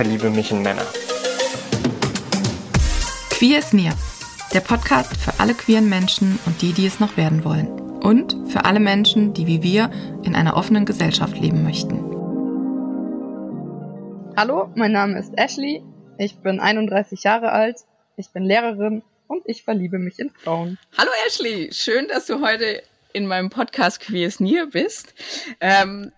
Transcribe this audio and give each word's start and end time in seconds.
verliebe 0.00 0.30
mich 0.30 0.50
in 0.50 0.62
Männer. 0.62 0.86
Queer 3.28 3.58
is 3.58 3.74
Near, 3.74 3.92
der 4.54 4.60
Podcast 4.60 5.14
für 5.14 5.38
alle 5.38 5.52
queeren 5.52 5.90
Menschen 5.90 6.38
und 6.46 6.62
die, 6.62 6.72
die 6.72 6.86
es 6.86 7.00
noch 7.00 7.18
werden 7.18 7.44
wollen. 7.44 7.68
Und 8.00 8.34
für 8.50 8.64
alle 8.64 8.80
Menschen, 8.80 9.34
die 9.34 9.46
wie 9.46 9.62
wir 9.62 9.90
in 10.22 10.34
einer 10.34 10.56
offenen 10.56 10.86
Gesellschaft 10.86 11.36
leben 11.38 11.64
möchten. 11.64 11.98
Hallo, 14.38 14.70
mein 14.74 14.92
Name 14.92 15.18
ist 15.18 15.34
Ashley, 15.36 15.82
ich 16.16 16.38
bin 16.38 16.60
31 16.60 17.22
Jahre 17.22 17.52
alt, 17.52 17.80
ich 18.16 18.30
bin 18.30 18.44
Lehrerin 18.44 19.02
und 19.26 19.42
ich 19.44 19.64
verliebe 19.64 19.98
mich 19.98 20.18
in 20.18 20.30
Frauen. 20.30 20.78
Hallo 20.96 21.10
Ashley, 21.26 21.68
schön, 21.74 22.08
dass 22.08 22.24
du 22.24 22.40
heute 22.40 22.82
in 23.12 23.26
meinem 23.26 23.50
Podcast 23.50 24.00
Queers 24.00 24.40
Near 24.40 24.64
bist. 24.64 25.12
Ähm, 25.60 26.10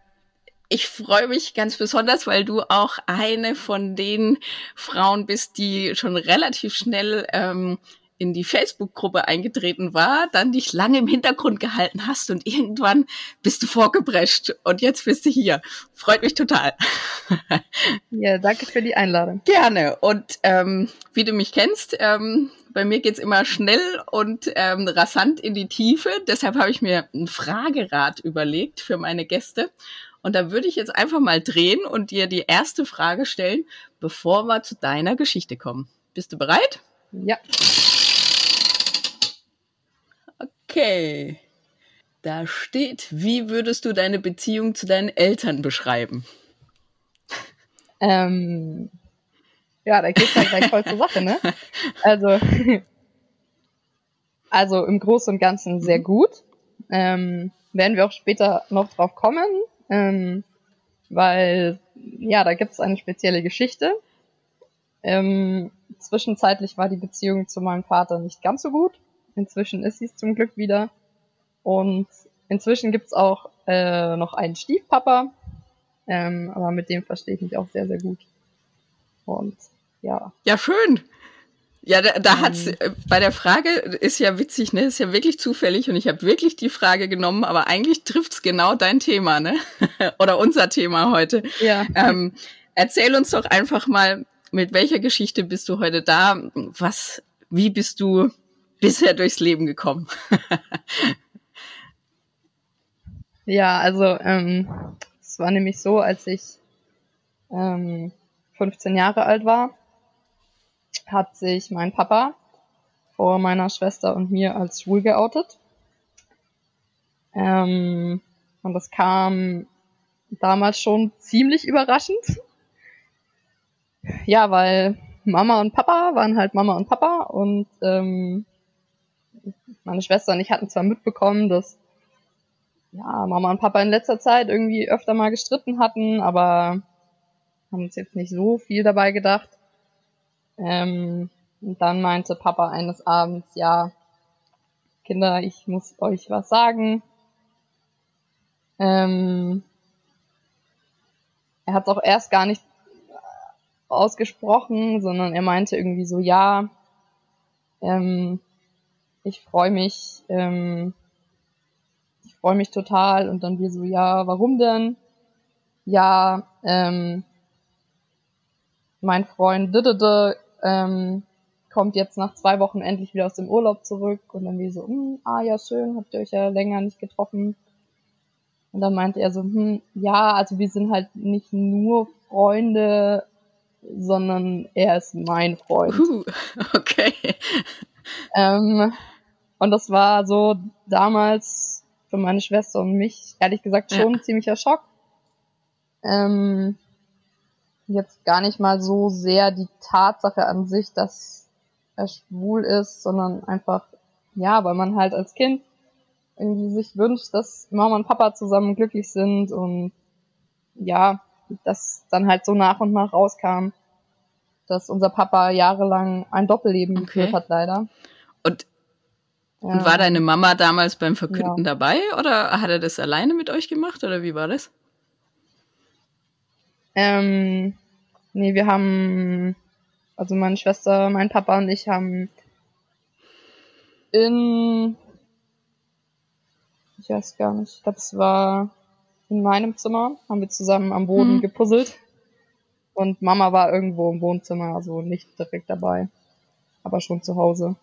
ich 0.73 0.89
freue 0.89 1.29
mich 1.29 1.53
ganz 1.53 1.77
besonders, 1.77 2.27
weil 2.27 2.45
du 2.45 2.63
auch 2.63 2.99
eine 3.07 3.55
von 3.55 3.95
den 3.95 4.39
Frauen 4.75 5.27
bist, 5.27 5.59
die 5.59 5.95
schon 5.95 6.17
relativ 6.17 6.75
schnell 6.75 7.27
ähm, 7.33 7.79
in 8.17 8.33
die 8.33 8.45
Facebook-Gruppe 8.45 9.27
eingetreten 9.27 9.95
war, 9.95 10.29
dann 10.33 10.53
dich 10.53 10.73
lange 10.73 10.99
im 10.99 11.09
Hintergrund 11.09 11.61
gehalten 11.61 12.07
hast 12.07 12.31
und 12.31 12.47
irgendwann 12.47 13.05
bist 13.43 13.63
du 13.63 13.67
vorgeprescht 13.67 14.55
und 14.65 14.81
jetzt 14.81 15.05
bist 15.05 15.27
du 15.27 15.31
hier. 15.31 15.61
Freut 15.93 16.23
mich 16.23 16.35
total. 16.35 16.75
Ja, 18.11 18.39
danke 18.39 18.67
für 18.67 18.83
die 18.83 18.95
Einladung. 18.95 19.41
Gerne. 19.47 19.97
Und 19.97 20.39
ähm, 20.43 20.89
wie 21.15 21.25
du 21.25 21.33
mich 21.33 21.51
kennst, 21.51 21.97
ähm, 21.99 22.51
bei 22.73 22.85
mir 22.85 23.01
geht's 23.01 23.19
immer 23.19 23.45
schnell 23.45 23.81
und 24.11 24.53
ähm, 24.55 24.87
rasant 24.87 25.41
in 25.41 25.55
die 25.55 25.67
Tiefe. 25.67 26.11
Deshalb 26.29 26.57
habe 26.57 26.71
ich 26.71 26.83
mir 26.83 27.09
ein 27.15 27.27
Fragerad 27.27 28.21
überlegt 28.21 28.81
für 28.81 28.99
meine 28.99 29.25
Gäste. 29.25 29.71
Und 30.23 30.35
da 30.35 30.51
würde 30.51 30.69
ich 30.69 30.77
jetzt 30.77 30.95
einfach 30.95 31.21
mal 31.21 31.41
drehen 31.41 31.85
und 31.85 32.11
dir 32.11 32.29
die 32.29 32.45
erste 32.47 32.87
Frage 32.87 33.27
stellen, 33.27 33.65
bevor 34.01 34.45
wir 34.45 34.63
zu 34.63 34.77
deiner 34.77 35.17
Geschichte 35.17 35.57
kommen. 35.57 35.89
Bist 36.15 36.33
du 36.33 36.39
bereit? 36.39 36.81
Ja. 37.11 37.39
Okay. 40.39 41.39
Da 42.23 42.47
steht, 42.47 43.09
wie 43.11 43.51
würdest 43.51 43.85
du 43.85 43.93
deine 43.93 44.21
Beziehung 44.21 44.77
zu 44.77 44.87
deinen 44.87 45.09
Eltern 45.09 45.61
beschreiben? 45.61 46.25
Ähm, 48.01 48.91
ja, 49.85 50.01
da 50.01 50.13
geht's 50.13 50.35
ja 50.35 50.45
gleich 50.45 50.69
voll 50.69 50.85
zur 50.85 50.99
Sache, 50.99 51.21
ne? 51.21 51.39
Also, 52.03 52.39
also 54.51 54.85
im 54.85 55.01
Großen 55.01 55.35
und 55.35 55.41
Ganzen 55.41 55.81
sehr 55.81 55.99
gut. 55.99 56.31
Ähm, 56.91 57.51
werden 57.73 57.97
wir 57.97 58.05
auch 58.05 58.13
später 58.13 58.65
noch 58.71 58.93
drauf 58.93 59.15
kommen, 59.15 59.47
ähm, 59.93 60.43
weil 61.11 61.79
ja, 62.19 62.45
da 62.45 62.55
gibt's 62.55 62.81
eine 62.81 62.97
spezielle 62.97 63.43
Geschichte. 63.43 63.93
Ähm, 65.03 65.71
zwischenzeitlich 65.99 66.79
war 66.79 66.89
die 66.89 66.97
Beziehung 66.97 67.47
zu 67.47 67.61
meinem 67.61 67.85
Vater 67.85 68.19
nicht 68.19 68.41
ganz 68.43 68.63
so 68.63 68.71
gut. 68.71 68.93
Inzwischen 69.37 69.85
ist 69.85 69.99
sie 69.99 70.07
es 70.07 70.17
zum 70.17 70.35
Glück 70.35 70.57
wieder. 70.57 70.89
Und 71.63 72.07
inzwischen 72.49 72.91
gibt's 72.91 73.13
auch 73.13 73.51
äh, 73.67 74.17
noch 74.17 74.33
einen 74.33 74.57
Stiefpapa, 74.57 75.31
ähm, 76.07 76.51
aber 76.55 76.71
mit 76.71 76.89
dem 76.89 77.03
verstehe 77.03 77.35
ich 77.35 77.43
mich 77.43 77.57
auch 77.59 77.69
sehr, 77.69 77.87
sehr 77.87 77.99
gut. 77.99 78.19
Und 79.27 79.57
ja. 80.01 80.33
Ja, 80.45 80.57
schön. 80.57 81.01
Ja, 81.85 82.01
da, 82.01 82.19
da 82.21 82.39
hat's 82.39 82.69
äh, 82.69 82.91
bei 83.09 83.19
der 83.19 83.33
Frage 83.33 83.69
ist 83.71 84.21
ja 84.21 84.39
witzig, 84.39 84.73
ne? 84.73 84.83
Ist 84.83 84.99
ja 84.99 85.13
wirklich 85.13 85.39
zufällig 85.39 85.91
und 85.91 85.97
ich 85.97 86.07
habe 86.07 86.23
wirklich 86.23 86.55
die 86.57 86.69
Frage 86.69 87.09
genommen, 87.09 87.45
aber 87.45 87.67
eigentlich 87.67 88.05
trifft's 88.05 88.43
genau 88.43 88.75
dein 88.75 89.01
Thema, 89.01 89.41
ne? 89.41 89.57
Oder 90.19 90.39
unser 90.39 90.69
Thema 90.69 91.11
heute. 91.11 91.43
Ja. 91.61 91.85
Ähm, 91.95 92.35
erzähl 92.75 93.15
uns 93.17 93.31
doch 93.31 93.45
einfach 93.47 93.89
mal, 93.89 94.25
mit 94.53 94.73
welcher 94.73 95.01
Geschichte 95.01 95.45
bist 95.45 95.69
du 95.69 95.79
heute 95.79 96.03
da? 96.03 96.41
Was, 96.55 97.23
wie 97.51 97.71
bist 97.71 98.01
du 98.01 98.31
bisher 98.81 99.15
durchs 99.15 99.41
Leben 99.41 99.67
gekommen? 99.67 100.07
Ja, 103.45 103.81
also 103.81 104.05
ähm, 104.21 104.69
es 105.21 105.39
war 105.39 105.51
nämlich 105.51 105.81
so, 105.81 105.99
als 105.99 106.27
ich 106.27 106.43
ähm, 107.51 108.13
15 108.57 108.97
Jahre 108.97 109.25
alt 109.25 109.45
war, 109.45 109.77
hat 111.07 111.37
sich 111.37 111.71
mein 111.71 111.93
Papa 111.93 112.35
vor 113.17 113.39
meiner 113.39 113.71
Schwester 113.71 114.17
und 114.17 114.31
mir 114.31 114.57
als 114.57 114.83
schwul 114.83 115.03
geoutet. 115.03 115.59
Ähm, 117.35 118.21
und 118.63 118.75
das 118.75 118.91
kam 118.91 119.67
damals 120.31 120.81
schon 120.81 121.13
ziemlich 121.19 121.67
überraschend. 121.67 122.41
Ja, 124.27 124.51
weil 124.51 124.99
Mama 125.25 125.61
und 125.61 125.73
Papa 125.73 126.13
waren 126.15 126.37
halt 126.37 126.55
Mama 126.55 126.77
und 126.77 126.89
Papa 126.89 127.23
und 127.23 127.69
ähm, 127.81 128.45
meine 129.85 130.03
Schwester 130.03 130.33
und 130.33 130.41
ich 130.41 130.51
hatten 130.51 130.69
zwar 130.69 130.83
mitbekommen, 130.83 131.49
dass 131.49 131.79
ja, 132.93 133.27
Mama 133.27 133.51
und 133.51 133.61
Papa 133.61 133.81
in 133.81 133.89
letzter 133.89 134.19
Zeit 134.19 134.49
irgendwie 134.49 134.89
öfter 134.91 135.15
mal 135.15 135.31
gestritten 135.31 135.79
hatten, 135.79 136.21
aber 136.21 136.83
haben 137.71 137.85
uns 137.85 137.97
jetzt 137.97 138.15
nicht 138.15 138.31
so 138.31 138.59
viel 138.59 138.83
dabei 138.83 139.13
gedacht. 139.13 139.49
Ähm, 140.59 141.31
und 141.61 141.81
dann 141.81 142.03
meinte 142.03 142.35
Papa 142.35 142.69
eines 142.71 143.07
Abends, 143.07 143.49
ja, 143.55 143.93
Kinder, 145.05 145.41
ich 145.43 145.67
muss 145.67 145.95
euch 145.99 146.31
was 146.31 146.49
sagen. 146.49 147.03
Ähm, 148.79 149.63
er 151.67 151.75
hat 151.75 151.85
es 151.85 151.89
auch 151.89 152.03
erst 152.03 152.31
gar 152.31 152.47
nicht 152.47 152.63
ausgesprochen, 153.89 155.01
sondern 155.03 155.35
er 155.35 155.43
meinte 155.43 155.77
irgendwie 155.77 156.07
so, 156.07 156.19
ja, 156.19 156.69
ähm, 157.81 158.41
ich 159.23 159.41
freue 159.43 159.71
mich, 159.71 160.25
ähm, 160.29 160.95
ich 162.25 162.35
freue 162.37 162.55
mich 162.55 162.71
total. 162.71 163.29
Und 163.29 163.43
dann 163.43 163.59
wir 163.59 163.71
so, 163.71 163.85
ja, 163.85 164.27
warum 164.27 164.59
denn? 164.59 164.97
Ja, 165.85 166.47
ähm, 166.63 167.25
mein 169.03 169.25
Freund 169.25 169.75
Didede, 169.75 170.37
ähm, 170.63 171.23
kommt 171.73 171.97
jetzt 171.97 172.19
nach 172.19 172.35
zwei 172.35 172.61
Wochen 172.61 172.81
endlich 172.81 173.15
wieder 173.15 173.27
aus 173.27 173.35
dem 173.35 173.49
Urlaub 173.49 173.85
zurück 173.85 174.21
und 174.33 174.45
dann 174.45 174.59
wie 174.59 174.71
so, 174.71 174.87
hm, 174.87 175.21
ah 175.25 175.41
ja, 175.41 175.59
schön, 175.59 175.97
habt 175.97 176.13
ihr 176.15 176.21
euch 176.21 176.31
ja 176.31 176.49
länger 176.49 176.81
nicht 176.81 176.99
getroffen. 176.99 177.57
Und 178.73 178.81
dann 178.81 178.95
meinte 178.95 179.21
er 179.21 179.31
so, 179.31 179.43
hm, 179.43 179.83
ja, 179.95 180.33
also 180.33 180.59
wir 180.59 180.69
sind 180.69 180.93
halt 180.93 181.15
nicht 181.15 181.53
nur 181.53 182.09
Freunde, 182.29 183.27
sondern 183.83 184.69
er 184.75 184.97
ist 184.97 185.15
mein 185.15 185.57
Freund. 185.57 185.99
Uh, 185.99 186.25
okay. 186.75 187.13
Ähm, 188.35 188.93
und 189.59 189.71
das 189.71 189.91
war 189.91 190.27
so 190.27 190.57
damals 190.87 191.85
für 192.09 192.17
meine 192.17 192.41
Schwester 192.41 192.81
und 192.81 192.93
mich, 192.95 193.35
ehrlich 193.41 193.63
gesagt, 193.63 193.93
schon 193.93 194.13
Ja. 194.13 194.19
ein 194.19 194.23
ziemlicher 194.23 194.57
Schock. 194.57 194.83
Ähm, 196.05 196.77
jetzt 197.87 198.25
gar 198.25 198.41
nicht 198.41 198.61
mal 198.61 198.81
so 198.81 199.09
sehr 199.09 199.51
die 199.51 199.69
Tatsache 199.81 200.47
an 200.47 200.67
sich, 200.67 200.93
dass 200.93 201.49
er 201.97 202.09
schwul 202.09 202.65
ist, 202.65 203.03
sondern 203.03 203.45
einfach, 203.45 203.85
ja, 204.35 204.65
weil 204.65 204.75
man 204.75 204.97
halt 204.97 205.13
als 205.13 205.35
Kind 205.35 205.63
irgendwie 206.39 206.73
sich 206.75 206.97
wünscht, 206.97 207.33
dass 207.33 207.69
Mama 207.71 207.97
und 207.97 208.07
Papa 208.07 208.35
zusammen 208.35 208.75
glücklich 208.75 209.13
sind 209.13 209.53
und 209.53 209.93
ja, 210.75 211.21
das 211.65 212.05
dann 212.11 212.29
halt 212.29 212.45
so 212.45 212.55
nach 212.55 212.81
und 212.81 212.93
nach 212.93 213.13
rauskam, 213.13 213.69
dass 214.67 214.89
unser 214.89 215.11
Papa 215.11 215.51
jahrelang 215.51 216.27
ein 216.31 216.47
Doppelleben 216.47 216.97
Okay. 216.97 217.07
geführt 217.07 217.35
hat, 217.35 217.49
leider. 217.49 217.87
Und, 218.43 218.67
Ja. 219.61 219.69
und 219.73 219.85
war 219.85 219.99
deine 219.99 220.21
Mama 220.21 220.55
damals 220.55 220.97
beim 220.97 221.15
Verkünden 221.15 221.65
Ja. 221.65 221.75
dabei 221.75 222.01
oder 222.19 222.61
hat 222.61 222.71
er 222.71 222.79
das 222.79 222.99
alleine 222.99 223.35
mit 223.35 223.51
euch 223.51 223.69
gemacht 223.69 224.03
oder 224.03 224.23
wie 224.23 224.35
war 224.35 224.49
das? 224.49 224.71
Ähm, 226.95 227.75
nee, 228.33 228.55
wir 228.55 228.67
haben, 228.67 229.57
also 230.17 230.35
meine 230.35 230.57
Schwester, 230.57 231.11
mein 231.11 231.29
Papa 231.29 231.59
und 231.59 231.69
ich 231.69 231.89
haben 231.89 232.29
in, 234.11 234.97
ich 236.99 237.09
weiß 237.09 237.37
gar 237.39 237.55
nicht, 237.55 237.77
ich 237.77 237.83
glaube 237.83 237.99
es 237.99 238.17
war 238.17 238.69
in 239.31 239.43
meinem 239.43 239.77
Zimmer, 239.77 240.17
haben 240.29 240.41
wir 240.41 240.51
zusammen 240.51 240.93
am 240.93 241.07
Boden 241.07 241.37
Mhm. 241.37 241.41
gepuzzelt. 241.41 241.99
Und 242.95 243.23
Mama 243.23 243.53
war 243.53 243.73
irgendwo 243.73 244.13
im 244.13 244.21
Wohnzimmer, 244.21 244.75
also 244.77 245.01
nicht 245.01 245.27
direkt 245.39 245.71
dabei, 245.71 246.09
aber 246.83 247.01
schon 247.01 247.23
zu 247.23 247.37
Hause. 247.37 247.75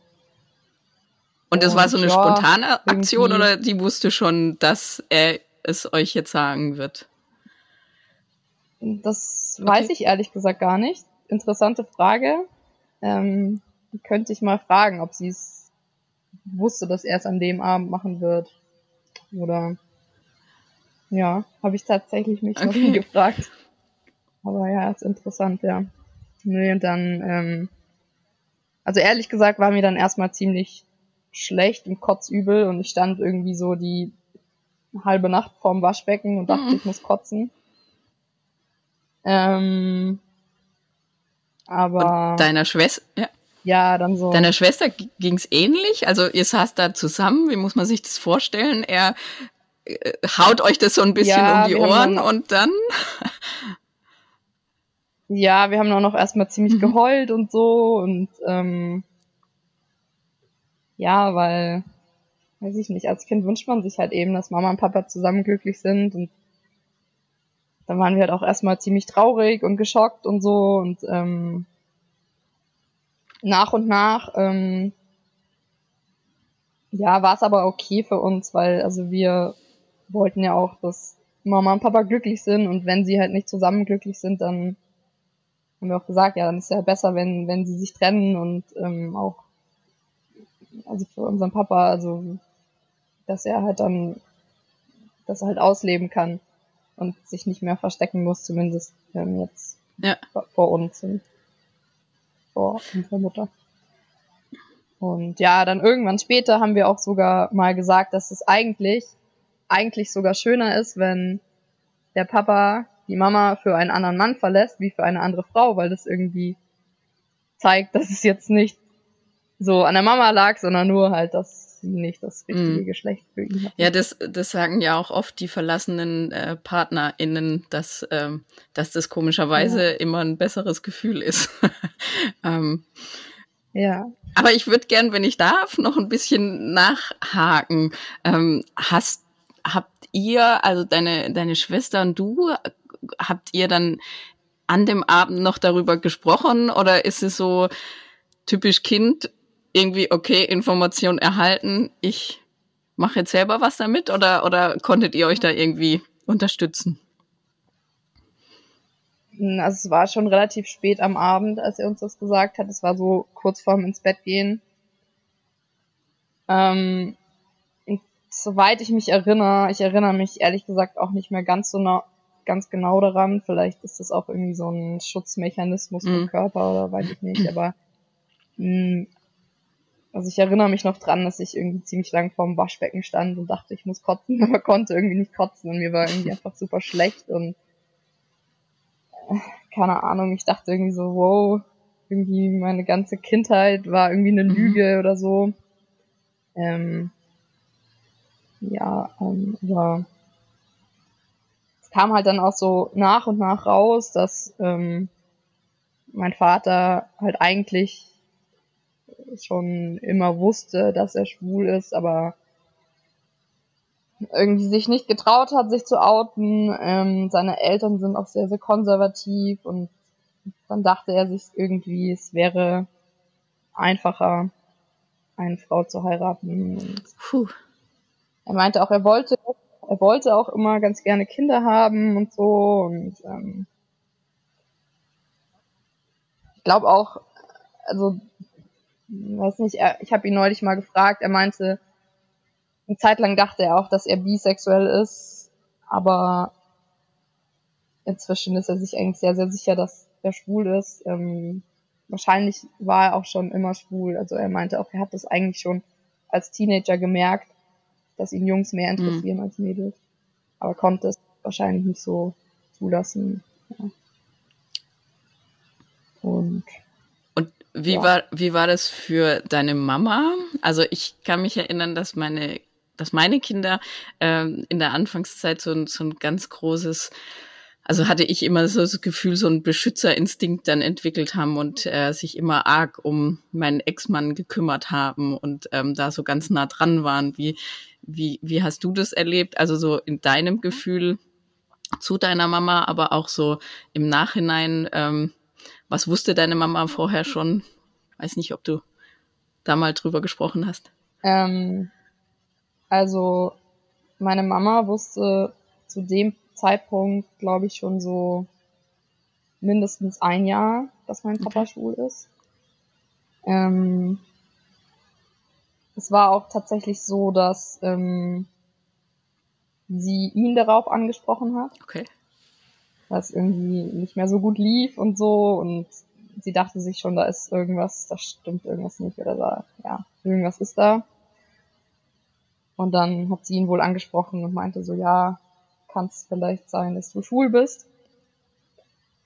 Und 1.50 1.64
das 1.64 1.76
war 1.76 1.90
so 1.90 1.98
eine 1.98 2.08
ja, 2.08 2.14
spontane 2.14 2.88
Aktion 2.88 3.34
oder 3.34 3.58
die 3.58 3.80
wusste 3.80 4.12
schon, 4.12 4.60
dass 4.60 5.04
er 5.10 5.40
es 5.64 5.92
euch 5.92 6.14
jetzt 6.14 6.32
sagen 6.32 6.78
wird? 6.78 7.10
Das 8.80 9.58
okay. 9.60 9.70
weiß 9.70 9.90
ich 9.90 10.06
ehrlich 10.06 10.32
gesagt 10.32 10.60
gar 10.60 10.78
nicht. 10.78 11.06
Interessante 11.28 11.84
Frage. 11.84 12.46
Ähm, 13.02 13.62
könnte 14.04 14.34
ich 14.34 14.42
mal 14.42 14.60
fragen, 14.60 15.02
ob 15.02 15.14
sie 15.14 15.28
es 15.28 15.72
wusste, 16.46 16.88
dass 16.88 17.04
er 17.04 17.18
es 17.18 17.26
an 17.26 17.40
dem 17.40 17.62
Abend 17.62 17.90
machen 17.90 18.22
wird. 18.22 18.54
Oder 19.36 19.78
ja, 21.10 21.44
habe 21.64 21.76
ich 21.76 21.86
tatsächlich 21.86 22.42
mich 22.42 22.58
okay. 22.58 22.66
noch 22.66 22.74
nie 22.74 22.92
gefragt. 22.92 23.52
Aber 24.44 24.70
ja, 24.70 24.90
ist 24.90 25.04
interessant, 25.04 25.62
ja. 25.64 25.84
Nee, 26.44 26.72
und 26.72 26.84
dann, 26.84 27.22
ähm, 27.26 27.70
also 28.84 29.00
ehrlich 29.00 29.30
gesagt 29.30 29.60
war 29.60 29.72
mir 29.72 29.82
dann 29.82 29.98
erstmal 29.98 30.34
ziemlich 30.34 30.86
schlecht 31.32 31.88
und 31.88 32.00
kotzübel 32.00 32.68
und 32.68 32.80
ich 32.80 32.90
stand 32.90 33.20
irgendwie 33.20 33.56
so 33.56 33.76
die 33.76 34.14
halbe 35.04 35.30
Nacht 35.30 35.52
vorm 35.62 35.82
Waschbecken 35.82 36.40
und 36.40 36.50
dachte, 36.50 36.64
mhm. 36.64 36.76
ich 36.76 36.86
muss 36.86 37.04
kotzen. 37.04 37.52
Ähm, 39.24 40.20
aber. 41.68 42.32
Und 42.32 42.40
deiner 42.40 42.66
Schwester, 42.66 43.02
ja. 43.18 43.28
Ja, 43.64 43.98
dann 43.98 44.16
so. 44.16 44.32
Deiner 44.32 44.54
Schwester 44.54 44.88
ging's 45.20 45.48
ähnlich? 45.52 46.08
Also 46.08 46.30
ihr 46.30 46.46
saßt 46.46 46.80
da 46.80 46.94
zusammen, 46.94 47.50
wie 47.50 47.56
muss 47.56 47.76
man 47.76 47.86
sich 47.86 48.02
das 48.02 48.18
vorstellen? 48.18 48.84
Er 48.84 49.16
äh, 49.86 50.14
haut 50.26 50.62
euch 50.62 50.78
das 50.78 50.96
so 50.96 51.02
ein 51.02 51.14
bisschen 51.14 51.38
ja, 51.38 51.64
um 51.64 51.70
die 51.70 51.76
Ohren 51.76 52.16
dann, 52.16 52.26
und 52.26 52.52
dann? 52.52 52.70
ja, 55.28 55.70
wir 55.72 55.80
haben 55.80 55.92
auch 55.92 56.00
noch 56.00 56.16
erstmal 56.16 56.50
ziemlich 56.50 56.76
mhm. 56.76 56.80
geheult 56.80 57.32
und 57.32 57.52
so 57.52 57.98
und 57.98 58.30
ähm, 58.48 59.04
ja, 60.98 61.36
weil, 61.36 61.84
weiß 62.60 62.76
ich 62.76 62.90
nicht, 62.90 63.08
als 63.08 63.26
Kind 63.26 63.46
wünscht 63.46 63.68
man 63.68 63.84
sich 63.84 64.00
halt 64.00 64.12
eben, 64.12 64.34
dass 64.34 64.52
Mama 64.52 64.70
und 64.70 64.80
Papa 64.80 65.08
zusammen 65.08 65.44
glücklich 65.44 65.80
sind 65.80 66.16
und 66.16 66.30
dann 67.90 67.98
waren 67.98 68.14
wir 68.14 68.22
halt 68.22 68.32
auch 68.32 68.44
erstmal 68.44 68.78
ziemlich 68.78 69.08
traurig 69.08 69.64
und 69.64 69.76
geschockt 69.76 70.28
und 70.28 70.42
so 70.42 70.76
und 70.76 71.00
ähm, 71.10 71.66
nach 73.42 73.74
und 73.74 73.88
nach 73.88 74.30
ähm, 74.36 74.94
ja, 76.92 77.24
war 77.24 77.34
es 77.34 77.42
aber 77.42 77.66
okay 77.66 78.04
für 78.04 78.22
uns, 78.22 78.54
weil 78.54 78.84
also 78.84 79.10
wir 79.10 79.56
wollten 80.08 80.44
ja 80.44 80.54
auch, 80.54 80.76
dass 80.82 81.18
Mama 81.44 81.74
und 81.74 81.80
Papa 81.80 82.04
glücklich 82.04 82.44
sind 82.44 82.68
und 82.68 82.86
wenn 82.86 83.06
sie 83.06 83.20
halt 83.20 83.32
nicht 83.32 83.50
zusammen 83.50 83.86
glücklich 83.86 84.20
sind, 84.20 84.40
dann 84.42 84.76
haben 85.82 85.90
wir 85.90 85.98
auch 85.98 86.06
gesagt, 86.06 86.38
ja, 86.38 86.46
dann 86.46 86.60
ist 86.60 86.70
ja 86.70 86.82
besser, 86.82 87.16
wenn, 87.16 87.48
wenn 87.48 87.66
sie 87.66 87.76
sich 87.76 87.94
trennen 87.94 88.36
und 88.36 88.66
ähm, 88.76 89.16
auch 89.16 89.38
also 90.86 91.08
für 91.16 91.22
unseren 91.22 91.50
Papa, 91.50 91.90
also 91.90 92.38
dass 93.26 93.46
er 93.46 93.64
halt 93.64 93.80
dann, 93.80 94.22
dass 95.26 95.42
er 95.42 95.48
halt 95.48 95.58
ausleben 95.58 96.12
kann 96.12 96.40
und 97.00 97.16
sich 97.28 97.48
nicht 97.48 97.62
mehr 97.62 97.78
verstecken 97.78 98.24
muss, 98.24 98.44
zumindest 98.44 98.94
ähm, 99.14 99.40
jetzt 99.40 99.78
ja. 99.98 100.18
vor 100.54 100.72
uns 100.72 101.04
und 101.04 101.22
vor 102.54 102.82
unserer 102.94 103.20
Mutter. 103.20 103.48
Und 105.00 105.40
ja, 105.40 105.64
dann 105.64 105.80
irgendwann 105.80 106.20
später 106.20 106.60
haben 106.60 106.76
wir 106.76 106.88
auch 106.88 107.00
sogar 107.00 107.54
mal 107.54 107.74
gesagt, 107.74 108.14
dass 108.14 108.32
es 108.32 108.46
eigentlich, 108.48 109.06
eigentlich 109.70 110.12
sogar 110.12 110.34
schöner 110.34 110.78
ist, 110.78 110.98
wenn 110.98 111.40
der 112.16 112.26
Papa 112.26 112.86
die 113.08 113.16
Mama 113.16 113.56
für 113.56 113.76
einen 113.76 113.92
anderen 113.92 114.18
Mann 114.18 114.36
verlässt, 114.36 114.80
wie 114.80 114.92
für 114.92 115.04
eine 115.04 115.22
andere 115.22 115.44
Frau, 115.44 115.78
weil 115.78 115.90
das 115.90 116.06
irgendwie 116.06 116.58
zeigt, 117.58 117.96
dass 117.96 118.10
es 118.10 118.24
jetzt 118.24 118.50
nicht 118.50 118.78
so 119.58 119.84
an 119.84 119.94
der 119.94 120.04
Mama 120.04 120.30
lag, 120.32 120.58
sondern 120.58 120.88
nur 120.88 121.12
halt, 121.12 121.34
dass 121.34 121.69
sie 121.82 121.88
nicht 121.90 122.24
das 122.24 122.46
richtige 122.48 122.82
mm. 122.82 122.86
Geschlecht 122.86 123.26
für 123.34 123.44
ihn 123.44 123.66
hat. 123.66 123.74
Ja, 123.78 123.90
das, 123.90 124.18
das 124.20 124.52
sagen 124.52 124.82
ja 124.82 124.98
auch 124.98 125.12
oft 125.12 125.40
die 125.40 125.48
verlassenen 125.48 126.32
äh, 126.32 126.56
PartnerInnen, 126.56 127.66
dass, 127.70 128.08
ähm, 128.12 128.46
dass 128.74 128.92
das 128.92 129.10
komischerweise 129.10 129.92
ja. 129.92 129.98
immer 129.98 130.20
ein 130.20 130.38
besseres 130.38 130.84
Gefühl 130.84 131.22
ist. 131.22 131.50
ähm, 132.44 132.84
ja. 133.74 134.12
Aber 134.36 134.52
ich 134.52 134.68
würde 134.68 134.88
gern, 134.88 135.12
wenn 135.12 135.24
ich 135.24 135.38
darf, 135.38 135.78
noch 135.78 135.98
ein 135.98 136.10
bisschen 136.10 136.74
nachhaken. 136.74 137.94
Ähm, 138.24 138.64
hast, 138.76 139.24
habt 139.64 140.08
ihr, 140.12 140.64
also 140.64 140.84
deine, 140.84 141.32
deine 141.32 141.56
Schwester 141.56 142.02
und 142.02 142.18
du, 142.18 142.52
habt 143.20 143.50
ihr 143.54 143.68
dann 143.68 143.98
an 144.68 144.86
dem 144.86 145.04
Abend 145.04 145.40
noch 145.40 145.58
darüber 145.58 145.98
gesprochen 145.98 146.70
oder 146.70 147.06
ist 147.06 147.24
es 147.24 147.38
so 147.38 147.70
typisch 148.46 148.84
Kind, 148.84 149.32
irgendwie, 149.74 150.12
okay, 150.12 150.44
Information 150.44 151.18
erhalten, 151.18 151.92
ich 152.02 152.42
mache 152.96 153.20
jetzt 153.20 153.32
selber 153.32 153.62
was 153.62 153.78
damit 153.78 154.10
oder, 154.10 154.46
oder 154.46 154.78
konntet 154.78 155.16
ihr 155.16 155.28
euch 155.28 155.40
da 155.40 155.50
irgendwie 155.50 156.02
unterstützen? 156.26 157.00
Also 159.40 159.88
es 159.88 159.90
war 159.90 160.08
schon 160.08 160.28
relativ 160.28 160.68
spät 160.68 161.00
am 161.00 161.16
Abend, 161.16 161.60
als 161.60 161.80
er 161.80 161.88
uns 161.88 162.02
das 162.02 162.20
gesagt 162.20 162.58
hat. 162.58 162.68
Es 162.68 162.84
war 162.84 162.98
so 162.98 163.26
kurz 163.34 163.62
vorm 163.62 163.86
ins 163.86 164.02
Bett 164.02 164.18
gehen. 164.24 164.62
Ähm, 166.50 167.16
soweit 168.30 168.82
ich 168.82 168.90
mich 168.90 169.10
erinnere, 169.10 169.72
ich 169.72 169.80
erinnere 169.80 170.14
mich 170.14 170.42
ehrlich 170.42 170.66
gesagt 170.66 170.98
auch 170.98 171.12
nicht 171.12 171.32
mehr 171.32 171.44
ganz 171.44 171.72
so 171.72 172.02
ganz 172.46 172.70
genau 172.70 173.00
daran. 173.00 173.42
Vielleicht 173.46 173.84
ist 173.84 174.00
das 174.00 174.12
auch 174.12 174.28
irgendwie 174.28 174.56
so 174.56 174.70
ein 174.70 175.00
Schutzmechanismus 175.00 176.04
mhm. 176.04 176.18
vom 176.18 176.28
Körper 176.28 176.72
oder 176.72 176.92
weiß 176.92 177.10
ich 177.10 177.22
nicht. 177.22 177.48
Aber 177.48 177.76
mh, 178.58 178.66
hm, 178.66 179.08
also 180.12 180.28
ich 180.28 180.40
erinnere 180.40 180.70
mich 180.70 180.84
noch 180.84 180.98
dran, 180.98 181.24
dass 181.24 181.40
ich 181.40 181.56
irgendwie 181.56 181.84
ziemlich 181.84 182.12
lang 182.12 182.32
vorm 182.32 182.58
Waschbecken 182.58 183.04
stand 183.04 183.38
und 183.38 183.48
dachte, 183.48 183.74
ich 183.74 183.86
muss 183.86 184.02
kotzen, 184.02 184.44
aber 184.48 184.60
konnte 184.60 184.94
irgendwie 184.94 185.18
nicht 185.18 185.36
kotzen 185.36 185.70
und 185.70 185.80
mir 185.80 185.94
war 185.94 186.10
irgendwie 186.10 186.32
einfach 186.32 186.56
super 186.56 186.82
schlecht 186.82 187.30
und 187.30 187.56
äh, 189.30 189.36
keine 189.74 190.04
Ahnung, 190.04 190.34
ich 190.34 190.46
dachte 190.46 190.72
irgendwie 190.72 190.92
so, 190.92 191.16
wow, 191.16 191.62
irgendwie 192.10 192.50
meine 192.50 192.84
ganze 192.84 193.18
Kindheit 193.18 193.90
war 193.90 194.10
irgendwie 194.10 194.32
eine 194.32 194.44
mhm. 194.44 194.56
Lüge 194.56 195.00
oder 195.00 195.16
so. 195.16 195.54
Ähm, 196.56 197.12
ja, 198.62 199.10
ähm, 199.22 199.58
aber 199.62 200.06
es 201.82 201.90
kam 201.92 202.14
halt 202.14 202.26
dann 202.26 202.40
auch 202.40 202.52
so 202.52 202.92
nach 202.96 203.28
und 203.28 203.38
nach 203.38 203.66
raus, 203.66 204.12
dass 204.12 204.54
ähm, 204.60 205.08
mein 206.12 206.34
Vater 206.34 207.08
halt 207.20 207.40
eigentlich 207.40 208.08
schon 209.42 209.98
immer 209.98 210.38
wusste, 210.38 210.94
dass 210.94 211.16
er 211.16 211.26
schwul 211.26 211.68
ist, 211.68 211.94
aber 211.94 212.36
irgendwie 214.34 214.68
sich 214.68 214.88
nicht 214.88 215.08
getraut 215.08 215.52
hat, 215.52 215.70
sich 215.70 215.86
zu 215.86 216.02
outen. 216.02 216.76
Ähm, 216.80 217.30
seine 217.30 217.62
Eltern 217.62 218.00
sind 218.00 218.16
auch 218.16 218.28
sehr, 218.28 218.48
sehr 218.48 218.58
konservativ 218.58 219.66
und 219.66 219.90
dann 220.68 220.84
dachte 220.84 221.14
er 221.14 221.28
sich 221.28 221.44
irgendwie, 221.56 222.12
es 222.12 222.34
wäre 222.34 222.88
einfacher, 223.74 224.50
eine 225.38 225.58
Frau 225.58 225.84
zu 225.84 226.04
heiraten. 226.04 226.96
Puh. 227.18 227.48
Er 228.46 228.54
meinte 228.54 228.84
auch, 228.84 228.92
er 228.92 229.04
wollte, 229.04 229.36
er 229.88 230.02
wollte 230.02 230.36
auch 230.36 230.50
immer 230.50 230.80
ganz 230.80 231.04
gerne 231.04 231.26
Kinder 231.26 231.64
haben 231.64 232.18
und 232.18 232.34
so 232.34 232.82
und 232.82 233.16
ähm, 233.24 233.68
ich 236.56 236.64
glaube 236.64 236.90
auch, 236.90 237.22
also 237.86 238.20
weiß 239.10 239.60
nicht, 239.60 239.76
er, 239.76 240.02
ich 240.02 240.14
habe 240.14 240.28
ihn 240.28 240.34
neulich 240.34 240.62
mal 240.62 240.76
gefragt, 240.76 241.22
er 241.22 241.30
meinte, 241.30 241.80
eine 242.88 242.98
Zeit 242.98 243.20
lang 243.20 243.36
dachte 243.36 243.64
er 243.64 243.78
auch, 243.78 243.90
dass 243.90 244.06
er 244.06 244.18
bisexuell 244.18 244.88
ist, 245.02 245.52
aber 245.88 246.54
inzwischen 248.06 248.56
ist 248.56 248.70
er 248.70 248.78
sich 248.78 248.98
eigentlich 248.98 249.18
sehr, 249.18 249.36
sehr 249.36 249.52
sicher, 249.52 249.76
dass 249.76 250.08
er 250.24 250.34
schwul 250.34 250.68
ist. 250.68 251.04
Ähm, 251.06 251.64
wahrscheinlich 252.08 252.66
war 252.80 253.06
er 253.08 253.16
auch 253.16 253.26
schon 253.26 253.52
immer 253.52 253.74
schwul. 253.74 254.18
Also 254.18 254.36
er 254.36 254.50
meinte 254.50 254.80
auch, 254.80 254.92
er 254.92 255.02
hat 255.02 255.14
das 255.14 255.26
eigentlich 255.26 255.60
schon 255.60 255.84
als 256.28 256.52
Teenager 256.52 256.98
gemerkt, 256.98 257.48
dass 258.18 258.34
ihn 258.34 258.48
Jungs 258.48 258.74
mehr 258.74 258.92
interessieren 258.92 259.38
mhm. 259.38 259.44
als 259.44 259.60
Mädels. 259.60 259.96
Aber 260.60 260.74
konnte 260.74 261.08
es 261.08 261.20
wahrscheinlich 261.44 261.86
nicht 261.86 262.02
so 262.02 262.34
zulassen. 262.74 263.44
Ja. 263.78 263.90
Und 266.22 266.64
wie 267.74 267.94
ja. 267.96 268.04
war, 268.04 268.24
wie 268.32 268.54
war 268.54 268.68
das 268.68 268.88
für 268.88 269.42
deine 269.48 269.76
Mama? 269.76 270.36
Also 270.62 270.84
ich 270.90 271.16
kann 271.24 271.42
mich 271.42 271.58
erinnern, 271.58 271.96
dass 271.96 272.16
meine, 272.16 272.60
dass 272.98 273.14
meine 273.14 273.40
Kinder 273.40 273.80
ähm, 274.20 274.66
in 274.70 274.80
der 274.80 274.94
Anfangszeit 274.94 275.62
so 275.62 275.72
ein, 275.72 275.88
so 275.88 276.04
ein 276.04 276.16
ganz 276.16 276.50
großes 276.50 277.12
also 277.90 278.08
hatte 278.08 278.24
ich 278.24 278.44
immer 278.44 278.68
so 278.68 278.82
das 278.82 279.02
Gefühl, 279.02 279.36
so 279.36 279.48
ein 279.48 279.64
Beschützerinstinkt 279.64 280.68
dann 280.68 280.84
entwickelt 280.84 281.34
haben 281.34 281.58
und 281.58 281.88
äh, 281.88 282.12
sich 282.12 282.38
immer 282.38 282.68
arg 282.68 283.00
um 283.04 283.40
meinen 283.52 283.80
Ex-Mann 283.80 284.36
gekümmert 284.36 284.92
haben 284.92 285.36
und 285.36 285.70
ähm, 285.72 285.96
da 285.96 286.12
so 286.12 286.22
ganz 286.22 286.52
nah 286.52 286.68
dran 286.68 287.04
waren. 287.04 287.36
Wie, 287.36 287.58
wie, 288.04 288.38
wie 288.44 288.62
hast 288.62 288.84
du 288.84 288.92
das 288.92 289.12
erlebt? 289.12 289.58
Also 289.58 289.76
so 289.76 289.98
in 289.98 290.22
deinem 290.22 290.62
Gefühl, 290.62 291.18
zu 292.00 292.20
deiner 292.20 292.48
Mama, 292.48 292.86
aber 292.86 293.12
auch 293.12 293.28
so 293.28 293.58
im 293.94 294.08
Nachhinein, 294.08 294.88
ähm, 294.94 295.34
was 295.90 296.08
wusste 296.08 296.36
deine 296.36 296.56
Mama 296.56 296.88
vorher 296.88 297.24
schon? 297.24 297.64
Weiß 298.18 298.38
nicht, 298.38 298.54
ob 298.54 298.64
du 298.64 298.82
da 299.64 299.76
mal 299.76 299.94
drüber 299.94 300.22
gesprochen 300.22 300.66
hast. 300.66 300.92
Ähm, 301.24 301.92
also 302.88 303.54
meine 304.20 304.44
Mama 304.44 304.88
wusste 304.88 305.54
zu 305.88 306.02
dem 306.02 306.36
Zeitpunkt, 306.54 307.28
glaube 307.40 307.66
ich, 307.66 307.76
schon 307.76 308.00
so 308.00 308.46
mindestens 309.62 310.22
ein 310.22 310.46
Jahr, 310.46 310.90
dass 311.08 311.24
mein 311.24 311.40
Papa 311.40 311.62
okay. 311.62 311.72
schwul 311.72 311.94
ist. 311.94 312.30
Ähm, 313.46 314.20
es 315.96 316.12
war 316.12 316.32
auch 316.32 316.50
tatsächlich 316.50 317.02
so, 317.02 317.32
dass 317.32 317.80
ähm, 317.82 318.46
sie 319.88 320.32
ihn 320.34 320.56
darauf 320.56 320.88
angesprochen 320.88 321.58
hat. 321.58 321.72
Okay. 321.82 322.06
Dass 323.10 323.32
irgendwie 323.32 323.84
nicht 323.84 324.16
mehr 324.16 324.28
so 324.28 324.40
gut 324.40 324.58
lief 324.58 324.98
und 324.98 325.18
so 325.18 325.56
und 325.56 325.88
sie 326.42 326.54
dachte 326.54 326.80
sich 326.80 327.00
schon, 327.00 327.16
da 327.16 327.26
ist 327.26 327.52
irgendwas, 327.52 328.08
da 328.08 328.18
stimmt 328.18 328.66
irgendwas 328.66 329.00
nicht 329.00 329.18
oder 329.18 329.36
da, 329.36 329.64
ja, 329.84 330.06
irgendwas 330.24 330.60
ist 330.60 330.78
da. 330.78 331.04
Und 332.76 332.92
dann 332.94 333.30
hat 333.30 333.46
sie 333.46 333.56
ihn 333.56 333.68
wohl 333.68 333.82
angesprochen 333.82 334.46
und 334.46 334.54
meinte 334.54 334.84
so, 334.84 334.94
ja, 334.94 335.40
kann 335.92 336.06
es 336.06 336.26
vielleicht 336.30 336.70
sein, 336.70 336.96
dass 336.96 337.12
du 337.12 337.22
schwul 337.22 337.50
bist. 337.50 337.86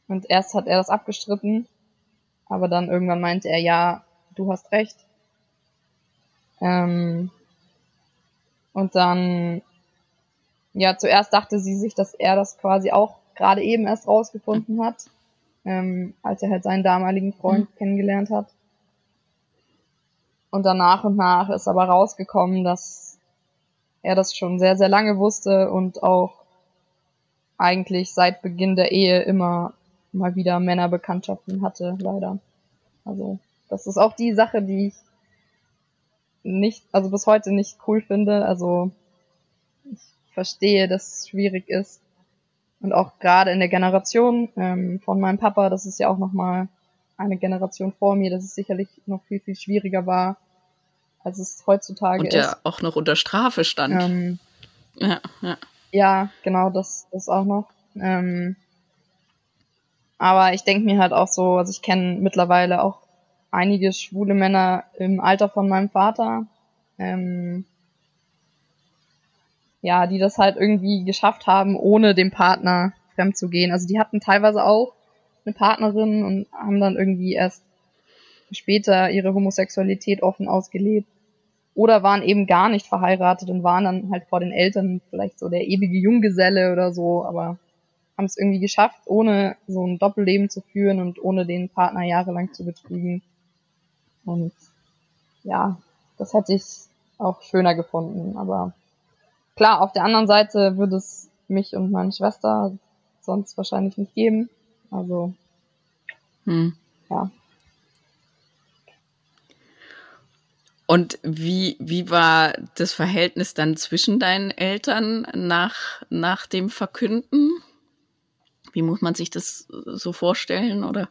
Und 0.07 0.29
erst 0.29 0.53
hat 0.53 0.67
er 0.67 0.77
das 0.77 0.89
abgestritten, 0.89 1.67
aber 2.47 2.67
dann 2.67 2.89
irgendwann 2.89 3.21
meinte 3.21 3.49
er, 3.49 3.59
ja, 3.59 4.03
du 4.35 4.51
hast 4.51 4.71
recht. 4.71 4.97
Ähm, 6.61 7.29
und 8.73 8.95
dann, 8.95 9.61
ja, 10.73 10.97
zuerst 10.97 11.33
dachte 11.33 11.59
sie 11.59 11.75
sich, 11.75 11.93
dass 11.93 12.13
er 12.13 12.35
das 12.35 12.57
quasi 12.57 12.91
auch 12.91 13.17
gerade 13.35 13.61
eben 13.61 13.85
erst 13.85 14.07
rausgefunden 14.07 14.83
hat, 14.83 15.05
ähm, 15.65 16.13
als 16.21 16.41
er 16.43 16.49
halt 16.49 16.63
seinen 16.63 16.83
damaligen 16.83 17.33
Freund 17.33 17.69
mhm. 17.69 17.77
kennengelernt 17.77 18.29
hat. 18.29 18.47
Und 20.51 20.63
dann 20.63 20.77
nach 20.77 21.03
und 21.03 21.15
nach 21.15 21.49
ist 21.49 21.67
aber 21.67 21.85
rausgekommen, 21.85 22.63
dass 22.63 23.17
er 24.03 24.15
das 24.15 24.35
schon 24.35 24.59
sehr, 24.59 24.77
sehr 24.77 24.89
lange 24.89 25.17
wusste 25.17 25.71
und 25.71 26.03
auch 26.03 26.43
eigentlich 27.57 28.13
seit 28.13 28.41
Beginn 28.41 28.75
der 28.75 28.91
Ehe 28.91 29.23
immer 29.23 29.73
mal 30.11 30.35
wieder 30.35 30.59
Männerbekanntschaften 30.59 31.61
hatte, 31.61 31.97
leider. 31.99 32.37
Also, 33.05 33.39
das 33.69 33.87
ist 33.87 33.97
auch 33.97 34.15
die 34.15 34.33
Sache, 34.33 34.61
die 34.61 34.87
ich 34.87 34.95
nicht, 36.43 36.83
also 36.91 37.09
bis 37.09 37.25
heute 37.25 37.51
nicht 37.51 37.77
cool 37.87 38.01
finde. 38.01 38.45
Also, 38.45 38.91
ich 39.91 39.99
verstehe, 40.33 40.87
dass 40.87 41.19
es 41.19 41.29
schwierig 41.29 41.69
ist. 41.69 42.02
Und 42.83 42.91
auch 42.91 43.17
gerade 43.19 43.51
in 43.51 43.59
der 43.59 43.69
Generation 43.69 44.49
ähm, 44.57 44.99
von 44.99 45.19
meinem 45.19 45.37
Papa, 45.37 45.69
das 45.69 45.85
ist 45.85 45.99
ja 45.99 46.09
auch 46.09 46.17
nochmal 46.17 46.67
eine 47.15 47.37
Generation 47.37 47.93
vor 47.93 48.15
mir, 48.15 48.29
dass 48.29 48.43
es 48.43 48.55
sicherlich 48.55 48.89
noch 49.05 49.23
viel, 49.23 49.39
viel 49.39 49.55
schwieriger 49.55 50.05
war, 50.05 50.35
als 51.23 51.39
es 51.39 51.63
heutzutage 51.65 52.19
Und 52.19 52.27
ist. 52.27 52.35
Und 52.35 52.41
ja 52.41 52.57
auch 52.63 52.81
noch 52.81 52.97
unter 52.97 53.15
Strafe 53.15 53.63
stand. 53.63 54.03
Ähm, 54.03 54.39
ja, 54.95 55.21
ja. 55.41 55.57
Ja, 55.91 56.29
genau, 56.43 56.69
das, 56.71 57.07
das 57.11 57.29
auch 57.29 57.45
noch. 57.45 57.69
Ähm, 57.95 58.57
aber 60.17 60.53
ich 60.53 60.63
denke 60.63 60.83
mir 60.83 60.99
halt 60.99 61.13
auch 61.13 61.29
so, 61.29 61.57
also 61.57 61.71
ich 61.71 61.81
kenne 61.81 62.17
mittlerweile 62.19 62.83
auch 62.83 62.97
einige 63.49 63.93
schwule 63.93 64.33
Männer 64.33 64.83
im 64.97 65.21
Alter 65.21 65.47
von 65.47 65.69
meinem 65.69 65.89
Vater, 65.89 66.47
ähm, 66.97 67.63
ja, 69.83 70.07
die 70.07 70.17
das 70.17 70.37
halt 70.37 70.55
irgendwie 70.55 71.03
geschafft 71.03 71.45
haben, 71.45 71.75
ohne 71.75 72.15
dem 72.15 72.31
Partner 72.31 72.93
fremd 73.13 73.37
zu 73.37 73.49
gehen. 73.49 73.71
Also 73.71 73.85
die 73.85 73.99
hatten 73.99 74.21
teilweise 74.21 74.63
auch 74.63 74.93
eine 75.45 75.53
Partnerin 75.53 76.23
und 76.23 76.47
haben 76.53 76.79
dann 76.79 76.95
irgendwie 76.95 77.33
erst 77.33 77.61
später 78.49 79.11
ihre 79.11 79.33
Homosexualität 79.33 80.23
offen 80.23 80.47
ausgelebt. 80.47 81.07
Oder 81.75 82.01
waren 82.01 82.23
eben 82.23 82.47
gar 82.47 82.69
nicht 82.69 82.87
verheiratet 82.87 83.49
und 83.49 83.63
waren 83.63 83.83
dann 83.83 84.11
halt 84.11 84.23
vor 84.29 84.39
den 84.39 84.53
Eltern 84.53 85.01
vielleicht 85.09 85.37
so 85.37 85.49
der 85.49 85.67
ewige 85.67 85.97
Junggeselle 85.97 86.71
oder 86.71 86.93
so, 86.93 87.25
aber 87.25 87.57
haben 88.17 88.25
es 88.25 88.37
irgendwie 88.37 88.59
geschafft, 88.59 89.01
ohne 89.05 89.57
so 89.67 89.85
ein 89.85 89.97
Doppelleben 89.97 90.49
zu 90.49 90.61
führen 90.61 91.01
und 91.01 91.21
ohne 91.21 91.45
den 91.45 91.67
Partner 91.69 92.03
jahrelang 92.03 92.53
zu 92.53 92.63
betrügen. 92.63 93.21
Und 94.23 94.53
ja, 95.43 95.77
das 96.17 96.33
hätte 96.33 96.53
ich 96.53 96.63
auch 97.17 97.41
schöner 97.41 97.75
gefunden. 97.75 98.37
Aber 98.37 98.73
klar, 99.55 99.81
auf 99.81 99.91
der 99.93 100.03
anderen 100.03 100.27
Seite 100.27 100.77
würde 100.77 100.97
es 100.97 101.29
mich 101.47 101.75
und 101.75 101.91
meine 101.91 102.11
Schwester 102.11 102.77
sonst 103.21 103.57
wahrscheinlich 103.57 103.97
nicht 103.97 104.15
geben. 104.15 104.49
Also 104.91 105.33
hm. 106.45 106.75
ja. 107.09 107.29
Und 110.85 111.17
wie, 111.23 111.77
wie 111.79 112.09
war 112.09 112.53
das 112.75 112.93
Verhältnis 112.93 113.53
dann 113.53 113.77
zwischen 113.77 114.19
deinen 114.19 114.51
Eltern 114.51 115.25
nach, 115.33 116.03
nach 116.09 116.45
dem 116.45 116.69
Verkünden? 116.69 117.51
Wie 118.73 118.81
muss 118.81 119.01
man 119.01 119.15
sich 119.15 119.29
das 119.29 119.67
so 119.69 120.13
vorstellen, 120.13 120.83
oder? 120.83 121.09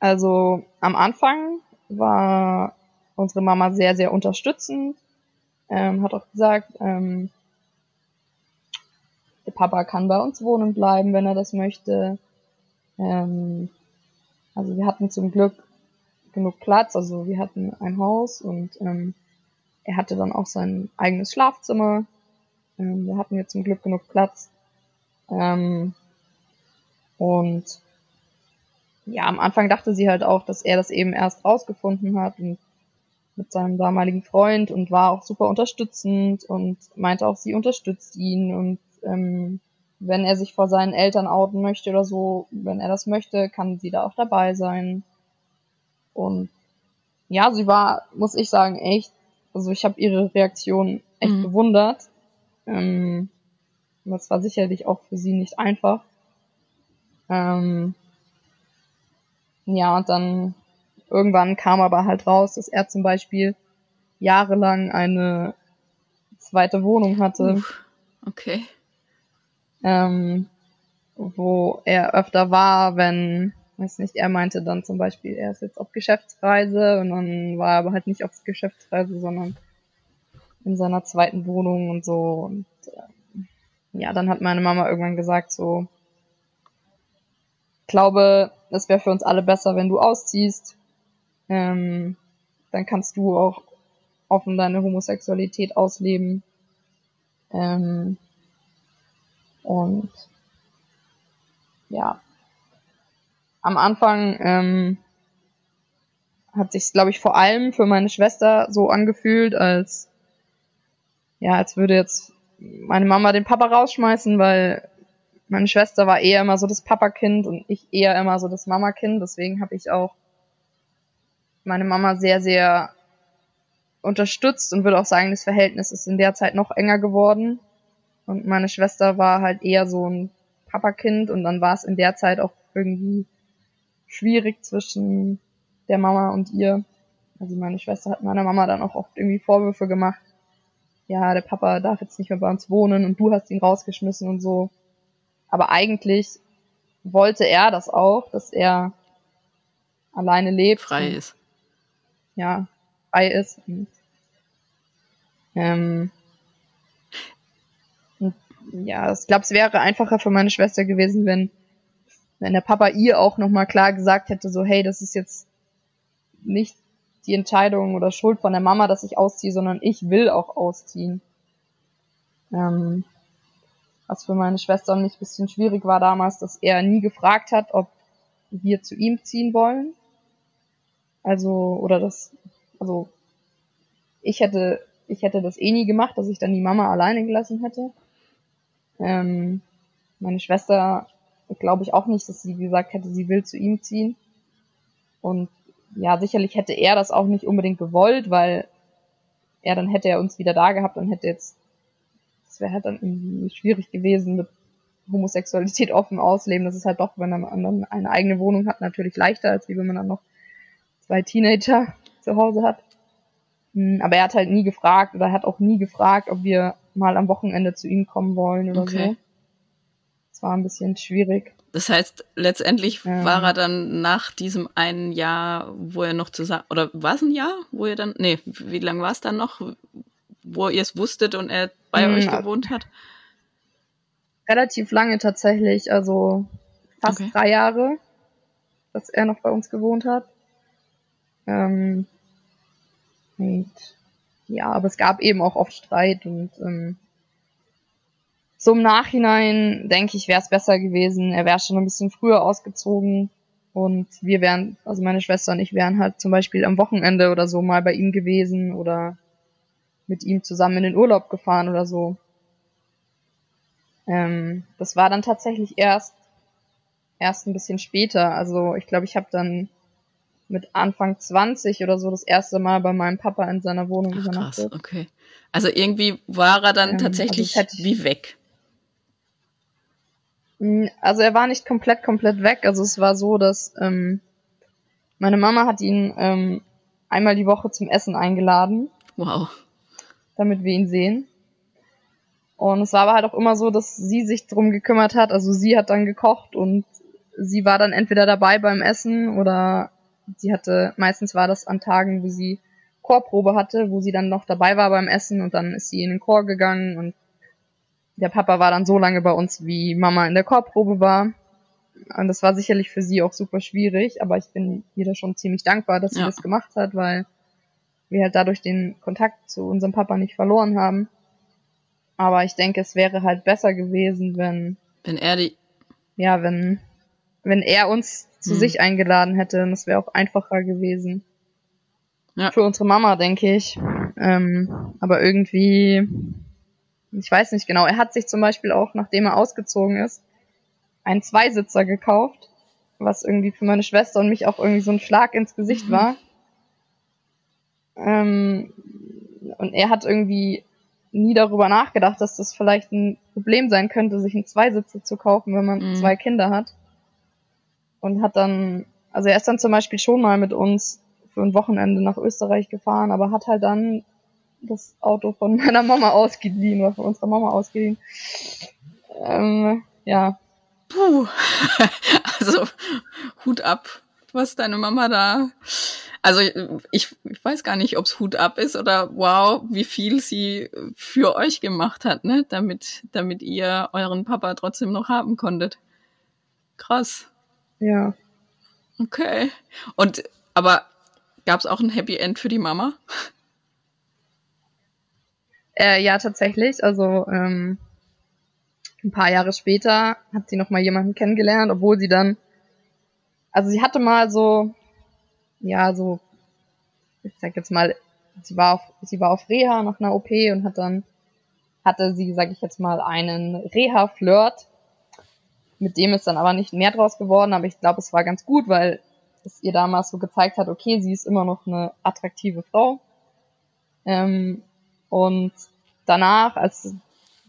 Also 0.00 0.64
am 0.80 0.94
Anfang 0.94 1.60
war 1.88 2.76
unsere 3.16 3.42
Mama 3.42 3.72
sehr, 3.72 3.96
sehr 3.96 4.12
unterstützend, 4.12 4.96
ähm, 5.70 6.02
hat 6.02 6.14
auch 6.14 6.30
gesagt, 6.30 6.72
ähm, 6.80 7.30
der 9.46 9.52
Papa 9.52 9.84
kann 9.84 10.08
bei 10.08 10.18
uns 10.18 10.42
wohnen 10.42 10.74
bleiben, 10.74 11.12
wenn 11.12 11.26
er 11.26 11.34
das 11.34 11.52
möchte. 11.52 12.18
Ähm, 12.98 13.70
also 14.54 14.76
wir 14.76 14.86
hatten 14.86 15.10
zum 15.10 15.30
Glück 15.30 15.54
genug 16.32 16.60
Platz, 16.60 16.96
also 16.96 17.26
wir 17.26 17.38
hatten 17.38 17.74
ein 17.80 17.98
Haus 17.98 18.40
und 18.40 18.80
ähm, 18.80 19.14
er 19.84 19.96
hatte 19.96 20.16
dann 20.16 20.32
auch 20.32 20.46
sein 20.46 20.90
eigenes 20.96 21.32
Schlafzimmer. 21.32 22.04
Ähm, 22.78 23.06
da 23.06 23.16
hatten 23.16 23.36
wir 23.36 23.48
zum 23.48 23.64
Glück 23.64 23.82
genug 23.82 24.06
Platz. 24.08 24.50
Ähm, 25.30 25.94
und 27.16 27.80
ja, 29.06 29.26
am 29.26 29.40
Anfang 29.40 29.68
dachte 29.68 29.94
sie 29.94 30.08
halt 30.08 30.22
auch, 30.22 30.44
dass 30.44 30.62
er 30.62 30.76
das 30.76 30.90
eben 30.90 31.12
erst 31.12 31.44
rausgefunden 31.44 32.20
hat 32.20 32.38
und 32.38 32.58
mit 33.38 33.52
seinem 33.52 33.78
damaligen 33.78 34.22
Freund 34.22 34.70
und 34.70 34.90
war 34.90 35.12
auch 35.12 35.22
super 35.22 35.48
unterstützend 35.48 36.44
und 36.44 36.76
meinte 36.96 37.26
auch, 37.26 37.36
sie 37.36 37.54
unterstützt 37.54 38.16
ihn 38.16 38.54
und 38.54 38.78
ähm, 39.04 39.60
wenn 40.00 40.24
er 40.24 40.36
sich 40.36 40.54
vor 40.54 40.68
seinen 40.68 40.92
Eltern 40.92 41.26
outen 41.26 41.62
möchte 41.62 41.90
oder 41.90 42.04
so, 42.04 42.46
wenn 42.50 42.80
er 42.80 42.88
das 42.88 43.06
möchte, 43.06 43.48
kann 43.48 43.78
sie 43.78 43.90
da 43.90 44.04
auch 44.04 44.14
dabei 44.14 44.54
sein. 44.54 45.02
Und 46.14 46.50
ja, 47.28 47.52
sie 47.52 47.66
war, 47.66 48.02
muss 48.14 48.34
ich 48.34 48.50
sagen, 48.50 48.76
echt, 48.76 49.12
also 49.54 49.70
ich 49.70 49.84
habe 49.84 50.00
ihre 50.00 50.32
Reaktion 50.34 51.00
echt 51.20 51.32
mhm. 51.32 51.42
bewundert. 51.42 52.08
Ähm, 52.66 53.28
das 54.04 54.30
war 54.30 54.40
sicherlich 54.40 54.86
auch 54.86 55.00
für 55.08 55.18
sie 55.18 55.32
nicht 55.32 55.58
einfach. 55.58 56.02
Ähm, 57.28 57.94
ja, 59.66 59.96
und 59.96 60.08
dann 60.08 60.54
irgendwann 61.10 61.56
kam 61.56 61.80
aber 61.80 62.04
halt 62.04 62.26
raus, 62.26 62.54
dass 62.54 62.68
er 62.68 62.88
zum 62.88 63.02
Beispiel 63.02 63.54
jahrelang 64.20 64.90
eine 64.90 65.54
zweite 66.38 66.82
Wohnung 66.82 67.18
hatte. 67.18 67.54
Uff, 67.54 67.84
okay. 68.26 68.64
Ähm, 69.82 70.48
wo 71.16 71.82
er 71.84 72.14
öfter 72.14 72.50
war, 72.50 72.96
wenn, 72.96 73.52
weiß 73.76 73.98
nicht, 73.98 74.16
er 74.16 74.28
meinte 74.28 74.62
dann 74.62 74.84
zum 74.84 74.98
Beispiel, 74.98 75.34
er 75.34 75.50
ist 75.50 75.62
jetzt 75.62 75.78
auf 75.78 75.92
Geschäftsreise 75.92 77.00
und 77.00 77.10
dann 77.10 77.58
war 77.58 77.72
er 77.72 77.78
aber 77.78 77.92
halt 77.92 78.06
nicht 78.06 78.24
auf 78.24 78.30
Geschäftsreise, 78.44 79.18
sondern 79.20 79.56
in 80.64 80.76
seiner 80.76 81.04
zweiten 81.04 81.46
Wohnung 81.46 81.90
und 81.90 82.04
so. 82.04 82.46
Und 82.46 82.66
äh, 82.86 83.40
ja, 83.92 84.12
dann 84.12 84.28
hat 84.28 84.40
meine 84.40 84.60
Mama 84.60 84.88
irgendwann 84.88 85.16
gesagt, 85.16 85.52
so, 85.52 85.86
glaube, 87.88 88.52
es 88.70 88.88
wäre 88.88 89.00
für 89.00 89.10
uns 89.10 89.24
alle 89.24 89.42
besser, 89.42 89.74
wenn 89.74 89.88
du 89.88 89.98
ausziehst. 89.98 90.76
Ähm, 91.48 92.16
dann 92.72 92.86
kannst 92.86 93.16
du 93.16 93.36
auch 93.36 93.62
offen 94.28 94.56
deine 94.56 94.82
Homosexualität 94.82 95.76
ausleben. 95.76 96.42
Ähm, 97.52 98.18
und 99.62 100.10
ja, 101.88 102.20
am 103.62 103.76
Anfang 103.76 104.36
ähm, 104.40 104.98
hat 106.52 106.72
sich, 106.72 106.92
glaube 106.92 107.10
ich, 107.10 107.20
vor 107.20 107.36
allem 107.36 107.72
für 107.72 107.86
meine 107.86 108.08
Schwester 108.08 108.66
so 108.70 108.88
angefühlt, 108.88 109.54
als 109.54 110.08
ja, 111.40 111.52
als 111.52 111.76
würde 111.76 111.94
jetzt 111.94 112.32
meine 112.58 113.06
Mama 113.06 113.32
den 113.32 113.44
Papa 113.44 113.66
rausschmeißen, 113.66 114.38
weil 114.38 114.88
meine 115.48 115.68
Schwester 115.68 116.06
war 116.06 116.20
eher 116.20 116.40
immer 116.42 116.58
so 116.58 116.66
das 116.66 116.82
Papakind 116.82 117.46
und 117.46 117.64
ich 117.68 117.86
eher 117.92 118.18
immer 118.20 118.38
so 118.38 118.48
das 118.48 118.66
Mamakind. 118.66 119.22
Deswegen 119.22 119.60
habe 119.60 119.74
ich 119.74 119.90
auch 119.90 120.14
meine 121.68 121.84
Mama 121.84 122.16
sehr, 122.16 122.40
sehr 122.40 122.90
unterstützt 124.02 124.72
und 124.72 124.84
würde 124.84 124.98
auch 124.98 125.04
sagen, 125.04 125.30
das 125.30 125.44
Verhältnis 125.44 125.92
ist 125.92 126.08
in 126.08 126.18
der 126.18 126.34
Zeit 126.34 126.54
noch 126.54 126.70
enger 126.72 126.98
geworden. 126.98 127.60
Und 128.26 128.46
meine 128.46 128.68
Schwester 128.68 129.18
war 129.18 129.40
halt 129.40 129.62
eher 129.62 129.86
so 129.86 130.08
ein 130.08 130.30
Papakind 130.66 131.30
und 131.30 131.44
dann 131.44 131.60
war 131.60 131.74
es 131.74 131.84
in 131.84 131.96
der 131.96 132.16
Zeit 132.16 132.40
auch 132.40 132.52
irgendwie 132.74 133.26
schwierig 134.06 134.64
zwischen 134.64 135.38
der 135.88 135.98
Mama 135.98 136.30
und 136.30 136.50
ihr. 136.52 136.84
Also 137.40 137.54
meine 137.54 137.78
Schwester 137.78 138.10
hat 138.10 138.22
meiner 138.22 138.42
Mama 138.42 138.66
dann 138.66 138.82
auch 138.82 138.94
oft 138.94 139.10
irgendwie 139.14 139.38
Vorwürfe 139.38 139.86
gemacht. 139.86 140.20
Ja, 141.06 141.32
der 141.32 141.40
Papa 141.40 141.80
darf 141.80 142.00
jetzt 142.00 142.18
nicht 142.18 142.30
mehr 142.30 142.38
bei 142.38 142.50
uns 142.50 142.68
wohnen 142.68 143.04
und 143.04 143.18
du 143.18 143.32
hast 143.32 143.50
ihn 143.50 143.60
rausgeschmissen 143.60 144.28
und 144.28 144.40
so. 144.40 144.70
Aber 145.48 145.70
eigentlich 145.70 146.38
wollte 147.04 147.44
er 147.44 147.70
das 147.70 147.88
auch, 147.88 148.30
dass 148.30 148.52
er 148.52 148.92
alleine 150.12 150.50
lebt. 150.50 150.82
Frei 150.82 151.08
ist. 151.08 151.37
Ja, 152.38 152.68
frei 153.10 153.32
ist. 153.32 153.58
Und, 153.66 153.88
ähm, 155.56 156.12
und, 158.20 158.34
ja, 158.70 159.12
ich 159.12 159.26
glaube, 159.26 159.42
es 159.42 159.50
wäre 159.50 159.80
einfacher 159.80 160.20
für 160.20 160.30
meine 160.30 160.50
Schwester 160.50 160.84
gewesen, 160.84 161.26
wenn, 161.26 161.50
wenn 162.38 162.52
der 162.52 162.60
Papa 162.60 162.90
ihr 162.90 163.18
auch 163.18 163.38
nochmal 163.38 163.66
klar 163.66 163.92
gesagt 163.92 164.28
hätte, 164.28 164.50
so, 164.50 164.62
hey, 164.62 164.84
das 164.84 165.02
ist 165.02 165.16
jetzt 165.16 165.48
nicht 166.44 166.76
die 167.26 167.34
Entscheidung 167.34 167.96
oder 167.96 168.12
Schuld 168.12 168.38
von 168.38 168.52
der 168.52 168.60
Mama, 168.62 168.86
dass 168.86 169.02
ich 169.02 169.18
ausziehe, 169.18 169.52
sondern 169.52 169.80
ich 169.82 170.08
will 170.08 170.30
auch 170.30 170.56
ausziehen. 170.56 171.20
Ähm, 172.52 173.02
was 174.06 174.26
für 174.26 174.34
meine 174.36 174.58
Schwester 174.58 174.92
und 174.92 175.02
mich 175.02 175.16
ein 175.16 175.18
bisschen 175.18 175.48
schwierig 175.48 175.84
war 175.84 175.98
damals, 175.98 176.38
dass 176.38 176.56
er 176.62 176.82
nie 176.84 177.00
gefragt 177.00 177.50
hat, 177.50 177.74
ob 177.74 177.88
wir 178.52 178.80
zu 178.80 178.94
ihm 178.94 179.24
ziehen 179.24 179.52
wollen. 179.52 179.94
Also, 181.28 181.78
oder 181.82 182.00
das, 182.00 182.32
also, 182.78 183.10
ich 184.22 184.40
hätte, 184.40 184.80
ich 185.08 185.22
hätte 185.22 185.42
das 185.42 185.60
eh 185.60 185.72
nie 185.72 185.84
gemacht, 185.84 186.16
dass 186.16 186.28
ich 186.28 186.38
dann 186.38 186.54
die 186.54 186.62
Mama 186.62 186.90
alleine 186.90 187.26
gelassen 187.26 187.62
hätte. 187.62 187.90
Ähm, 188.98 189.60
meine 190.20 190.40
Schwester, 190.40 191.06
glaube 191.58 191.82
ich 191.82 191.92
auch 191.92 192.06
nicht, 192.06 192.26
dass 192.30 192.40
sie 192.40 192.54
gesagt 192.54 192.94
hätte, 192.94 193.08
sie 193.08 193.28
will 193.28 193.44
zu 193.44 193.58
ihm 193.58 193.82
ziehen. 193.82 194.16
Und 195.20 195.50
ja, 195.96 196.18
sicherlich 196.18 196.54
hätte 196.54 196.72
er 196.72 196.94
das 196.94 197.10
auch 197.10 197.26
nicht 197.26 197.44
unbedingt 197.44 197.78
gewollt, 197.78 198.30
weil 198.30 198.66
er 199.60 199.74
dann 199.74 199.88
hätte 199.88 200.08
er 200.08 200.20
uns 200.20 200.38
wieder 200.38 200.54
da 200.54 200.72
gehabt 200.72 200.96
und 200.96 201.10
hätte 201.10 201.26
jetzt 201.26 201.56
das 202.46 202.58
wäre 202.60 202.72
halt 202.72 202.86
dann 202.86 202.94
irgendwie 203.02 203.54
schwierig 203.54 203.90
gewesen 203.90 204.36
mit 204.36 204.48
Homosexualität 205.12 205.92
offen 205.92 206.18
ausleben. 206.18 206.64
Das 206.64 206.74
ist 206.74 206.86
halt 206.86 207.00
doch, 207.00 207.12
wenn 207.16 207.28
man 207.28 207.42
dann 207.62 207.84
eine 207.84 208.08
eigene 208.08 208.38
Wohnung 208.38 208.66
hat, 208.66 208.80
natürlich 208.80 209.14
leichter, 209.14 209.50
als 209.50 209.68
wie 209.68 209.76
wenn 209.76 209.86
man 209.86 209.96
dann 209.96 210.06
noch 210.06 210.22
zwei 211.08 211.22
Teenager 211.22 211.94
zu 212.20 212.36
Hause 212.36 212.62
hat. 212.62 212.78
Hm, 213.74 214.00
aber 214.02 214.16
er 214.16 214.24
hat 214.24 214.34
halt 214.34 214.50
nie 214.50 214.62
gefragt 214.62 215.16
oder 215.16 215.32
hat 215.32 215.44
auch 215.44 215.58
nie 215.58 215.78
gefragt, 215.78 216.28
ob 216.30 216.44
wir 216.44 216.74
mal 216.94 217.16
am 217.16 217.26
Wochenende 217.26 217.74
zu 217.74 217.88
ihm 217.88 218.06
kommen 218.06 218.36
wollen 218.36 218.70
oder 218.70 218.82
okay. 218.82 219.08
so. 219.08 219.16
Das 220.30 220.42
war 220.42 220.56
ein 220.56 220.62
bisschen 220.62 220.96
schwierig. 220.96 221.52
Das 221.72 221.88
heißt, 221.88 222.24
letztendlich 222.34 223.04
ja. 223.04 223.24
war 223.24 223.42
er 223.42 223.52
dann 223.52 224.00
nach 224.00 224.30
diesem 224.30 224.68
einen 224.74 225.12
Jahr, 225.12 225.74
wo 225.76 226.02
er 226.02 226.14
noch 226.14 226.30
zusammen, 226.30 226.64
oder 226.70 226.90
war 226.92 227.16
es 227.16 227.22
ein 227.22 227.32
Jahr, 227.32 227.54
wo 227.72 227.86
er 227.86 227.96
dann, 227.96 228.14
nee, 228.18 228.38
wie 228.44 228.78
lange 228.78 229.02
war 229.02 229.10
es 229.10 229.20
dann 229.20 229.36
noch, 229.36 229.60
wo 230.42 230.68
ihr 230.68 230.80
es 230.80 230.96
wusstet 230.96 231.34
und 231.34 231.50
er 231.50 231.70
bei 231.90 232.04
hm, 232.04 232.14
euch 232.14 232.30
gewohnt 232.30 232.70
hat? 232.70 232.86
Relativ 234.48 234.92
lange 234.92 235.18
tatsächlich, 235.18 235.92
also 235.92 236.46
fast 237.00 237.20
okay. 237.20 237.30
drei 237.32 237.50
Jahre, 237.50 237.98
dass 238.92 239.10
er 239.10 239.26
noch 239.26 239.40
bei 239.40 239.50
uns 239.50 239.68
gewohnt 239.68 240.06
hat. 240.06 240.26
Ähm, 241.48 242.06
und, 243.38 243.70
ja, 244.48 244.70
aber 244.70 244.86
es 244.86 244.98
gab 244.98 245.20
eben 245.20 245.40
auch 245.40 245.56
oft 245.56 245.72
Streit 245.72 246.26
und 246.26 246.50
ähm, 246.60 246.96
so 248.58 248.72
im 248.72 248.82
Nachhinein 248.82 249.88
denke 249.88 250.16
ich, 250.16 250.28
wäre 250.28 250.40
es 250.40 250.50
besser 250.50 250.78
gewesen. 250.78 251.32
Er 251.32 251.44
wäre 251.44 251.60
schon 251.60 251.78
ein 251.78 251.84
bisschen 251.84 252.10
früher 252.10 252.42
ausgezogen 252.42 253.30
und 253.72 254.08
wir 254.20 254.40
wären, 254.40 254.76
also 254.84 255.02
meine 255.02 255.20
Schwester 255.20 255.52
und 255.52 255.60
ich 255.60 255.72
wären 255.72 255.98
halt 255.98 256.20
zum 256.20 256.32
Beispiel 256.32 256.64
am 256.64 256.76
Wochenende 256.76 257.30
oder 257.30 257.48
so 257.48 257.62
mal 257.62 257.82
bei 257.82 257.92
ihm 257.92 258.12
gewesen 258.12 258.74
oder 258.74 259.16
mit 260.06 260.24
ihm 260.24 260.42
zusammen 260.42 260.78
in 260.78 260.82
den 260.82 260.96
Urlaub 260.96 261.30
gefahren 261.30 261.68
oder 261.68 261.86
so. 261.86 262.16
Ähm, 264.06 264.64
das 264.78 264.96
war 264.96 265.08
dann 265.08 265.22
tatsächlich 265.22 265.74
erst 265.78 266.14
erst 267.18 267.46
ein 267.46 267.52
bisschen 267.52 267.78
später. 267.78 268.34
Also 268.34 268.74
ich 268.74 268.86
glaube, 268.86 269.04
ich 269.04 269.16
habe 269.16 269.26
dann 269.30 269.68
mit 270.48 270.68
Anfang 270.74 271.18
20 271.18 271.82
oder 271.82 271.98
so 271.98 272.10
das 272.10 272.22
erste 272.22 272.58
Mal 272.58 272.80
bei 272.80 272.92
meinem 272.92 273.18
Papa 273.18 273.48
in 273.50 273.60
seiner 273.60 273.88
Wohnung 273.88 274.14
Ach, 274.14 274.24
übernachtet. 274.24 274.70
Krass, 274.70 274.80
okay. 274.80 275.08
Also 275.52 275.68
irgendwie 275.68 276.20
war 276.26 276.62
er 276.64 276.72
dann 276.72 276.90
ähm, 276.90 276.98
tatsächlich 276.98 277.56
also 277.56 277.84
wie 277.84 278.02
weg. 278.04 278.36
Hm, 280.58 280.90
also 281.00 281.22
er 281.22 281.34
war 281.34 281.46
nicht 281.46 281.66
komplett, 281.66 282.02
komplett 282.02 282.42
weg. 282.42 282.60
Also 282.64 282.82
es 282.82 282.98
war 282.98 283.14
so, 283.14 283.38
dass 283.38 283.74
ähm, 283.80 284.20
meine 285.18 285.36
Mama 285.36 285.66
hat 285.66 285.80
ihn 285.80 286.14
ähm, 286.16 286.62
einmal 287.08 287.36
die 287.36 287.46
Woche 287.46 287.70
zum 287.70 287.88
Essen 287.88 288.16
eingeladen. 288.16 288.90
Wow 289.16 289.50
damit 290.38 290.62
wir 290.62 290.72
ihn 290.72 290.88
sehen. 290.88 291.26
Und 292.56 292.80
es 292.80 292.92
war 292.92 293.02
aber 293.02 293.12
halt 293.12 293.24
auch 293.24 293.34
immer 293.34 293.56
so, 293.56 293.70
dass 293.70 293.96
sie 293.96 294.24
sich 294.24 294.46
drum 294.46 294.70
gekümmert 294.70 295.14
hat. 295.14 295.30
Also 295.30 295.52
sie 295.52 295.76
hat 295.76 295.90
dann 295.90 296.06
gekocht 296.06 296.56
und 296.56 296.84
sie 297.36 297.64
war 297.64 297.78
dann 297.78 297.92
entweder 297.92 298.24
dabei 298.24 298.58
beim 298.58 298.80
Essen 298.80 299.36
oder 299.38 299.90
sie 300.36 300.52
hatte, 300.52 300.94
meistens 300.96 301.34
war 301.34 301.48
das 301.48 301.66
an 301.66 301.80
Tagen, 301.80 302.22
wo 302.22 302.28
sie 302.28 302.58
Chorprobe 303.02 303.54
hatte, 303.54 303.90
wo 303.90 304.00
sie 304.00 304.12
dann 304.12 304.28
noch 304.28 304.44
dabei 304.44 304.76
war 304.76 304.90
beim 304.90 305.08
Essen 305.08 305.40
und 305.40 305.54
dann 305.54 305.74
ist 305.74 305.88
sie 305.88 306.02
in 306.02 306.10
den 306.10 306.20
Chor 306.20 306.44
gegangen 306.44 306.98
und 306.98 307.14
der 308.16 308.28
Papa 308.28 308.58
war 308.58 308.70
dann 308.70 308.84
so 308.84 308.98
lange 308.98 309.22
bei 309.22 309.30
uns, 309.30 309.64
wie 309.64 309.94
Mama 309.94 310.26
in 310.26 310.34
der 310.34 310.44
Chorprobe 310.44 310.98
war. 311.00 311.32
Und 312.16 312.28
das 312.28 312.42
war 312.42 312.54
sicherlich 312.54 312.90
für 312.90 313.02
sie 313.02 313.22
auch 313.22 313.32
super 313.32 313.60
schwierig, 313.60 314.22
aber 314.22 314.36
ich 314.36 314.46
bin 314.52 314.84
ihr 314.96 315.04
da 315.04 315.14
schon 315.14 315.36
ziemlich 315.36 315.62
dankbar, 315.62 316.00
dass 316.00 316.12
sie 316.12 316.20
ja. 316.20 316.26
das 316.26 316.36
gemacht 316.36 316.74
hat, 316.76 316.94
weil 316.94 317.26
wir 318.08 318.24
halt 318.24 318.34
dadurch 318.34 318.60
den 318.60 318.96
Kontakt 319.00 319.50
zu 319.50 319.68
unserem 319.68 319.92
Papa 319.92 320.16
nicht 320.16 320.34
verloren 320.34 320.78
haben. 320.78 321.08
Aber 322.16 322.44
ich 322.44 322.54
denke, 322.54 322.80
es 322.80 322.94
wäre 322.94 323.22
halt 323.22 323.44
besser 323.44 323.74
gewesen, 323.74 324.36
wenn. 324.36 324.76
Wenn 325.04 325.16
er 325.16 325.36
die. 325.36 325.56
Ja, 326.16 326.42
wenn, 326.42 326.80
wenn 327.44 327.62
er 327.62 327.88
uns 327.88 328.27
zu 328.40 328.52
hm. 328.52 328.58
sich 328.58 328.80
eingeladen 328.80 329.34
hätte, 329.34 329.62
und 329.62 329.72
es 329.72 329.86
wäre 329.86 329.98
auch 329.98 330.14
einfacher 330.14 330.62
gewesen. 330.62 331.22
Ja. 332.34 332.52
Für 332.52 332.62
unsere 332.62 332.86
Mama, 332.86 333.16
denke 333.16 333.54
ich. 333.54 333.78
Ähm, 334.16 334.94
aber 335.00 335.22
irgendwie, 335.22 336.08
ich 337.12 337.30
weiß 337.30 337.52
nicht 337.52 337.66
genau, 337.66 337.86
er 337.86 337.96
hat 337.96 338.12
sich 338.12 338.28
zum 338.28 338.40
Beispiel 338.40 338.70
auch, 338.70 338.94
nachdem 338.94 339.26
er 339.26 339.36
ausgezogen 339.36 339.96
ist, 339.96 340.22
einen 341.04 341.22
Zweisitzer 341.22 341.84
gekauft, 341.84 342.48
was 342.98 343.24
irgendwie 343.24 343.50
für 343.50 343.64
meine 343.64 343.82
Schwester 343.82 344.20
und 344.20 344.28
mich 344.28 344.46
auch 344.46 344.58
irgendwie 344.58 344.80
so 344.80 344.90
ein 344.90 345.00
Schlag 345.00 345.34
ins 345.34 345.56
Gesicht 345.56 345.88
mhm. 345.88 345.92
war. 345.92 346.16
Ähm, 347.96 348.72
und 349.58 349.74
er 349.74 349.88
hat 349.88 350.04
irgendwie 350.04 350.62
nie 351.10 351.34
darüber 351.34 351.68
nachgedacht, 351.68 352.20
dass 352.20 352.36
das 352.36 352.54
vielleicht 352.54 352.92
ein 352.92 353.18
Problem 353.32 353.70
sein 353.70 353.88
könnte, 353.88 354.20
sich 354.20 354.34
einen 354.34 354.46
Zweisitzer 354.46 355.02
zu 355.02 355.16
kaufen, 355.16 355.54
wenn 355.54 355.64
man 355.64 355.78
mhm. 355.80 355.96
zwei 355.96 356.16
Kinder 356.16 356.50
hat. 356.50 356.74
Und 358.00 358.22
hat 358.22 358.36
dann, 358.36 358.86
also 359.12 359.28
er 359.28 359.36
ist 359.36 359.48
dann 359.48 359.58
zum 359.58 359.72
Beispiel 359.72 359.98
schon 359.98 360.20
mal 360.20 360.38
mit 360.38 360.52
uns 360.52 361.00
für 361.34 361.42
ein 361.42 361.54
Wochenende 361.54 362.02
nach 362.02 362.16
Österreich 362.16 362.68
gefahren, 362.68 363.10
aber 363.10 363.30
hat 363.30 363.46
halt 363.46 363.62
dann 363.62 364.04
das 364.60 364.96
Auto 365.00 365.32
von 365.32 365.56
meiner 365.64 365.82
Mama 365.82 366.10
ausgeliehen 366.10 366.80
oder 366.80 366.94
von 366.94 367.06
unserer 367.06 367.26
Mama 367.26 367.50
ausgeliehen. 367.50 367.98
Ähm, 369.24 369.82
ja. 370.04 370.38
Puh. 370.88 371.26
Also 372.40 372.66
Hut 373.44 373.62
ab, 373.62 373.88
was 374.32 374.54
deine 374.54 374.78
Mama 374.78 375.08
da 375.08 375.50
also 376.22 376.40
ich, 376.90 377.16
ich 377.24 377.44
weiß 377.44 377.64
gar 377.64 377.76
nicht, 377.76 377.96
ob 377.96 378.06
es 378.06 378.18
Hut 378.18 378.36
ab 378.36 378.58
ist 378.58 378.76
oder 378.76 379.16
wow, 379.16 379.62
wie 379.70 379.84
viel 379.84 380.20
sie 380.20 380.70
für 380.96 381.36
euch 381.36 381.60
gemacht 381.60 382.04
hat, 382.04 382.24
ne? 382.24 382.44
Damit, 382.48 383.04
damit 383.12 383.42
ihr 383.42 383.90
euren 383.92 384.24
Papa 384.24 384.54
trotzdem 384.54 384.92
noch 384.92 385.08
haben 385.08 385.36
konntet. 385.36 385.78
Krass. 386.76 387.26
Ja. 387.80 388.14
Okay. 388.98 389.50
Und 389.96 390.24
aber 390.54 390.82
gab 391.46 391.60
es 391.60 391.66
auch 391.66 391.80
ein 391.80 391.90
Happy 391.90 392.16
End 392.16 392.38
für 392.38 392.48
die 392.48 392.58
Mama? 392.58 392.94
Äh, 395.74 396.02
ja, 396.02 396.18
tatsächlich. 396.18 396.82
Also 396.82 397.26
ähm, 397.28 397.78
ein 399.04 399.12
paar 399.12 399.30
Jahre 399.30 399.52
später 399.52 400.16
hat 400.34 400.48
sie 400.48 400.56
noch 400.56 400.70
mal 400.70 400.82
jemanden 400.82 401.14
kennengelernt, 401.14 401.70
obwohl 401.70 401.98
sie 401.98 402.08
dann, 402.08 402.36
also 403.52 403.70
sie 403.70 403.80
hatte 403.80 404.00
mal 404.00 404.30
so 404.30 404.74
ja, 405.60 405.94
so, 405.94 406.20
ich 407.22 407.32
sag 407.38 407.56
jetzt 407.56 407.70
mal, 407.70 407.94
sie 408.42 408.56
war 408.56 408.74
auf, 408.74 408.80
sie 409.02 409.20
war 409.20 409.30
auf 409.30 409.48
Reha 409.48 409.82
nach 409.82 410.00
einer 410.00 410.14
OP 410.14 410.30
und 410.30 410.64
hat 410.64 410.78
dann, 410.78 411.04
hatte 411.84 412.14
sie, 412.14 412.32
sag 412.32 412.50
ich 412.50 412.60
jetzt 412.60 412.80
mal, 412.80 413.00
einen 413.00 413.56
Reha-Flirt. 413.56 414.66
Mit 415.78 415.96
dem 415.96 416.12
ist 416.12 416.26
dann 416.26 416.36
aber 416.36 416.52
nicht 416.52 416.72
mehr 416.72 416.90
draus 416.90 417.18
geworden, 417.18 417.52
aber 417.52 417.66
ich 417.66 417.78
glaube, 417.78 417.98
es 417.98 418.12
war 418.12 418.24
ganz 418.24 418.44
gut, 418.44 418.68
weil 418.68 419.00
es 419.44 419.62
ihr 419.62 419.72
damals 419.72 420.10
so 420.10 420.18
gezeigt 420.18 420.58
hat, 420.58 420.68
okay, 420.68 421.00
sie 421.00 421.12
ist 421.12 421.26
immer 421.26 421.44
noch 421.44 421.66
eine 421.66 421.92
attraktive 422.02 422.62
Frau. 422.62 423.00
Ähm, 424.04 424.62
und 425.08 425.52
danach, 426.06 426.56
als 426.56 426.94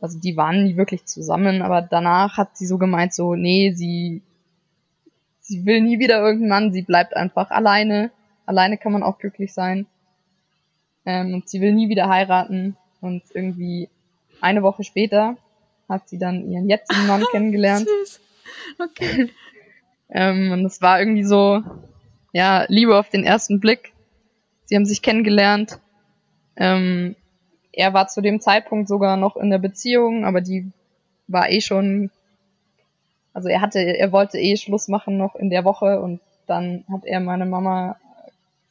also 0.01 0.19
die 0.19 0.37
waren 0.37 0.63
nie 0.63 0.77
wirklich 0.77 1.05
zusammen, 1.05 1.61
aber 1.61 1.81
danach 1.81 2.37
hat 2.37 2.57
sie 2.57 2.65
so 2.65 2.77
gemeint, 2.77 3.13
so, 3.13 3.35
nee, 3.35 3.73
sie, 3.73 4.21
sie 5.41 5.65
will 5.65 5.81
nie 5.81 5.99
wieder 5.99 6.19
irgendeinen 6.19 6.49
Mann, 6.49 6.73
sie 6.73 6.83
bleibt 6.83 7.15
einfach 7.15 7.51
alleine. 7.51 8.11
Alleine 8.45 8.77
kann 8.77 8.93
man 8.93 9.03
auch 9.03 9.19
glücklich 9.19 9.53
sein. 9.53 9.87
Ähm, 11.05 11.33
und 11.33 11.49
sie 11.49 11.61
will 11.61 11.73
nie 11.73 11.89
wieder 11.89 12.07
heiraten. 12.09 12.77
Und 13.01 13.23
irgendwie 13.33 13.89
eine 14.41 14.63
Woche 14.63 14.83
später 14.83 15.37
hat 15.89 16.07
sie 16.07 16.19
dann 16.19 16.49
ihren 16.49 16.69
jetzigen 16.69 17.07
Mann 17.07 17.23
kennengelernt. 17.31 17.87
Süß. 17.87 18.21
Okay. 18.79 19.29
ähm, 20.09 20.51
und 20.51 20.65
es 20.65 20.81
war 20.81 20.99
irgendwie 20.99 21.23
so, 21.23 21.63
ja, 22.31 22.65
Liebe 22.67 22.97
auf 22.97 23.09
den 23.09 23.23
ersten 23.23 23.59
Blick. 23.59 23.93
Sie 24.65 24.75
haben 24.75 24.85
sich 24.85 25.01
kennengelernt. 25.01 25.79
Ähm, 26.55 27.15
er 27.71 27.93
war 27.93 28.07
zu 28.07 28.21
dem 28.21 28.39
Zeitpunkt 28.39 28.87
sogar 28.87 29.17
noch 29.17 29.35
in 29.35 29.49
der 29.49 29.57
Beziehung, 29.57 30.25
aber 30.25 30.41
die 30.41 30.71
war 31.27 31.49
eh 31.49 31.61
schon, 31.61 32.11
also 33.33 33.49
er 33.49 33.61
hatte, 33.61 33.79
er 33.79 34.11
wollte 34.11 34.37
eh 34.37 34.57
Schluss 34.57 34.87
machen 34.87 35.17
noch 35.17 35.35
in 35.35 35.49
der 35.49 35.63
Woche 35.63 35.99
und 35.99 36.19
dann 36.47 36.83
hat 36.91 37.05
er 37.05 37.19
meine 37.19 37.45
Mama 37.45 37.97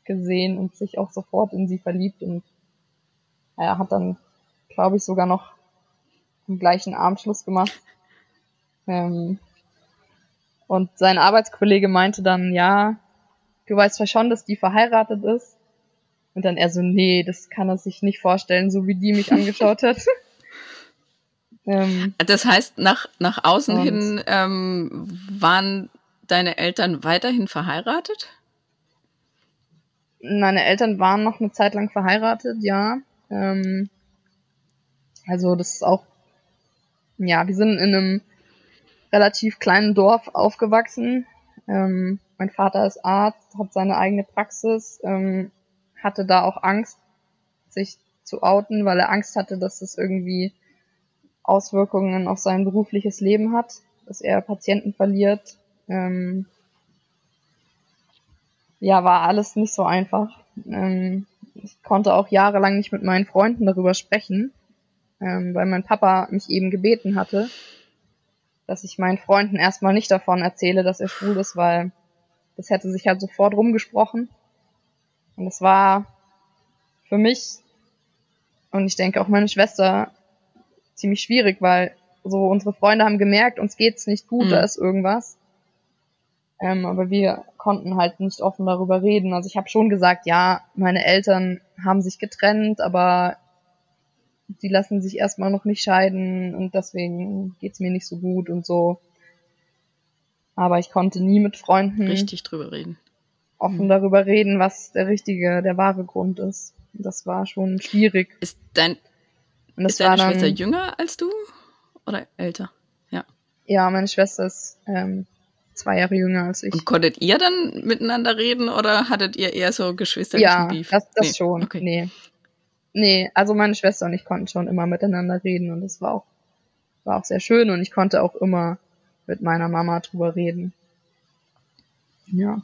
gesehen 0.04 0.58
und 0.58 0.76
sich 0.76 0.98
auch 0.98 1.10
sofort 1.10 1.52
in 1.52 1.68
sie 1.68 1.78
verliebt 1.78 2.22
und 2.22 2.42
er 3.56 3.78
hat 3.78 3.92
dann, 3.92 4.16
glaube 4.68 4.96
ich, 4.96 5.04
sogar 5.04 5.26
noch 5.26 5.57
im 6.48 6.58
gleichen 6.58 6.94
Abend 6.94 7.20
Schluss 7.20 7.44
gemacht. 7.44 7.80
Ähm, 8.86 9.38
und 10.66 10.90
sein 10.96 11.18
Arbeitskollege 11.18 11.88
meinte 11.88 12.22
dann, 12.22 12.52
ja, 12.52 12.96
du 13.66 13.76
weißt 13.76 13.96
zwar 13.96 14.06
schon, 14.06 14.30
dass 14.30 14.44
die 14.44 14.56
verheiratet 14.56 15.24
ist. 15.24 15.56
Und 16.34 16.44
dann 16.44 16.56
er 16.56 16.70
so, 16.70 16.82
nee, 16.82 17.24
das 17.24 17.50
kann 17.50 17.68
er 17.68 17.78
sich 17.78 18.02
nicht 18.02 18.20
vorstellen, 18.20 18.70
so 18.70 18.86
wie 18.86 18.94
die 18.94 19.12
mich 19.12 19.32
angeschaut 19.32 19.82
hat. 19.82 19.98
ähm, 21.66 22.14
das 22.18 22.44
heißt, 22.44 22.78
nach, 22.78 23.06
nach 23.18 23.44
außen 23.44 23.78
hin 23.80 24.22
ähm, 24.26 25.18
waren 25.30 25.90
deine 26.28 26.58
Eltern 26.58 27.02
weiterhin 27.02 27.48
verheiratet? 27.48 28.28
Meine 30.20 30.64
Eltern 30.64 30.98
waren 30.98 31.24
noch 31.24 31.40
eine 31.40 31.52
Zeit 31.52 31.74
lang 31.74 31.90
verheiratet, 31.90 32.58
ja. 32.60 32.98
Ähm, 33.30 33.88
also 35.26 35.56
das 35.56 35.74
ist 35.74 35.82
auch, 35.82 36.04
ja, 37.18 37.46
wir 37.46 37.54
sind 37.54 37.78
in 37.78 37.94
einem 37.94 38.20
relativ 39.12 39.58
kleinen 39.58 39.94
Dorf 39.94 40.28
aufgewachsen. 40.28 41.26
Ähm, 41.66 42.20
mein 42.38 42.50
Vater 42.50 42.86
ist 42.86 43.04
Arzt, 43.04 43.56
hat 43.58 43.72
seine 43.72 43.96
eigene 43.96 44.24
Praxis, 44.24 45.00
ähm, 45.02 45.50
hatte 46.02 46.24
da 46.24 46.42
auch 46.44 46.62
Angst, 46.62 46.98
sich 47.68 47.98
zu 48.22 48.42
outen, 48.42 48.84
weil 48.84 48.98
er 49.00 49.10
Angst 49.10 49.36
hatte, 49.36 49.58
dass 49.58 49.82
es 49.82 49.98
irgendwie 49.98 50.52
Auswirkungen 51.42 52.28
auf 52.28 52.38
sein 52.38 52.64
berufliches 52.64 53.20
Leben 53.20 53.56
hat, 53.56 53.74
dass 54.06 54.20
er 54.20 54.40
Patienten 54.40 54.92
verliert. 54.92 55.56
Ähm, 55.88 56.46
ja, 58.80 59.02
war 59.02 59.22
alles 59.22 59.56
nicht 59.56 59.74
so 59.74 59.82
einfach. 59.82 60.28
Ähm, 60.66 61.26
ich 61.54 61.82
konnte 61.82 62.14
auch 62.14 62.28
jahrelang 62.28 62.76
nicht 62.76 62.92
mit 62.92 63.02
meinen 63.02 63.26
Freunden 63.26 63.66
darüber 63.66 63.94
sprechen, 63.94 64.52
ähm, 65.20 65.54
weil 65.54 65.66
mein 65.66 65.84
Papa 65.84 66.28
mich 66.30 66.48
eben 66.48 66.70
gebeten 66.70 67.16
hatte, 67.16 67.48
dass 68.66 68.84
ich 68.84 68.98
meinen 68.98 69.18
Freunden 69.18 69.56
erstmal 69.56 69.94
nicht 69.94 70.10
davon 70.10 70.42
erzähle, 70.42 70.82
dass 70.82 71.00
er 71.00 71.08
schwul 71.08 71.36
ist, 71.36 71.56
weil 71.56 71.90
das 72.56 72.70
hätte 72.70 72.90
sich 72.90 73.06
halt 73.06 73.20
sofort 73.20 73.54
rumgesprochen. 73.54 74.28
Und 75.36 75.46
es 75.46 75.60
war 75.60 76.06
für 77.08 77.18
mich 77.18 77.58
und 78.70 78.86
ich 78.86 78.96
denke 78.96 79.20
auch 79.20 79.28
meine 79.28 79.48
Schwester 79.48 80.10
ziemlich 80.94 81.22
schwierig, 81.22 81.58
weil 81.60 81.94
so 82.24 82.46
unsere 82.46 82.72
Freunde 82.72 83.04
haben 83.04 83.18
gemerkt, 83.18 83.58
uns 83.58 83.76
geht's 83.76 84.06
nicht 84.06 84.28
gut, 84.28 84.46
mhm. 84.46 84.50
da 84.50 84.60
ist 84.60 84.76
irgendwas. 84.76 85.38
Ähm, 86.60 86.86
aber 86.86 87.08
wir 87.08 87.44
konnten 87.56 87.96
halt 87.96 88.20
nicht 88.20 88.40
offen 88.40 88.66
darüber 88.66 89.02
reden. 89.02 89.32
Also 89.32 89.46
ich 89.48 89.56
habe 89.56 89.68
schon 89.68 89.88
gesagt, 89.88 90.26
ja, 90.26 90.62
meine 90.74 91.04
Eltern 91.04 91.60
haben 91.82 92.02
sich 92.02 92.18
getrennt, 92.18 92.80
aber 92.80 93.36
die 94.62 94.68
lassen 94.68 95.00
sich 95.00 95.18
erstmal 95.18 95.50
noch 95.50 95.64
nicht 95.64 95.82
scheiden 95.82 96.54
und 96.54 96.74
deswegen 96.74 97.56
geht's 97.60 97.80
mir 97.80 97.90
nicht 97.90 98.06
so 98.06 98.16
gut 98.18 98.50
und 98.50 98.66
so. 98.66 99.00
Aber 100.56 100.78
ich 100.78 100.90
konnte 100.90 101.22
nie 101.22 101.38
mit 101.38 101.56
Freunden 101.56 102.02
richtig 102.02 102.42
drüber 102.42 102.72
reden. 102.72 102.98
Offen 103.58 103.84
mhm. 103.84 103.88
darüber 103.88 104.26
reden, 104.26 104.58
was 104.58 104.92
der 104.92 105.06
richtige, 105.06 105.62
der 105.62 105.76
wahre 105.76 106.04
Grund 106.04 106.38
ist. 106.40 106.74
Das 106.92 107.26
war 107.26 107.46
schon 107.46 107.80
schwierig. 107.80 108.36
Ist 108.40 108.58
dein 108.74 108.96
ist 109.76 110.00
deine 110.00 110.18
Schwester 110.18 110.46
jünger 110.46 110.98
als 110.98 111.16
du 111.16 111.30
oder 112.06 112.26
älter? 112.36 112.72
Ja. 113.10 113.24
Ja, 113.66 113.88
meine 113.90 114.08
Schwester 114.08 114.46
ist 114.46 114.78
ähm, 114.86 115.26
zwei 115.74 115.98
Jahre 115.98 116.16
jünger 116.16 116.44
als 116.44 116.62
ich. 116.62 116.72
Und 116.72 116.84
konntet 116.84 117.20
ihr 117.20 117.38
dann 117.38 117.82
miteinander 117.84 118.36
reden 118.36 118.68
oder 118.68 119.08
hattet 119.08 119.36
ihr 119.36 119.52
eher 119.52 119.72
so 119.72 119.94
geschwisterlichen 119.94 120.50
ja, 120.50 120.66
Beef? 120.66 120.90
Das, 120.90 121.08
das 121.14 121.28
nee. 121.28 121.34
schon. 121.34 121.62
Okay. 121.64 121.80
Nee. 121.80 122.08
Nee, 122.98 123.30
also 123.32 123.54
meine 123.54 123.76
Schwester 123.76 124.06
und 124.06 124.12
ich 124.12 124.24
konnten 124.24 124.48
schon 124.48 124.66
immer 124.66 124.86
miteinander 124.86 125.44
reden 125.44 125.70
und 125.70 125.82
das 125.82 126.00
war 126.00 126.14
auch, 126.14 126.24
war 127.04 127.18
auch 127.18 127.24
sehr 127.24 127.38
schön 127.38 127.70
und 127.70 127.80
ich 127.80 127.92
konnte 127.92 128.24
auch 128.24 128.34
immer 128.34 128.78
mit 129.28 129.40
meiner 129.40 129.68
Mama 129.68 130.00
drüber 130.00 130.34
reden. 130.34 130.72
Ja. 132.26 132.60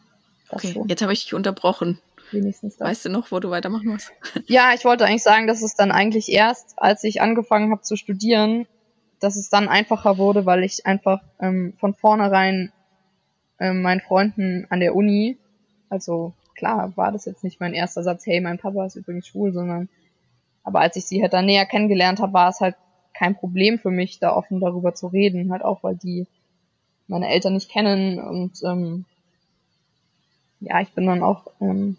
Okay, 0.48 0.72
so. 0.72 0.84
jetzt 0.88 1.02
habe 1.02 1.12
ich 1.12 1.22
dich 1.22 1.34
unterbrochen. 1.34 2.00
Wenigstens 2.32 2.76
das. 2.76 2.88
Weißt 2.88 3.04
du 3.04 3.10
noch, 3.10 3.30
wo 3.30 3.38
du 3.38 3.50
weitermachen 3.50 3.86
musst? 3.86 4.10
ja, 4.46 4.72
ich 4.74 4.84
wollte 4.84 5.06
eigentlich 5.06 5.22
sagen, 5.22 5.46
dass 5.46 5.62
es 5.62 5.76
dann 5.76 5.92
eigentlich 5.92 6.28
erst, 6.32 6.74
als 6.78 7.04
ich 7.04 7.22
angefangen 7.22 7.70
habe 7.70 7.82
zu 7.82 7.94
studieren, 7.94 8.66
dass 9.20 9.36
es 9.36 9.50
dann 9.50 9.68
einfacher 9.68 10.18
wurde, 10.18 10.46
weil 10.46 10.64
ich 10.64 10.84
einfach 10.84 11.22
ähm, 11.38 11.74
von 11.78 11.94
vornherein 11.94 12.72
ähm, 13.60 13.82
meinen 13.82 14.00
Freunden 14.00 14.66
an 14.68 14.80
der 14.80 14.96
Uni, 14.96 15.38
also 15.90 16.32
klar 16.56 16.92
war 16.96 17.12
das 17.12 17.24
jetzt 17.24 17.44
nicht 17.44 17.60
mein 17.60 17.72
erster 17.72 18.02
Satz, 18.02 18.26
hey, 18.26 18.40
mein 18.40 18.58
Papa 18.58 18.84
ist 18.84 18.96
übrigens 18.96 19.28
schwul, 19.28 19.52
sondern 19.52 19.88
aber 20.64 20.80
als 20.80 20.96
ich 20.96 21.04
sie 21.04 21.22
halt 21.22 21.32
dann 21.32 21.46
näher 21.46 21.66
kennengelernt 21.66 22.20
habe, 22.20 22.32
war 22.32 22.48
es 22.48 22.60
halt 22.60 22.74
kein 23.12 23.36
Problem 23.36 23.78
für 23.78 23.90
mich, 23.90 24.18
da 24.18 24.34
offen 24.34 24.60
darüber 24.60 24.94
zu 24.94 25.06
reden, 25.06 25.52
halt 25.52 25.62
auch, 25.62 25.82
weil 25.82 25.96
die 25.96 26.26
meine 27.06 27.28
Eltern 27.28 27.54
nicht 27.54 27.70
kennen 27.70 28.18
und 28.18 28.62
ähm, 28.64 29.04
ja, 30.60 30.80
ich 30.80 30.90
bin 30.92 31.06
dann 31.06 31.22
auch 31.22 31.46
ähm, 31.60 31.98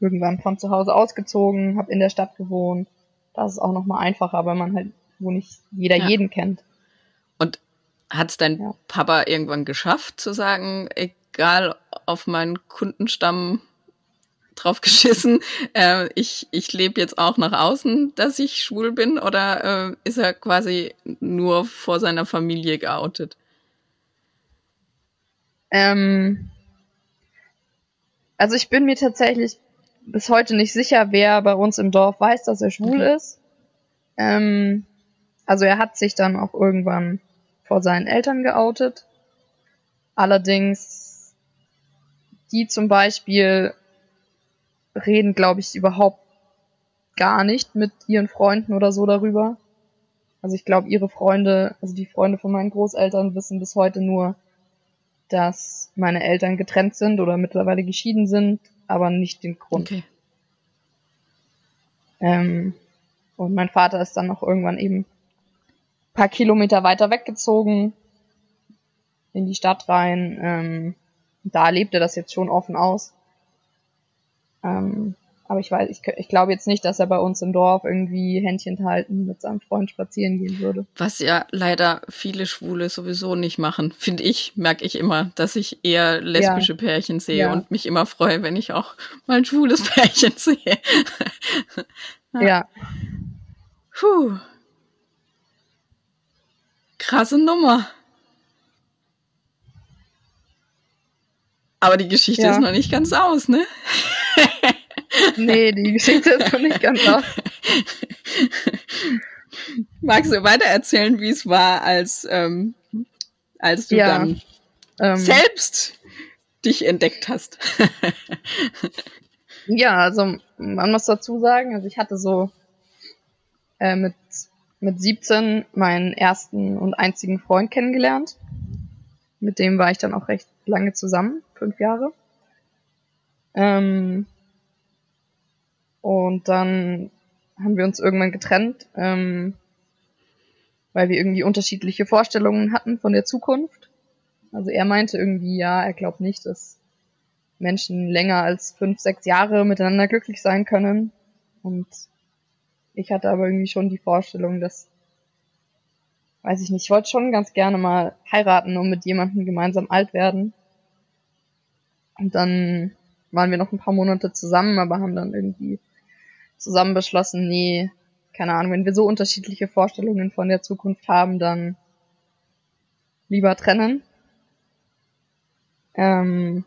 irgendwann 0.00 0.40
von 0.40 0.58
zu 0.58 0.70
Hause 0.70 0.94
ausgezogen, 0.94 1.78
habe 1.78 1.92
in 1.92 2.00
der 2.00 2.10
Stadt 2.10 2.36
gewohnt. 2.36 2.88
Das 3.34 3.52
ist 3.52 3.58
auch 3.58 3.72
nochmal 3.72 4.02
einfacher, 4.02 4.44
weil 4.46 4.54
man 4.54 4.74
halt, 4.74 4.92
wo 5.18 5.30
nicht 5.30 5.60
jeder 5.72 5.96
ja. 5.96 6.08
jeden 6.08 6.30
kennt. 6.30 6.64
Und 7.38 7.60
hat 8.08 8.30
es 8.30 8.36
dein 8.36 8.58
ja. 8.58 8.74
Papa 8.88 9.24
irgendwann 9.26 9.64
geschafft 9.64 10.20
zu 10.20 10.32
sagen, 10.32 10.88
egal 10.94 11.76
auf 12.06 12.26
meinen 12.26 12.66
Kundenstamm 12.68 13.60
drauf 14.56 14.80
geschissen, 14.80 15.40
äh, 15.74 16.08
ich, 16.14 16.48
ich 16.50 16.72
lebe 16.72 17.00
jetzt 17.00 17.18
auch 17.18 17.36
nach 17.36 17.52
außen, 17.52 18.14
dass 18.16 18.38
ich 18.38 18.62
schwul 18.62 18.92
bin, 18.92 19.18
oder 19.18 19.90
äh, 19.90 19.96
ist 20.04 20.18
er 20.18 20.34
quasi 20.34 20.94
nur 21.20 21.64
vor 21.64 22.00
seiner 22.00 22.26
Familie 22.26 22.78
geoutet? 22.78 23.36
Ähm, 25.70 26.50
also 28.38 28.54
ich 28.56 28.68
bin 28.68 28.84
mir 28.84 28.96
tatsächlich 28.96 29.58
bis 30.06 30.28
heute 30.28 30.54
nicht 30.54 30.72
sicher, 30.72 31.08
wer 31.10 31.42
bei 31.42 31.54
uns 31.54 31.78
im 31.78 31.90
Dorf 31.90 32.20
weiß, 32.20 32.44
dass 32.44 32.62
er 32.62 32.70
schwul 32.70 33.00
okay. 33.00 33.16
ist. 33.16 33.40
Ähm, 34.16 34.86
also 35.46 35.64
er 35.64 35.78
hat 35.78 35.96
sich 35.96 36.14
dann 36.14 36.36
auch 36.36 36.54
irgendwann 36.54 37.20
vor 37.64 37.82
seinen 37.82 38.06
Eltern 38.06 38.42
geoutet. 38.42 39.04
Allerdings 40.14 41.34
die 42.52 42.68
zum 42.68 42.88
Beispiel 42.88 43.74
reden, 45.06 45.34
glaube 45.34 45.60
ich, 45.60 45.74
überhaupt 45.74 46.18
gar 47.16 47.44
nicht 47.44 47.74
mit 47.74 47.92
ihren 48.06 48.28
Freunden 48.28 48.74
oder 48.74 48.92
so 48.92 49.06
darüber. 49.06 49.56
Also 50.42 50.54
ich 50.54 50.64
glaube, 50.64 50.88
ihre 50.88 51.08
Freunde, 51.08 51.74
also 51.80 51.94
die 51.94 52.06
Freunde 52.06 52.38
von 52.38 52.52
meinen 52.52 52.70
Großeltern 52.70 53.34
wissen 53.34 53.58
bis 53.58 53.74
heute 53.74 54.00
nur, 54.00 54.36
dass 55.28 55.90
meine 55.96 56.22
Eltern 56.22 56.56
getrennt 56.56 56.94
sind 56.94 57.20
oder 57.20 57.36
mittlerweile 57.36 57.82
geschieden 57.82 58.26
sind, 58.26 58.60
aber 58.86 59.10
nicht 59.10 59.42
den 59.42 59.58
Grund. 59.58 59.90
Okay. 59.90 60.04
Ähm, 62.20 62.74
und 63.36 63.54
mein 63.54 63.68
Vater 63.68 64.00
ist 64.00 64.16
dann 64.16 64.26
noch 64.26 64.42
irgendwann 64.42 64.78
eben 64.78 65.04
paar 66.16 66.28
Kilometer 66.28 66.82
weiter 66.82 67.10
weggezogen 67.10 67.92
in 69.32 69.46
die 69.46 69.54
Stadt 69.54 69.88
rein. 69.88 70.38
Ähm, 70.42 70.94
da 71.44 71.68
lebt 71.68 71.94
er 71.94 72.00
das 72.00 72.16
jetzt 72.16 72.32
schon 72.32 72.48
offen 72.48 72.74
aus. 72.74 73.12
Ähm, 74.62 75.14
aber 75.48 75.60
ich 75.60 75.70
weiß, 75.70 75.88
ich, 75.90 76.00
ich 76.16 76.28
glaube 76.28 76.52
jetzt 76.52 76.66
nicht, 76.66 76.84
dass 76.84 76.98
er 76.98 77.06
bei 77.06 77.18
uns 77.18 77.40
im 77.40 77.52
Dorf 77.52 77.84
irgendwie 77.84 78.40
Händchen 78.40 78.84
halten 78.84 79.26
mit 79.26 79.40
seinem 79.40 79.60
Freund 79.60 79.90
spazieren 79.90 80.38
gehen 80.38 80.58
würde. 80.58 80.86
Was 80.96 81.20
ja 81.20 81.46
leider 81.52 82.02
viele 82.08 82.46
Schwule 82.46 82.88
sowieso 82.88 83.36
nicht 83.36 83.58
machen, 83.58 83.92
finde 83.96 84.24
ich, 84.24 84.52
merke 84.56 84.84
ich 84.84 84.98
immer, 84.98 85.30
dass 85.36 85.54
ich 85.54 85.84
eher 85.84 86.20
lesbische 86.20 86.72
ja. 86.72 86.78
Pärchen 86.78 87.20
sehe 87.20 87.36
ja. 87.36 87.52
und 87.52 87.70
mich 87.70 87.86
immer 87.86 88.06
freue, 88.06 88.42
wenn 88.42 88.56
ich 88.56 88.72
auch 88.72 88.94
mal 89.26 89.38
ein 89.38 89.44
schwules 89.44 89.82
Pärchen 89.90 90.32
sehe. 90.36 90.78
ja. 92.40 92.68
Puh. 93.94 94.38
Krasse 96.98 97.38
Nummer. 97.38 97.88
Aber 101.78 101.96
die 101.96 102.08
Geschichte 102.08 102.42
ja. 102.42 102.50
ist 102.50 102.60
noch 102.60 102.72
nicht 102.72 102.90
ganz 102.90 103.12
aus, 103.12 103.48
ne? 103.48 103.64
Nee, 105.36 105.72
die 105.72 105.92
Geschichte 105.92 106.30
ist 106.30 106.52
noch 106.52 106.60
nicht 106.60 106.80
ganz 106.80 107.06
aus. 107.08 107.24
Magst 110.00 110.32
du 110.32 110.42
weiter 110.42 110.66
erzählen, 110.66 111.20
wie 111.20 111.30
es 111.30 111.46
war, 111.46 111.82
als, 111.82 112.26
ähm, 112.30 112.74
als 113.58 113.88
du 113.88 113.96
ja, 113.96 114.06
dann 114.06 114.40
ähm, 115.00 115.16
selbst 115.16 115.98
dich 116.64 116.86
entdeckt 116.86 117.28
hast? 117.28 117.58
ja, 119.66 119.96
also 119.96 120.36
man 120.58 120.92
muss 120.92 121.04
dazu 121.04 121.40
sagen, 121.40 121.74
also 121.74 121.86
ich 121.86 121.98
hatte 121.98 122.18
so 122.18 122.50
äh, 123.78 123.96
mit, 123.96 124.14
mit 124.80 125.00
17 125.00 125.64
meinen 125.72 126.12
ersten 126.12 126.78
und 126.78 126.94
einzigen 126.94 127.38
Freund 127.38 127.70
kennengelernt. 127.70 128.36
Mit 129.40 129.58
dem 129.58 129.78
war 129.78 129.90
ich 129.90 129.98
dann 129.98 130.14
auch 130.14 130.28
recht 130.28 130.48
lange 130.64 130.92
zusammen, 130.92 131.42
fünf 131.54 131.78
Jahre. 131.78 132.12
Ähm, 133.54 134.26
und 136.06 136.46
dann 136.46 137.10
haben 137.58 137.76
wir 137.76 137.84
uns 137.84 137.98
irgendwann 137.98 138.30
getrennt, 138.30 138.86
ähm, 138.94 139.54
weil 140.92 141.08
wir 141.08 141.16
irgendwie 141.16 141.42
unterschiedliche 141.42 142.06
Vorstellungen 142.06 142.72
hatten 142.72 143.00
von 143.00 143.12
der 143.12 143.24
Zukunft. 143.24 143.90
Also 144.52 144.70
er 144.70 144.84
meinte 144.84 145.18
irgendwie, 145.18 145.56
ja, 145.56 145.82
er 145.82 145.94
glaubt 145.94 146.20
nicht, 146.20 146.46
dass 146.46 146.78
Menschen 147.58 148.06
länger 148.06 148.44
als 148.44 148.70
fünf, 148.70 149.00
sechs 149.00 149.24
Jahre 149.24 149.64
miteinander 149.64 150.06
glücklich 150.06 150.40
sein 150.40 150.64
können. 150.64 151.10
Und 151.64 151.88
ich 152.94 153.10
hatte 153.10 153.28
aber 153.28 153.46
irgendwie 153.46 153.66
schon 153.66 153.88
die 153.88 153.98
Vorstellung, 153.98 154.60
dass, 154.60 154.86
weiß 156.42 156.62
ich 156.62 156.70
nicht, 156.70 156.84
ich 156.84 156.90
wollte 156.90 157.10
schon 157.10 157.32
ganz 157.32 157.52
gerne 157.52 157.78
mal 157.78 158.14
heiraten 158.30 158.76
und 158.76 158.90
mit 158.90 159.04
jemandem 159.06 159.44
gemeinsam 159.44 159.90
alt 159.90 160.14
werden. 160.14 160.52
Und 162.16 162.36
dann 162.36 162.92
waren 163.32 163.50
wir 163.50 163.58
noch 163.58 163.72
ein 163.72 163.80
paar 163.80 163.92
Monate 163.92 164.32
zusammen, 164.32 164.78
aber 164.78 165.00
haben 165.00 165.16
dann 165.16 165.34
irgendwie 165.34 165.80
zusammen 166.56 166.94
beschlossen, 166.94 167.48
nee, 167.48 167.90
keine 168.32 168.54
Ahnung, 168.54 168.72
wenn 168.72 168.84
wir 168.84 168.94
so 168.94 169.04
unterschiedliche 169.04 169.68
Vorstellungen 169.68 170.30
von 170.30 170.48
der 170.48 170.62
Zukunft 170.62 171.08
haben, 171.08 171.38
dann 171.38 171.76
lieber 173.28 173.56
trennen. 173.56 174.02
Ähm, 175.94 176.64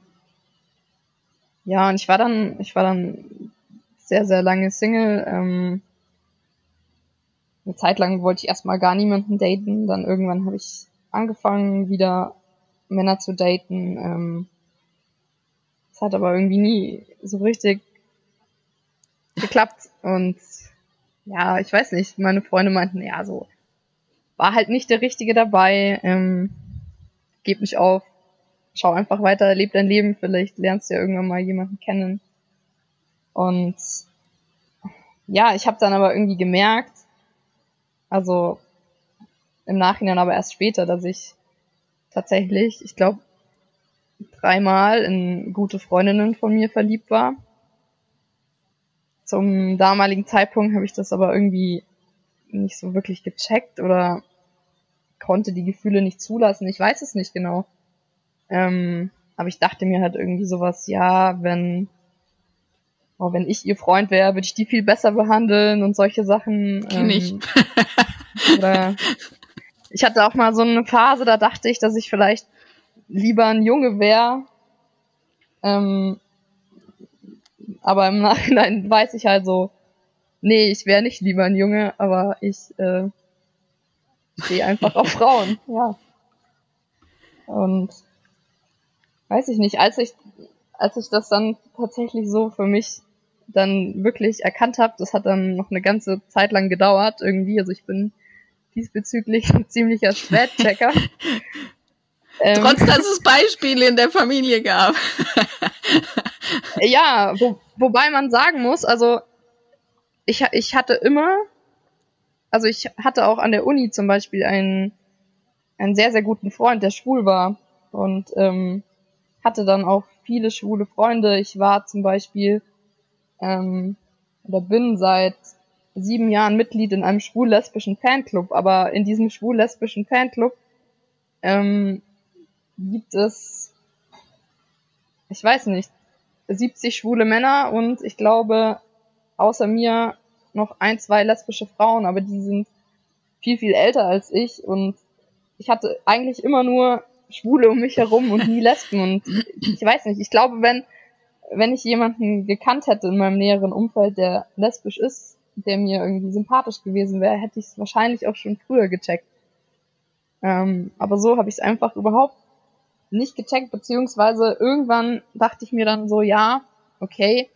ja, 1.66 1.90
und 1.90 1.96
ich 1.96 2.08
war 2.08 2.18
dann, 2.18 2.60
ich 2.60 2.76
war 2.76 2.84
dann 2.84 3.52
sehr, 3.98 4.26
sehr 4.26 4.42
lange 4.42 4.72
Single. 4.72 5.24
Ähm, 5.28 5.82
eine 7.66 7.76
Zeit 7.76 8.00
lang 8.00 8.24
wollte 8.24 8.44
ich 8.44 8.50
erstmal 8.50 8.80
gar 8.80 8.96
niemanden 8.96 9.38
daten. 9.38 9.86
Dann 9.86 10.04
irgendwann 10.04 10.46
habe 10.46 10.56
ich 10.56 10.88
angefangen, 11.12 11.90
wieder 11.90 12.36
Männer 12.88 13.20
zu 13.20 13.34
daten. 13.34 13.98
Ähm, 13.98 14.48
das 15.92 16.02
hat 16.02 16.16
aber 16.16 16.34
irgendwie 16.34 16.58
nie 16.58 17.06
so 17.22 17.38
richtig 17.38 17.82
geklappt. 19.40 19.90
Und 20.02 20.38
ja, 21.26 21.60
ich 21.60 21.72
weiß 21.72 21.92
nicht, 21.94 22.20
meine 22.20 22.42
Freunde 22.42 22.72
meinten, 22.72 23.02
ja, 23.02 23.24
so 23.24 23.48
war 24.38 24.54
halt 24.54 24.70
nicht 24.70 24.90
der 24.90 25.02
Richtige 25.02 25.34
dabei. 25.34 26.00
Ähm, 26.04 26.50
geb 27.44 27.62
nicht 27.62 27.78
auf, 27.78 28.04
schau 28.74 28.94
einfach 28.94 29.22
weiter, 29.22 29.54
leb 29.56 29.74
dein 29.74 29.88
Leben, 29.88 30.16
vielleicht 30.20 30.58
lernst 30.58 30.90
du 30.90 30.94
ja 30.94 31.02
irgendwann 31.02 31.28
mal 31.28 31.40
jemanden 31.40 31.80
kennen. 31.80 32.22
Und 33.34 33.76
ja, 35.28 35.56
ich 35.56 35.68
habe 35.68 35.78
dann 35.80 35.94
aber 35.94 36.14
irgendwie 36.14 36.38
gemerkt, 36.38 36.92
also 38.10 38.60
im 39.66 39.78
Nachhinein 39.78 40.18
aber 40.18 40.34
erst 40.34 40.54
später, 40.54 40.86
dass 40.86 41.04
ich 41.04 41.36
tatsächlich, 42.12 42.84
ich 42.84 42.96
glaube, 42.96 43.20
dreimal 44.40 45.04
in 45.04 45.54
gute 45.54 45.80
Freundinnen 45.80 46.36
von 46.36 46.54
mir 46.54 46.70
verliebt 46.70 47.12
war. 47.12 47.36
Zum 49.30 49.78
damaligen 49.78 50.26
Zeitpunkt 50.26 50.74
habe 50.74 50.86
ich 50.86 50.94
das 50.94 51.14
aber 51.14 51.32
irgendwie 51.32 51.84
nicht 52.50 52.80
so 52.80 52.96
wirklich 52.96 53.22
gecheckt 53.22 53.80
oder 53.80 54.24
konnte 55.20 55.54
die 55.54 55.66
Gefühle 55.66 56.02
nicht 56.02 56.20
zulassen. 56.20 56.68
Ich 56.68 56.80
weiß 56.80 57.04
es 57.04 57.14
nicht 57.14 57.32
genau. 57.32 57.68
Ähm, 58.50 59.12
aber 59.36 59.48
ich 59.48 59.60
dachte 59.60 59.86
mir 59.86 60.02
halt 60.02 60.16
irgendwie 60.16 60.46
sowas, 60.46 60.88
ja, 60.88 61.44
wenn, 61.44 61.90
oh, 63.20 63.32
wenn 63.32 63.48
ich 63.48 63.68
ihr 63.68 63.76
Freund 63.76 64.10
wäre, 64.10 64.34
würde 64.34 64.46
ich 64.46 64.56
die 64.56 64.66
viel 64.66 64.82
besser 64.82 65.12
behandeln 65.12 65.84
und 65.84 65.96
solche 65.96 66.24
Sachen. 66.24 66.88
Kenn 66.90 67.12
ich. 67.12 67.34
Ähm, 67.34 67.40
oder 68.58 68.96
ich 69.92 70.04
hatte 70.04 70.26
auch 70.26 70.34
mal 70.34 70.56
so 70.56 70.64
eine 70.64 70.86
Phase, 70.86 71.24
da 71.24 71.38
dachte 71.38 71.70
ich, 71.70 71.78
dass 71.78 71.96
ich 71.96 72.10
vielleicht 72.10 72.48
lieber 73.08 73.46
ein 73.46 73.62
Junge 73.62 74.00
wäre. 74.00 74.42
Ähm, 75.62 76.20
aber 77.82 78.08
im 78.08 78.20
Nachhinein 78.20 78.90
weiß 78.90 79.14
ich 79.14 79.26
halt 79.26 79.46
so, 79.46 79.72
nee, 80.42 80.70
ich 80.72 80.86
wäre 80.86 81.02
nicht 81.02 81.22
lieber 81.22 81.44
ein 81.44 81.56
Junge, 81.56 81.94
aber 81.98 82.38
ich 82.42 82.58
äh, 82.78 83.10
stehe 84.38 84.66
einfach 84.66 84.96
auf 84.96 85.10
Frauen, 85.12 85.60
ja. 85.68 85.98
Und 87.46 87.90
weiß 89.28 89.48
ich 89.48 89.58
nicht, 89.58 89.80
als 89.80 89.98
ich, 89.98 90.14
als 90.74 90.98
ich 90.98 91.10
das 91.10 91.30
dann 91.30 91.58
tatsächlich 91.76 92.30
so 92.30 92.50
für 92.50 92.68
mich 92.68 93.02
dann 93.48 94.04
wirklich 94.04 94.44
erkannt 94.44 94.78
habe, 94.78 94.94
das 94.98 95.14
hat 95.14 95.26
dann 95.26 95.56
noch 95.56 95.72
eine 95.72 95.82
ganze 95.82 96.22
Zeit 96.28 96.52
lang 96.52 96.70
gedauert 96.70 97.22
irgendwie, 97.22 97.60
also 97.60 97.72
ich 97.72 97.84
bin 97.86 98.12
diesbezüglich 98.76 99.54
ein 99.54 99.68
ziemlicher 99.68 100.12
Spätchecker. 100.16 100.92
Ähm, 102.42 102.62
Trotz 102.62 102.86
dass 102.86 103.00
es 103.00 103.22
Beispiele 103.22 103.88
in 103.88 103.96
der 103.96 104.10
Familie 104.10 104.62
gab. 104.62 104.96
ja, 106.82 107.34
wo, 107.40 107.60
wobei 107.78 108.10
man 108.10 108.30
sagen 108.30 108.62
muss, 108.62 108.86
also 108.86 109.20
ich, 110.26 110.46
ich 110.52 110.76
hatte 110.76 110.94
immer, 110.94 111.38
also 112.52 112.68
ich 112.68 112.90
hatte 112.98 113.28
auch 113.28 113.38
an 113.38 113.52
der 113.52 113.66
Uni 113.66 113.90
zum 113.92 114.08
Beispiel 114.08 114.44
einen, 114.44 114.92
einen 115.78 115.96
sehr, 115.96 116.12
sehr 116.12 116.22
guten 116.22 116.52
Freund, 116.52 116.84
der 116.84 116.92
schwul 116.92 117.26
war. 117.26 117.58
Und 117.92 118.30
ähm, 118.36 118.84
hatte 119.44 119.66
dann 119.66 119.84
auch 119.84 120.04
viele 120.24 120.52
schwule 120.52 120.86
Freunde. 120.86 121.40
Ich 121.40 121.58
war 121.58 121.86
zum 121.86 122.04
Beispiel 122.04 122.62
ähm, 123.42 123.96
oder 124.44 124.62
bin 124.62 124.98
seit 124.98 125.36
sieben 125.96 126.30
Jahren 126.30 126.56
Mitglied 126.56 126.94
in 126.94 127.04
einem 127.04 127.20
schwul-lesbischen 127.20 127.98
Fanclub, 127.98 128.52
aber 128.52 128.94
in 128.94 129.06
diesem 129.06 129.30
schwul-lesbischen 129.30 130.06
Fanclub 130.06 130.54
ähm, 131.42 132.02
gibt 132.80 133.14
es, 133.14 133.74
ich 135.30 135.44
weiß 135.44 135.68
nicht, 135.68 135.92
70 136.48 136.96
schwule 136.96 137.26
Männer 137.26 137.72
und 137.74 138.02
ich 138.02 138.18
glaube 138.18 138.80
außer 139.38 139.68
mir 139.68 140.16
noch 140.54 140.76
ein, 140.80 141.00
zwei 141.00 141.24
lesbische 141.24 141.68
Frauen, 141.68 142.06
aber 142.06 142.22
die 142.22 142.42
sind 142.42 142.68
viel, 143.42 143.58
viel 143.58 143.74
älter 143.74 144.06
als 144.06 144.32
ich 144.32 144.64
und 144.64 144.96
ich 145.58 145.70
hatte 145.70 146.00
eigentlich 146.06 146.44
immer 146.44 146.64
nur 146.64 147.04
Schwule 147.30 147.70
um 147.70 147.80
mich 147.80 147.98
herum 147.98 148.32
und 148.32 148.48
nie 148.48 148.62
Lesben 148.62 149.02
und 149.02 149.28
ich 149.62 149.82
weiß 149.82 150.06
nicht, 150.06 150.20
ich 150.20 150.30
glaube, 150.30 150.62
wenn, 150.62 150.84
wenn 151.52 151.74
ich 151.74 151.84
jemanden 151.84 152.48
gekannt 152.48 152.88
hätte 152.88 153.08
in 153.08 153.18
meinem 153.18 153.38
näheren 153.38 153.72
Umfeld, 153.72 154.18
der 154.18 154.48
lesbisch 154.56 154.98
ist, 154.98 155.38
der 155.56 155.78
mir 155.78 156.02
irgendwie 156.02 156.32
sympathisch 156.32 156.82
gewesen 156.84 157.22
wäre, 157.22 157.38
hätte 157.38 157.60
ich 157.60 157.66
es 157.66 157.78
wahrscheinlich 157.78 158.28
auch 158.28 158.36
schon 158.36 158.58
früher 158.66 158.88
gecheckt. 158.88 159.26
Ähm, 160.42 160.92
aber 160.98 161.18
so 161.18 161.38
habe 161.38 161.50
ich 161.50 161.56
es 161.56 161.60
einfach 161.60 161.96
überhaupt 161.96 162.36
nicht 163.12 163.36
gecheckt, 163.36 163.72
beziehungsweise 163.72 164.58
irgendwann 164.60 165.22
dachte 165.34 165.66
ich 165.66 165.72
mir 165.72 165.86
dann 165.86 166.08
so, 166.08 166.22
ja, 166.22 166.62
okay, 167.00 167.50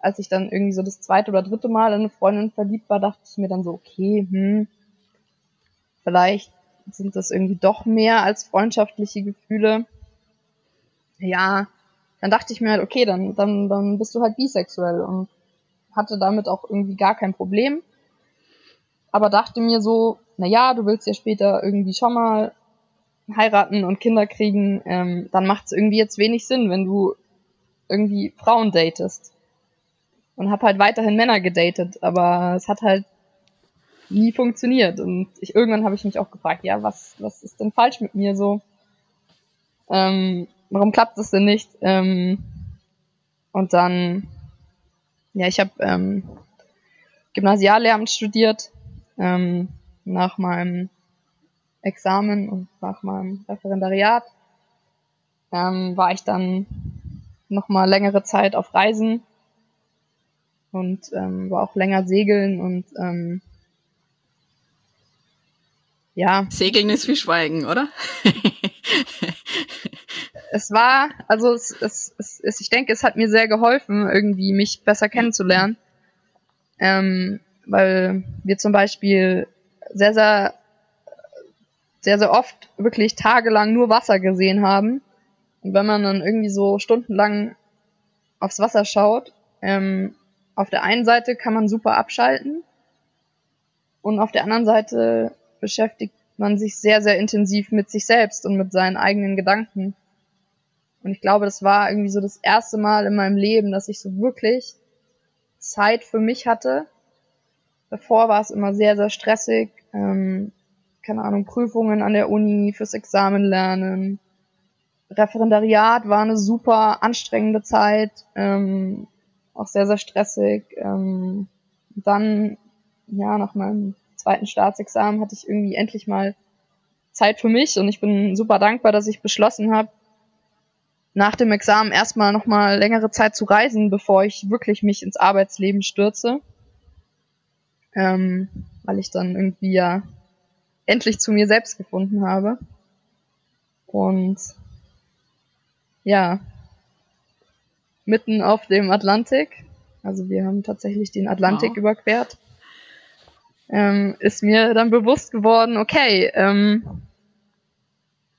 als 0.00 0.18
ich 0.18 0.28
dann 0.28 0.48
irgendwie 0.48 0.72
so 0.72 0.82
das 0.82 1.00
zweite 1.00 1.30
oder 1.30 1.42
dritte 1.42 1.68
Mal 1.68 1.92
in 1.92 2.00
eine 2.00 2.10
Freundin 2.10 2.50
verliebt 2.50 2.88
war, 2.88 3.00
dachte 3.00 3.20
ich 3.28 3.36
mir 3.36 3.48
dann 3.48 3.62
so, 3.62 3.72
okay, 3.72 4.26
hm, 4.30 4.68
vielleicht 6.04 6.52
sind 6.90 7.16
das 7.16 7.30
irgendwie 7.30 7.56
doch 7.56 7.84
mehr 7.84 8.22
als 8.22 8.44
freundschaftliche 8.44 9.22
Gefühle. 9.22 9.84
Ja, 11.18 11.66
dann 12.20 12.30
dachte 12.30 12.52
ich 12.52 12.60
mir 12.60 12.70
halt, 12.70 12.82
okay, 12.82 13.04
dann, 13.04 13.34
dann, 13.34 13.68
dann 13.68 13.98
bist 13.98 14.14
du 14.14 14.22
halt 14.22 14.36
bisexuell 14.36 15.00
und 15.00 15.28
hatte 15.94 16.18
damit 16.18 16.48
auch 16.48 16.64
irgendwie 16.64 16.96
gar 16.96 17.14
kein 17.14 17.34
Problem. 17.34 17.82
Aber 19.10 19.30
dachte 19.30 19.60
mir 19.60 19.80
so, 19.80 20.18
na 20.36 20.46
ja, 20.46 20.74
du 20.74 20.86
willst 20.86 21.06
ja 21.06 21.14
später 21.14 21.62
irgendwie 21.62 21.94
schon 21.94 22.14
mal 22.14 22.52
heiraten 23.36 23.84
und 23.84 24.00
Kinder 24.00 24.26
kriegen, 24.26 24.82
ähm, 24.84 25.28
dann 25.32 25.46
macht 25.46 25.66
es 25.66 25.72
irgendwie 25.72 25.98
jetzt 25.98 26.18
wenig 26.18 26.46
Sinn, 26.46 26.70
wenn 26.70 26.84
du 26.84 27.14
irgendwie 27.88 28.32
Frauen 28.36 28.70
datest. 28.70 29.32
Und 30.36 30.50
hab 30.50 30.62
halt 30.62 30.78
weiterhin 30.78 31.16
Männer 31.16 31.40
gedatet, 31.40 32.02
aber 32.02 32.54
es 32.56 32.68
hat 32.68 32.82
halt 32.82 33.04
nie 34.08 34.32
funktioniert. 34.32 35.00
Und 35.00 35.28
ich, 35.40 35.54
irgendwann 35.54 35.84
habe 35.84 35.94
ich 35.94 36.04
mich 36.04 36.18
auch 36.18 36.30
gefragt, 36.30 36.64
ja, 36.64 36.82
was, 36.82 37.16
was 37.18 37.42
ist 37.42 37.60
denn 37.60 37.72
falsch 37.72 38.00
mit 38.00 38.14
mir 38.14 38.36
so? 38.36 38.60
Ähm, 39.90 40.46
warum 40.70 40.92
klappt 40.92 41.18
das 41.18 41.30
denn 41.30 41.44
nicht? 41.44 41.68
Ähm, 41.80 42.38
und 43.52 43.72
dann, 43.72 44.28
ja, 45.34 45.48
ich 45.48 45.58
habe 45.58 45.70
ähm, 45.80 46.22
Gymnasiallehramt 47.34 48.10
studiert 48.10 48.70
ähm, 49.18 49.68
nach 50.04 50.38
meinem 50.38 50.88
Examen 51.88 52.48
und 52.48 52.68
nach 52.80 53.02
meinem 53.02 53.44
Referendariat 53.48 54.24
ähm, 55.52 55.96
war 55.96 56.12
ich 56.12 56.22
dann 56.22 56.66
noch 57.48 57.68
mal 57.68 57.88
längere 57.88 58.22
Zeit 58.22 58.54
auf 58.54 58.74
Reisen 58.74 59.22
und 60.70 61.10
ähm, 61.14 61.50
war 61.50 61.62
auch 61.62 61.74
länger 61.74 62.06
segeln 62.06 62.60
und 62.60 62.84
ähm, 62.98 63.40
ja. 66.14 66.46
Segeln 66.50 66.90
ist 66.90 67.06
wie 67.06 67.14
Schweigen, 67.14 67.64
oder? 67.64 67.88
es 70.50 70.70
war, 70.72 71.10
also 71.28 71.52
es, 71.52 71.70
es, 71.70 72.12
es, 72.18 72.40
es, 72.42 72.60
ich 72.60 72.70
denke, 72.70 72.92
es 72.92 73.04
hat 73.04 73.14
mir 73.14 73.28
sehr 73.28 73.46
geholfen, 73.46 74.08
irgendwie 74.08 74.52
mich 74.52 74.82
besser 74.84 75.08
kennenzulernen. 75.08 75.76
Ähm, 76.80 77.38
weil 77.66 78.24
wir 78.42 78.58
zum 78.58 78.72
Beispiel 78.72 79.46
sehr, 79.94 80.12
sehr, 80.12 80.54
sehr, 82.00 82.18
sehr 82.18 82.30
oft 82.30 82.70
wirklich 82.76 83.14
tagelang 83.14 83.72
nur 83.72 83.88
Wasser 83.88 84.20
gesehen 84.20 84.62
haben. 84.62 85.02
Und 85.62 85.74
wenn 85.74 85.86
man 85.86 86.02
dann 86.02 86.20
irgendwie 86.20 86.50
so 86.50 86.78
stundenlang 86.78 87.56
aufs 88.40 88.60
Wasser 88.60 88.84
schaut, 88.84 89.32
ähm, 89.62 90.14
auf 90.54 90.70
der 90.70 90.82
einen 90.82 91.04
Seite 91.04 91.36
kann 91.36 91.54
man 91.54 91.68
super 91.68 91.96
abschalten 91.96 92.62
und 94.02 94.20
auf 94.20 94.32
der 94.32 94.44
anderen 94.44 94.64
Seite 94.64 95.32
beschäftigt 95.60 96.14
man 96.36 96.56
sich 96.56 96.76
sehr, 96.78 97.02
sehr 97.02 97.18
intensiv 97.18 97.72
mit 97.72 97.90
sich 97.90 98.06
selbst 98.06 98.46
und 98.46 98.56
mit 98.56 98.72
seinen 98.72 98.96
eigenen 98.96 99.36
Gedanken. 99.36 99.94
Und 101.02 101.12
ich 101.12 101.20
glaube, 101.20 101.44
das 101.44 101.62
war 101.62 101.90
irgendwie 101.90 102.10
so 102.10 102.20
das 102.20 102.38
erste 102.42 102.78
Mal 102.78 103.06
in 103.06 103.14
meinem 103.14 103.36
Leben, 103.36 103.72
dass 103.72 103.88
ich 103.88 104.00
so 104.00 104.16
wirklich 104.18 104.74
Zeit 105.58 106.04
für 106.04 106.20
mich 106.20 106.46
hatte. 106.46 106.86
Davor 107.90 108.28
war 108.28 108.40
es 108.40 108.50
immer 108.50 108.72
sehr, 108.74 108.96
sehr 108.96 109.10
stressig. 109.10 109.70
Ähm, 109.92 110.52
keine 111.08 111.22
Ahnung, 111.22 111.46
Prüfungen 111.46 112.02
an 112.02 112.12
der 112.12 112.28
Uni, 112.28 112.74
fürs 112.74 112.92
Examen 112.92 113.42
lernen. 113.42 114.18
Referendariat 115.10 116.06
war 116.06 116.20
eine 116.20 116.36
super 116.36 117.02
anstrengende 117.02 117.62
Zeit, 117.62 118.12
ähm, 118.36 119.06
auch 119.54 119.66
sehr, 119.66 119.86
sehr 119.86 119.96
stressig. 119.96 120.64
Ähm, 120.76 121.48
dann, 121.96 122.58
ja, 123.06 123.38
nach 123.38 123.54
meinem 123.54 123.94
zweiten 124.16 124.46
Staatsexamen 124.46 125.22
hatte 125.22 125.34
ich 125.34 125.48
irgendwie 125.48 125.76
endlich 125.76 126.06
mal 126.06 126.36
Zeit 127.12 127.40
für 127.40 127.48
mich 127.48 127.78
und 127.78 127.88
ich 127.88 128.00
bin 128.00 128.36
super 128.36 128.58
dankbar, 128.58 128.92
dass 128.92 129.06
ich 129.06 129.22
beschlossen 129.22 129.74
habe, 129.74 129.88
nach 131.14 131.36
dem 131.36 131.50
Examen 131.52 131.90
erstmal 131.90 132.34
nochmal 132.34 132.78
längere 132.78 133.10
Zeit 133.10 133.34
zu 133.34 133.46
reisen, 133.46 133.88
bevor 133.88 134.24
ich 134.24 134.50
wirklich 134.50 134.82
mich 134.82 135.02
ins 135.02 135.16
Arbeitsleben 135.16 135.80
stürze. 135.80 136.42
Ähm, 137.94 138.48
weil 138.84 138.98
ich 138.98 139.10
dann 139.10 139.34
irgendwie 139.34 139.72
ja 139.72 140.02
endlich 140.88 141.20
zu 141.20 141.32
mir 141.32 141.46
selbst 141.46 141.76
gefunden 141.76 142.26
habe. 142.26 142.58
Und 143.86 144.38
ja, 146.02 146.40
mitten 148.06 148.40
auf 148.40 148.66
dem 148.66 148.90
Atlantik, 148.90 149.64
also 150.02 150.30
wir 150.30 150.46
haben 150.46 150.62
tatsächlich 150.62 151.10
den 151.10 151.28
Atlantik 151.28 151.70
wow. 151.70 151.76
überquert, 151.76 152.38
ähm, 153.68 154.16
ist 154.20 154.42
mir 154.42 154.72
dann 154.72 154.88
bewusst 154.90 155.30
geworden, 155.30 155.76
okay, 155.76 156.30
ähm, 156.32 157.02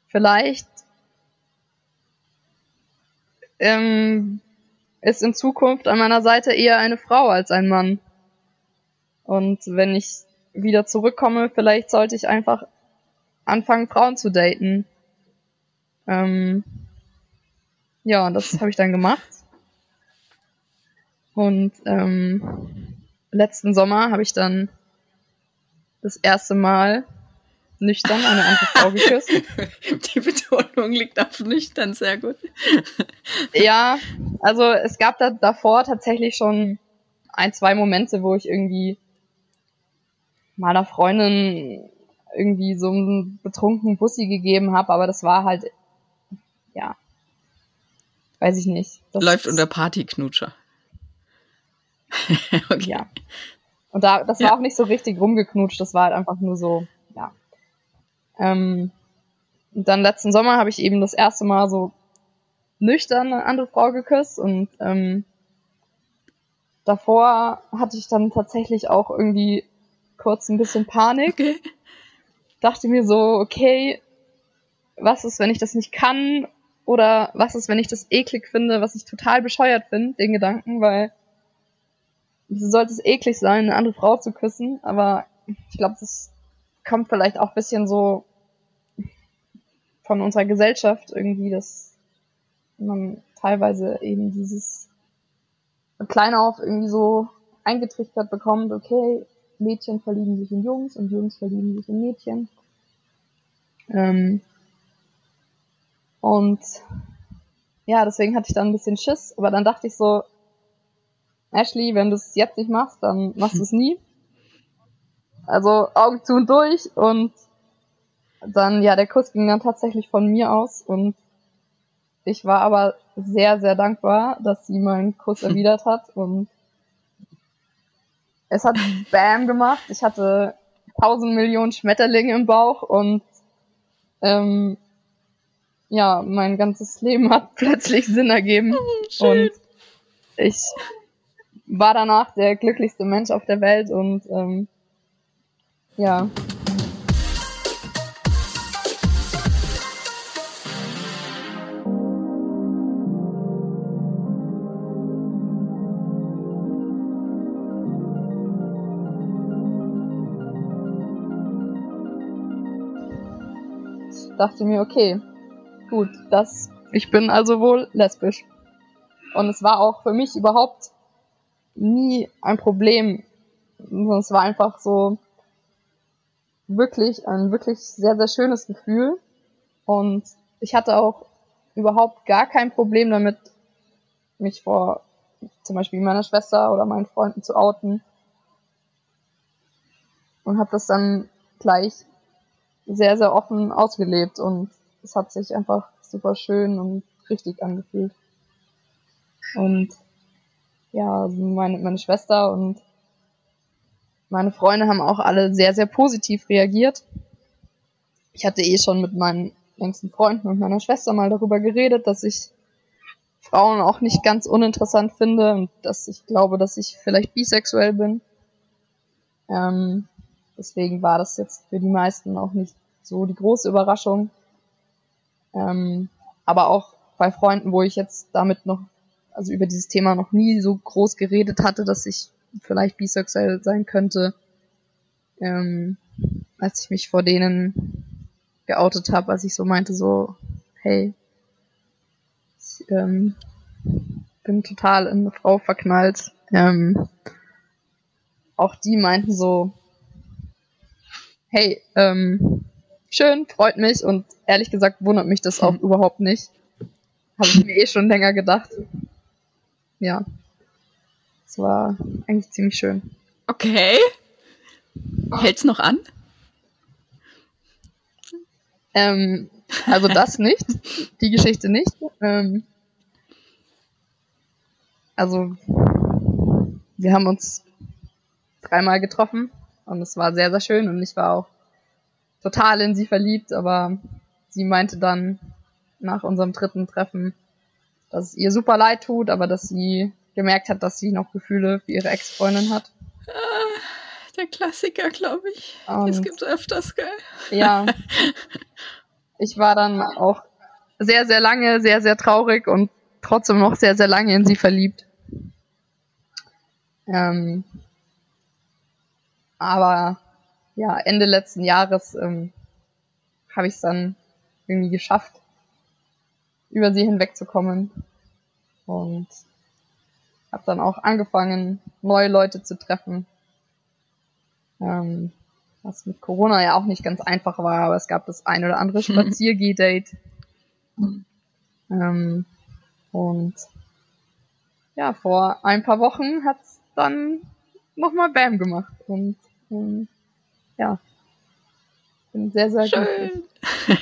vielleicht 0.07 0.67
ähm, 3.59 4.41
ist 5.01 5.21
in 5.21 5.35
Zukunft 5.35 5.87
an 5.87 5.99
meiner 5.99 6.23
Seite 6.23 6.51
eher 6.51 6.79
eine 6.79 6.97
Frau 6.97 7.27
als 7.27 7.51
ein 7.51 7.67
Mann. 7.67 7.99
Und 9.23 9.59
wenn 9.67 9.95
ich 9.95 10.23
wieder 10.53 10.85
zurückkomme, 10.85 11.49
vielleicht 11.49 11.89
sollte 11.89 12.15
ich 12.15 12.27
einfach 12.27 12.63
anfangen, 13.45 13.87
Frauen 13.87 14.17
zu 14.17 14.31
daten. 14.31 14.85
Ähm, 16.07 16.63
ja, 18.03 18.25
und 18.27 18.33
das 18.33 18.59
habe 18.59 18.69
ich 18.69 18.75
dann 18.75 18.91
gemacht. 18.91 19.21
Und 21.35 21.71
ähm, 21.85 22.97
letzten 23.31 23.73
Sommer 23.73 24.11
habe 24.11 24.21
ich 24.21 24.33
dann 24.33 24.69
das 26.01 26.17
erste 26.17 26.55
Mal 26.55 27.05
nüchtern 27.79 28.25
eine 28.25 28.43
andere 28.43 28.65
Frau 28.65 28.91
geküsst. 28.91 29.31
Die 30.13 30.19
Betonung 30.19 30.91
liegt 30.91 31.19
auf 31.19 31.39
nüchtern, 31.39 31.93
sehr 31.93 32.17
gut. 32.17 32.37
ja, 33.53 33.97
also 34.41 34.63
es 34.71 34.97
gab 34.97 35.17
da 35.17 35.29
davor 35.29 35.83
tatsächlich 35.83 36.35
schon 36.35 36.79
ein, 37.29 37.53
zwei 37.53 37.75
Momente, 37.75 38.21
wo 38.21 38.35
ich 38.35 38.47
irgendwie 38.47 38.97
meiner 40.59 40.85
Freundin 40.85 41.89
irgendwie 42.35 42.75
so 42.75 42.89
einen 42.89 43.39
betrunkenen 43.41 43.97
Bussi 43.97 44.27
gegeben 44.27 44.75
habe, 44.75 44.93
aber 44.93 45.07
das 45.07 45.23
war 45.23 45.43
halt, 45.45 45.65
ja, 46.73 46.95
weiß 48.39 48.57
ich 48.57 48.65
nicht. 48.67 49.01
Das 49.11 49.23
Läuft 49.23 49.47
unter 49.47 49.65
Partyknutscher. 49.65 50.53
okay. 52.69 52.89
Ja. 52.89 53.07
Und 53.91 54.03
da, 54.03 54.23
das 54.23 54.39
war 54.39 54.49
ja. 54.49 54.55
auch 54.55 54.59
nicht 54.59 54.75
so 54.75 54.83
richtig 54.83 55.19
rumgeknutscht, 55.19 55.79
das 55.79 55.93
war 55.93 56.05
halt 56.05 56.13
einfach 56.13 56.39
nur 56.39 56.55
so, 56.55 56.85
ja. 57.15 57.31
Ähm, 58.37 58.91
und 59.73 59.87
dann 59.87 60.01
letzten 60.01 60.31
Sommer 60.31 60.57
habe 60.57 60.69
ich 60.69 60.79
eben 60.79 61.01
das 61.01 61.13
erste 61.13 61.45
Mal 61.45 61.69
so 61.69 61.91
nüchtern 62.79 63.33
eine 63.33 63.45
andere 63.45 63.67
Frau 63.67 63.91
geküsst 63.91 64.39
und 64.39 64.69
ähm, 64.79 65.25
davor 66.85 67.61
hatte 67.71 67.97
ich 67.97 68.07
dann 68.07 68.31
tatsächlich 68.31 68.89
auch 68.89 69.09
irgendwie 69.09 69.63
kurz 70.19 70.49
ein 70.49 70.57
bisschen 70.57 70.85
Panik. 70.85 71.33
Okay. 71.33 71.59
Dachte 72.61 72.87
mir 72.87 73.03
so, 73.05 73.17
okay, 73.17 74.01
was 74.97 75.23
ist, 75.23 75.39
wenn 75.39 75.49
ich 75.49 75.57
das 75.57 75.73
nicht 75.73 75.91
kann? 75.91 76.47
Oder 76.85 77.31
was 77.33 77.55
ist, 77.55 77.69
wenn 77.69 77.79
ich 77.79 77.87
das 77.87 78.07
eklig 78.09 78.47
finde, 78.47 78.81
was 78.81 78.95
ich 78.95 79.05
total 79.05 79.41
bescheuert 79.41 79.85
finde, 79.89 80.15
den 80.17 80.33
Gedanken, 80.33 80.81
weil 80.81 81.11
wieso 82.47 82.69
sollte 82.69 82.91
es 82.91 83.05
eklig 83.05 83.39
sein, 83.39 83.65
eine 83.65 83.75
andere 83.75 83.93
Frau 83.93 84.17
zu 84.17 84.31
küssen? 84.31 84.79
Aber 84.81 85.25
ich 85.47 85.77
glaube, 85.77 85.95
das 85.99 86.31
kommt 86.83 87.07
vielleicht 87.07 87.39
auch 87.39 87.53
bisschen 87.53 87.87
so 87.87 88.25
von 90.03 90.21
unserer 90.21 90.45
Gesellschaft 90.45 91.11
irgendwie, 91.15 91.51
dass 91.51 91.93
man 92.77 93.21
teilweise 93.39 93.99
eben 94.01 94.31
dieses 94.31 94.89
klein 96.07 96.33
auf 96.33 96.57
irgendwie 96.59 96.87
so 96.87 97.27
eingetrichtert 97.63 98.31
bekommt, 98.31 98.71
okay, 98.71 99.25
Mädchen 99.59 100.01
verlieben 100.01 100.37
sich 100.37 100.51
in 100.51 100.63
Jungs 100.63 100.95
und 100.95 101.11
Jungs 101.11 101.37
verlieben 101.37 101.75
sich 101.75 101.89
in 101.89 102.01
Mädchen. 102.01 102.49
Ähm, 103.89 104.41
und 106.21 106.59
ja, 107.85 108.05
deswegen 108.05 108.35
hatte 108.35 108.49
ich 108.49 108.55
dann 108.55 108.67
ein 108.67 108.73
bisschen 108.73 108.97
Schiss, 108.97 109.33
aber 109.37 109.51
dann 109.51 109.63
dachte 109.63 109.87
ich 109.87 109.95
so, 109.95 110.23
Ashley, 111.51 111.95
wenn 111.95 112.09
du 112.09 112.15
es 112.15 112.35
jetzt 112.35 112.57
nicht 112.57 112.69
machst, 112.69 113.01
dann 113.01 113.33
machst 113.35 113.57
du 113.57 113.63
es 113.63 113.71
nie. 113.71 113.97
Also 115.47 115.87
Augen 115.95 116.23
zu 116.23 116.35
und 116.35 116.49
durch 116.49 116.95
und 116.95 117.33
dann, 118.41 118.83
ja, 118.83 118.95
der 118.95 119.07
Kuss 119.07 119.31
ging 119.33 119.47
dann 119.47 119.59
tatsächlich 119.59 120.09
von 120.09 120.27
mir 120.27 120.51
aus 120.51 120.81
und 120.81 121.15
ich 122.23 122.45
war 122.45 122.61
aber 122.61 122.93
sehr, 123.15 123.59
sehr 123.59 123.75
dankbar, 123.75 124.37
dass 124.43 124.67
sie 124.67 124.79
meinen 124.79 125.17
Kuss 125.17 125.41
erwidert 125.43 125.85
hat 125.85 126.15
und 126.15 126.47
es 128.49 128.63
hat 128.63 128.77
Bam 129.11 129.47
gemacht. 129.47 129.83
Ich 129.89 130.03
hatte 130.03 130.55
tausend 130.99 131.35
Millionen 131.35 131.71
Schmetterlinge 131.71 132.35
im 132.35 132.45
Bauch 132.45 132.81
und 132.81 133.21
ähm, 134.21 134.77
ja, 135.89 136.21
mein 136.25 136.57
ganzes 136.57 137.01
Leben 137.01 137.29
hat 137.29 137.55
plötzlich 137.55 138.05
Sinn 138.05 138.29
ergeben 138.29 138.75
oh, 138.75 139.25
und 139.27 139.51
ich 140.37 140.63
war 141.65 141.93
danach 141.93 142.33
der 142.33 142.55
glücklichste 142.55 143.05
Mensch 143.05 143.29
auf 143.29 143.45
der 143.45 143.61
Welt 143.61 143.89
und 143.89 144.23
ähm, 144.29 144.67
ja. 145.97 146.29
Dachte 164.39 164.63
mir, 164.63 164.81
okay, 164.81 165.19
gut, 165.89 166.09
das, 166.29 166.69
ich 166.93 167.11
bin 167.11 167.29
also 167.29 167.59
wohl 167.59 167.89
lesbisch. 167.91 168.45
Und 169.35 169.49
es 169.49 169.61
war 169.61 169.79
auch 169.79 170.01
für 170.03 170.13
mich 170.13 170.35
überhaupt 170.35 170.91
nie 171.75 172.29
ein 172.41 172.57
Problem. 172.57 173.23
Es 174.17 174.31
war 174.31 174.41
einfach 174.41 174.79
so 174.79 175.17
wirklich 176.67 177.27
ein 177.27 177.51
wirklich 177.51 177.79
sehr, 177.79 178.15
sehr 178.15 178.27
schönes 178.27 178.65
Gefühl. 178.65 179.19
Und 179.85 180.23
ich 180.61 180.73
hatte 180.73 180.97
auch 180.97 181.25
überhaupt 181.75 182.25
gar 182.25 182.47
kein 182.47 182.71
Problem 182.71 183.09
damit, 183.09 183.37
mich 184.37 184.61
vor 184.61 185.01
zum 185.63 185.75
Beispiel 185.75 186.01
meiner 186.01 186.23
Schwester 186.23 186.71
oder 186.73 186.85
meinen 186.85 187.05
Freunden 187.05 187.43
zu 187.43 187.55
outen. 187.55 188.01
Und 190.43 190.59
habe 190.59 190.71
das 190.71 190.87
dann 190.87 191.29
gleich 191.59 192.05
sehr, 192.89 193.17
sehr 193.17 193.33
offen 193.33 193.71
ausgelebt 193.71 194.39
und 194.39 194.69
es 195.03 195.15
hat 195.15 195.31
sich 195.31 195.55
einfach 195.55 195.87
super 196.01 196.35
schön 196.35 196.79
und 196.79 197.03
richtig 197.29 197.63
angefühlt. 197.63 198.11
Und 199.55 199.89
ja, 200.91 201.23
also 201.23 201.37
meine, 201.37 201.77
meine 201.77 201.97
Schwester 201.97 202.51
und 202.51 202.79
meine 204.29 204.51
Freunde 204.51 204.87
haben 204.87 205.01
auch 205.01 205.19
alle 205.19 205.53
sehr, 205.53 205.73
sehr 205.73 205.85
positiv 205.85 206.49
reagiert. 206.49 207.03
Ich 208.33 208.45
hatte 208.45 208.61
eh 208.61 208.77
schon 208.77 209.01
mit 209.01 209.13
meinen 209.13 209.51
engsten 209.77 210.09
Freunden 210.09 210.47
und 210.47 210.59
meiner 210.59 210.79
Schwester 210.79 211.13
mal 211.13 211.29
darüber 211.29 211.59
geredet, 211.59 212.05
dass 212.05 212.23
ich 212.23 212.49
Frauen 213.41 213.81
auch 213.81 214.01
nicht 214.01 214.23
ganz 214.23 214.45
uninteressant 214.45 215.13
finde 215.13 215.53
und 215.53 215.69
dass 215.81 216.07
ich 216.07 216.25
glaube, 216.25 216.57
dass 216.57 216.77
ich 216.77 216.97
vielleicht 217.03 217.33
bisexuell 217.33 217.93
bin. 217.93 218.21
Ähm, 219.49 220.08
deswegen 220.59 221.01
war 221.01 221.17
das 221.17 221.37
jetzt 221.37 221.63
für 221.69 221.79
die 221.79 221.89
meisten 221.89 222.37
auch 222.37 222.51
nicht 222.51 222.75
so 223.01 223.25
die 223.25 223.33
große 223.33 223.69
Überraschung. 223.69 224.29
Ähm, 225.53 226.09
aber 226.45 226.67
auch 226.67 226.93
bei 227.17 227.31
Freunden, 227.31 227.71
wo 227.71 227.81
ich 227.81 227.95
jetzt 227.95 228.27
damit 228.33 228.65
noch, 228.65 228.81
also 229.31 229.51
über 229.51 229.65
dieses 229.65 229.87
Thema 229.87 230.13
noch 230.15 230.31
nie 230.31 230.61
so 230.61 230.75
groß 230.75 231.15
geredet 231.15 231.61
hatte, 231.63 231.85
dass 231.85 232.05
ich 232.05 232.29
vielleicht 232.61 232.97
bisexuell 232.97 233.63
sein 233.63 233.85
könnte, 233.85 234.35
ähm, 235.39 235.97
als 236.59 236.83
ich 236.83 236.89
mich 236.89 237.09
vor 237.09 237.23
denen 237.23 238.27
geoutet 238.65 239.09
habe, 239.11 239.31
als 239.31 239.43
ich 239.43 239.55
so 239.55 239.65
meinte, 239.65 239.93
so, 239.93 240.35
hey, 240.81 241.13
ich 242.59 242.85
ähm, 242.89 243.35
bin 244.43 244.63
total 244.63 245.07
in 245.07 245.19
eine 245.19 245.31
Frau 245.31 245.57
verknallt. 245.57 246.31
Ähm, 246.51 247.07
auch 248.55 248.75
die 248.75 248.97
meinten 248.97 249.33
so, 249.33 249.71
hey, 251.49 251.81
ähm, 251.95 252.63
schön, 253.09 253.45
freut 253.47 253.77
mich 253.77 254.03
und 254.03 254.25
ehrlich 254.45 254.71
gesagt 254.71 254.97
wundert 254.99 255.27
mich 255.27 255.41
das 255.41 255.61
auch 255.61 255.75
überhaupt 255.75 256.19
nicht. 256.19 256.49
Habe 257.37 257.49
ich 257.49 257.65
mir 257.65 257.75
eh 257.75 257.87
schon 257.87 258.07
länger 258.07 258.33
gedacht. 258.33 258.69
Ja. 259.99 260.23
Es 261.47 261.57
war 261.57 261.97
eigentlich 262.27 262.51
ziemlich 262.51 262.75
schön. 262.75 263.01
Okay. 263.47 263.97
Hält's 265.41 265.63
noch 265.63 265.79
an? 265.79 265.99
Ähm, 268.93 269.49
also 269.85 270.07
das 270.07 270.39
nicht, 270.39 270.65
die 271.21 271.31
Geschichte 271.31 271.69
nicht. 271.69 271.95
Ähm, 272.21 272.63
also 275.15 275.55
wir 276.97 277.13
haben 277.13 277.27
uns 277.27 277.63
dreimal 278.61 278.99
getroffen 278.99 279.51
und 279.89 280.01
es 280.01 280.15
war 280.15 280.33
sehr, 280.33 280.51
sehr 280.51 280.61
schön 280.61 280.87
und 280.87 281.01
ich 281.01 281.15
war 281.15 281.33
auch 281.33 281.47
total 282.41 282.81
in 282.81 282.95
sie 282.95 283.07
verliebt, 283.07 283.51
aber 283.51 283.97
sie 284.49 284.63
meinte 284.63 284.97
dann 284.97 285.39
nach 285.99 286.23
unserem 286.23 286.53
dritten 286.53 286.87
Treffen, 286.87 287.33
dass 288.09 288.29
es 288.29 288.35
ihr 288.35 288.51
super 288.51 288.77
leid 288.77 289.03
tut, 289.03 289.29
aber 289.29 289.47
dass 289.47 289.63
sie 289.63 290.13
gemerkt 290.35 290.69
hat, 290.69 290.83
dass 290.83 290.99
sie 290.99 291.11
noch 291.11 291.31
Gefühle 291.33 291.81
für 291.81 291.91
ihre 291.91 292.09
Ex-Freundin 292.09 292.73
hat. 292.73 292.91
Ah, 293.27 293.81
der 294.37 294.47
Klassiker, 294.47 295.09
glaube 295.09 295.49
ich. 295.53 295.75
Und 295.87 296.07
das 296.07 296.21
gibt's 296.21 296.43
öfters, 296.43 296.95
gell? 296.95 297.05
Ja. 297.51 297.85
Ich 299.41 299.57
war 299.57 299.73
dann 299.73 300.01
auch 300.01 300.43
sehr, 300.97 301.25
sehr 301.25 301.39
lange, 301.39 301.79
sehr, 301.79 302.01
sehr 302.01 302.17
traurig 302.17 302.67
und 302.67 302.91
trotzdem 303.21 303.57
noch 303.57 303.77
sehr, 303.77 303.95
sehr 303.95 304.09
lange 304.09 304.35
in 304.35 304.45
sie 304.45 304.57
verliebt. 304.57 305.05
Ähm, 307.07 307.63
aber 309.59 310.17
ja, 310.75 310.97
Ende 310.97 311.25
letzten 311.25 311.63
Jahres 311.63 312.15
ähm, 312.15 312.51
habe 313.55 313.67
ich 313.67 313.75
es 313.75 313.81
dann 313.81 314.15
irgendwie 314.67 314.89
geschafft, 314.89 315.33
über 316.69 316.93
sie 316.93 317.03
hinwegzukommen 317.03 317.91
und 318.85 319.27
habe 320.51 320.63
dann 320.65 320.79
auch 320.79 320.97
angefangen, 320.99 321.79
neue 322.01 322.29
Leute 322.29 322.63
zu 322.63 322.77
treffen. 322.77 323.25
Ähm, 324.79 325.31
was 325.83 326.05
mit 326.05 326.21
Corona 326.21 326.63
ja 326.63 326.75
auch 326.75 326.85
nicht 326.85 327.03
ganz 327.03 327.21
einfach 327.21 327.59
war, 327.59 327.81
aber 327.81 327.95
es 327.95 328.07
gab 328.07 328.25
das 328.25 328.45
ein 328.45 328.63
oder 328.63 328.79
andere 328.79 329.03
Spaziergeh-Date. 329.03 330.15
ähm, 331.89 332.45
und 333.11 333.55
ja, 334.95 335.13
vor 335.13 335.65
ein 335.65 335.83
paar 335.83 335.99
Wochen 335.99 336.45
hat's 336.45 336.79
dann 336.95 337.39
nochmal 337.95 338.29
Bam 338.29 338.57
gemacht. 338.57 338.93
Und 339.07 339.37
ähm, 339.71 340.07
ja, 340.77 340.99
bin 342.31 342.51
sehr, 342.51 342.69
sehr 342.69 342.87
Schön. 342.87 343.43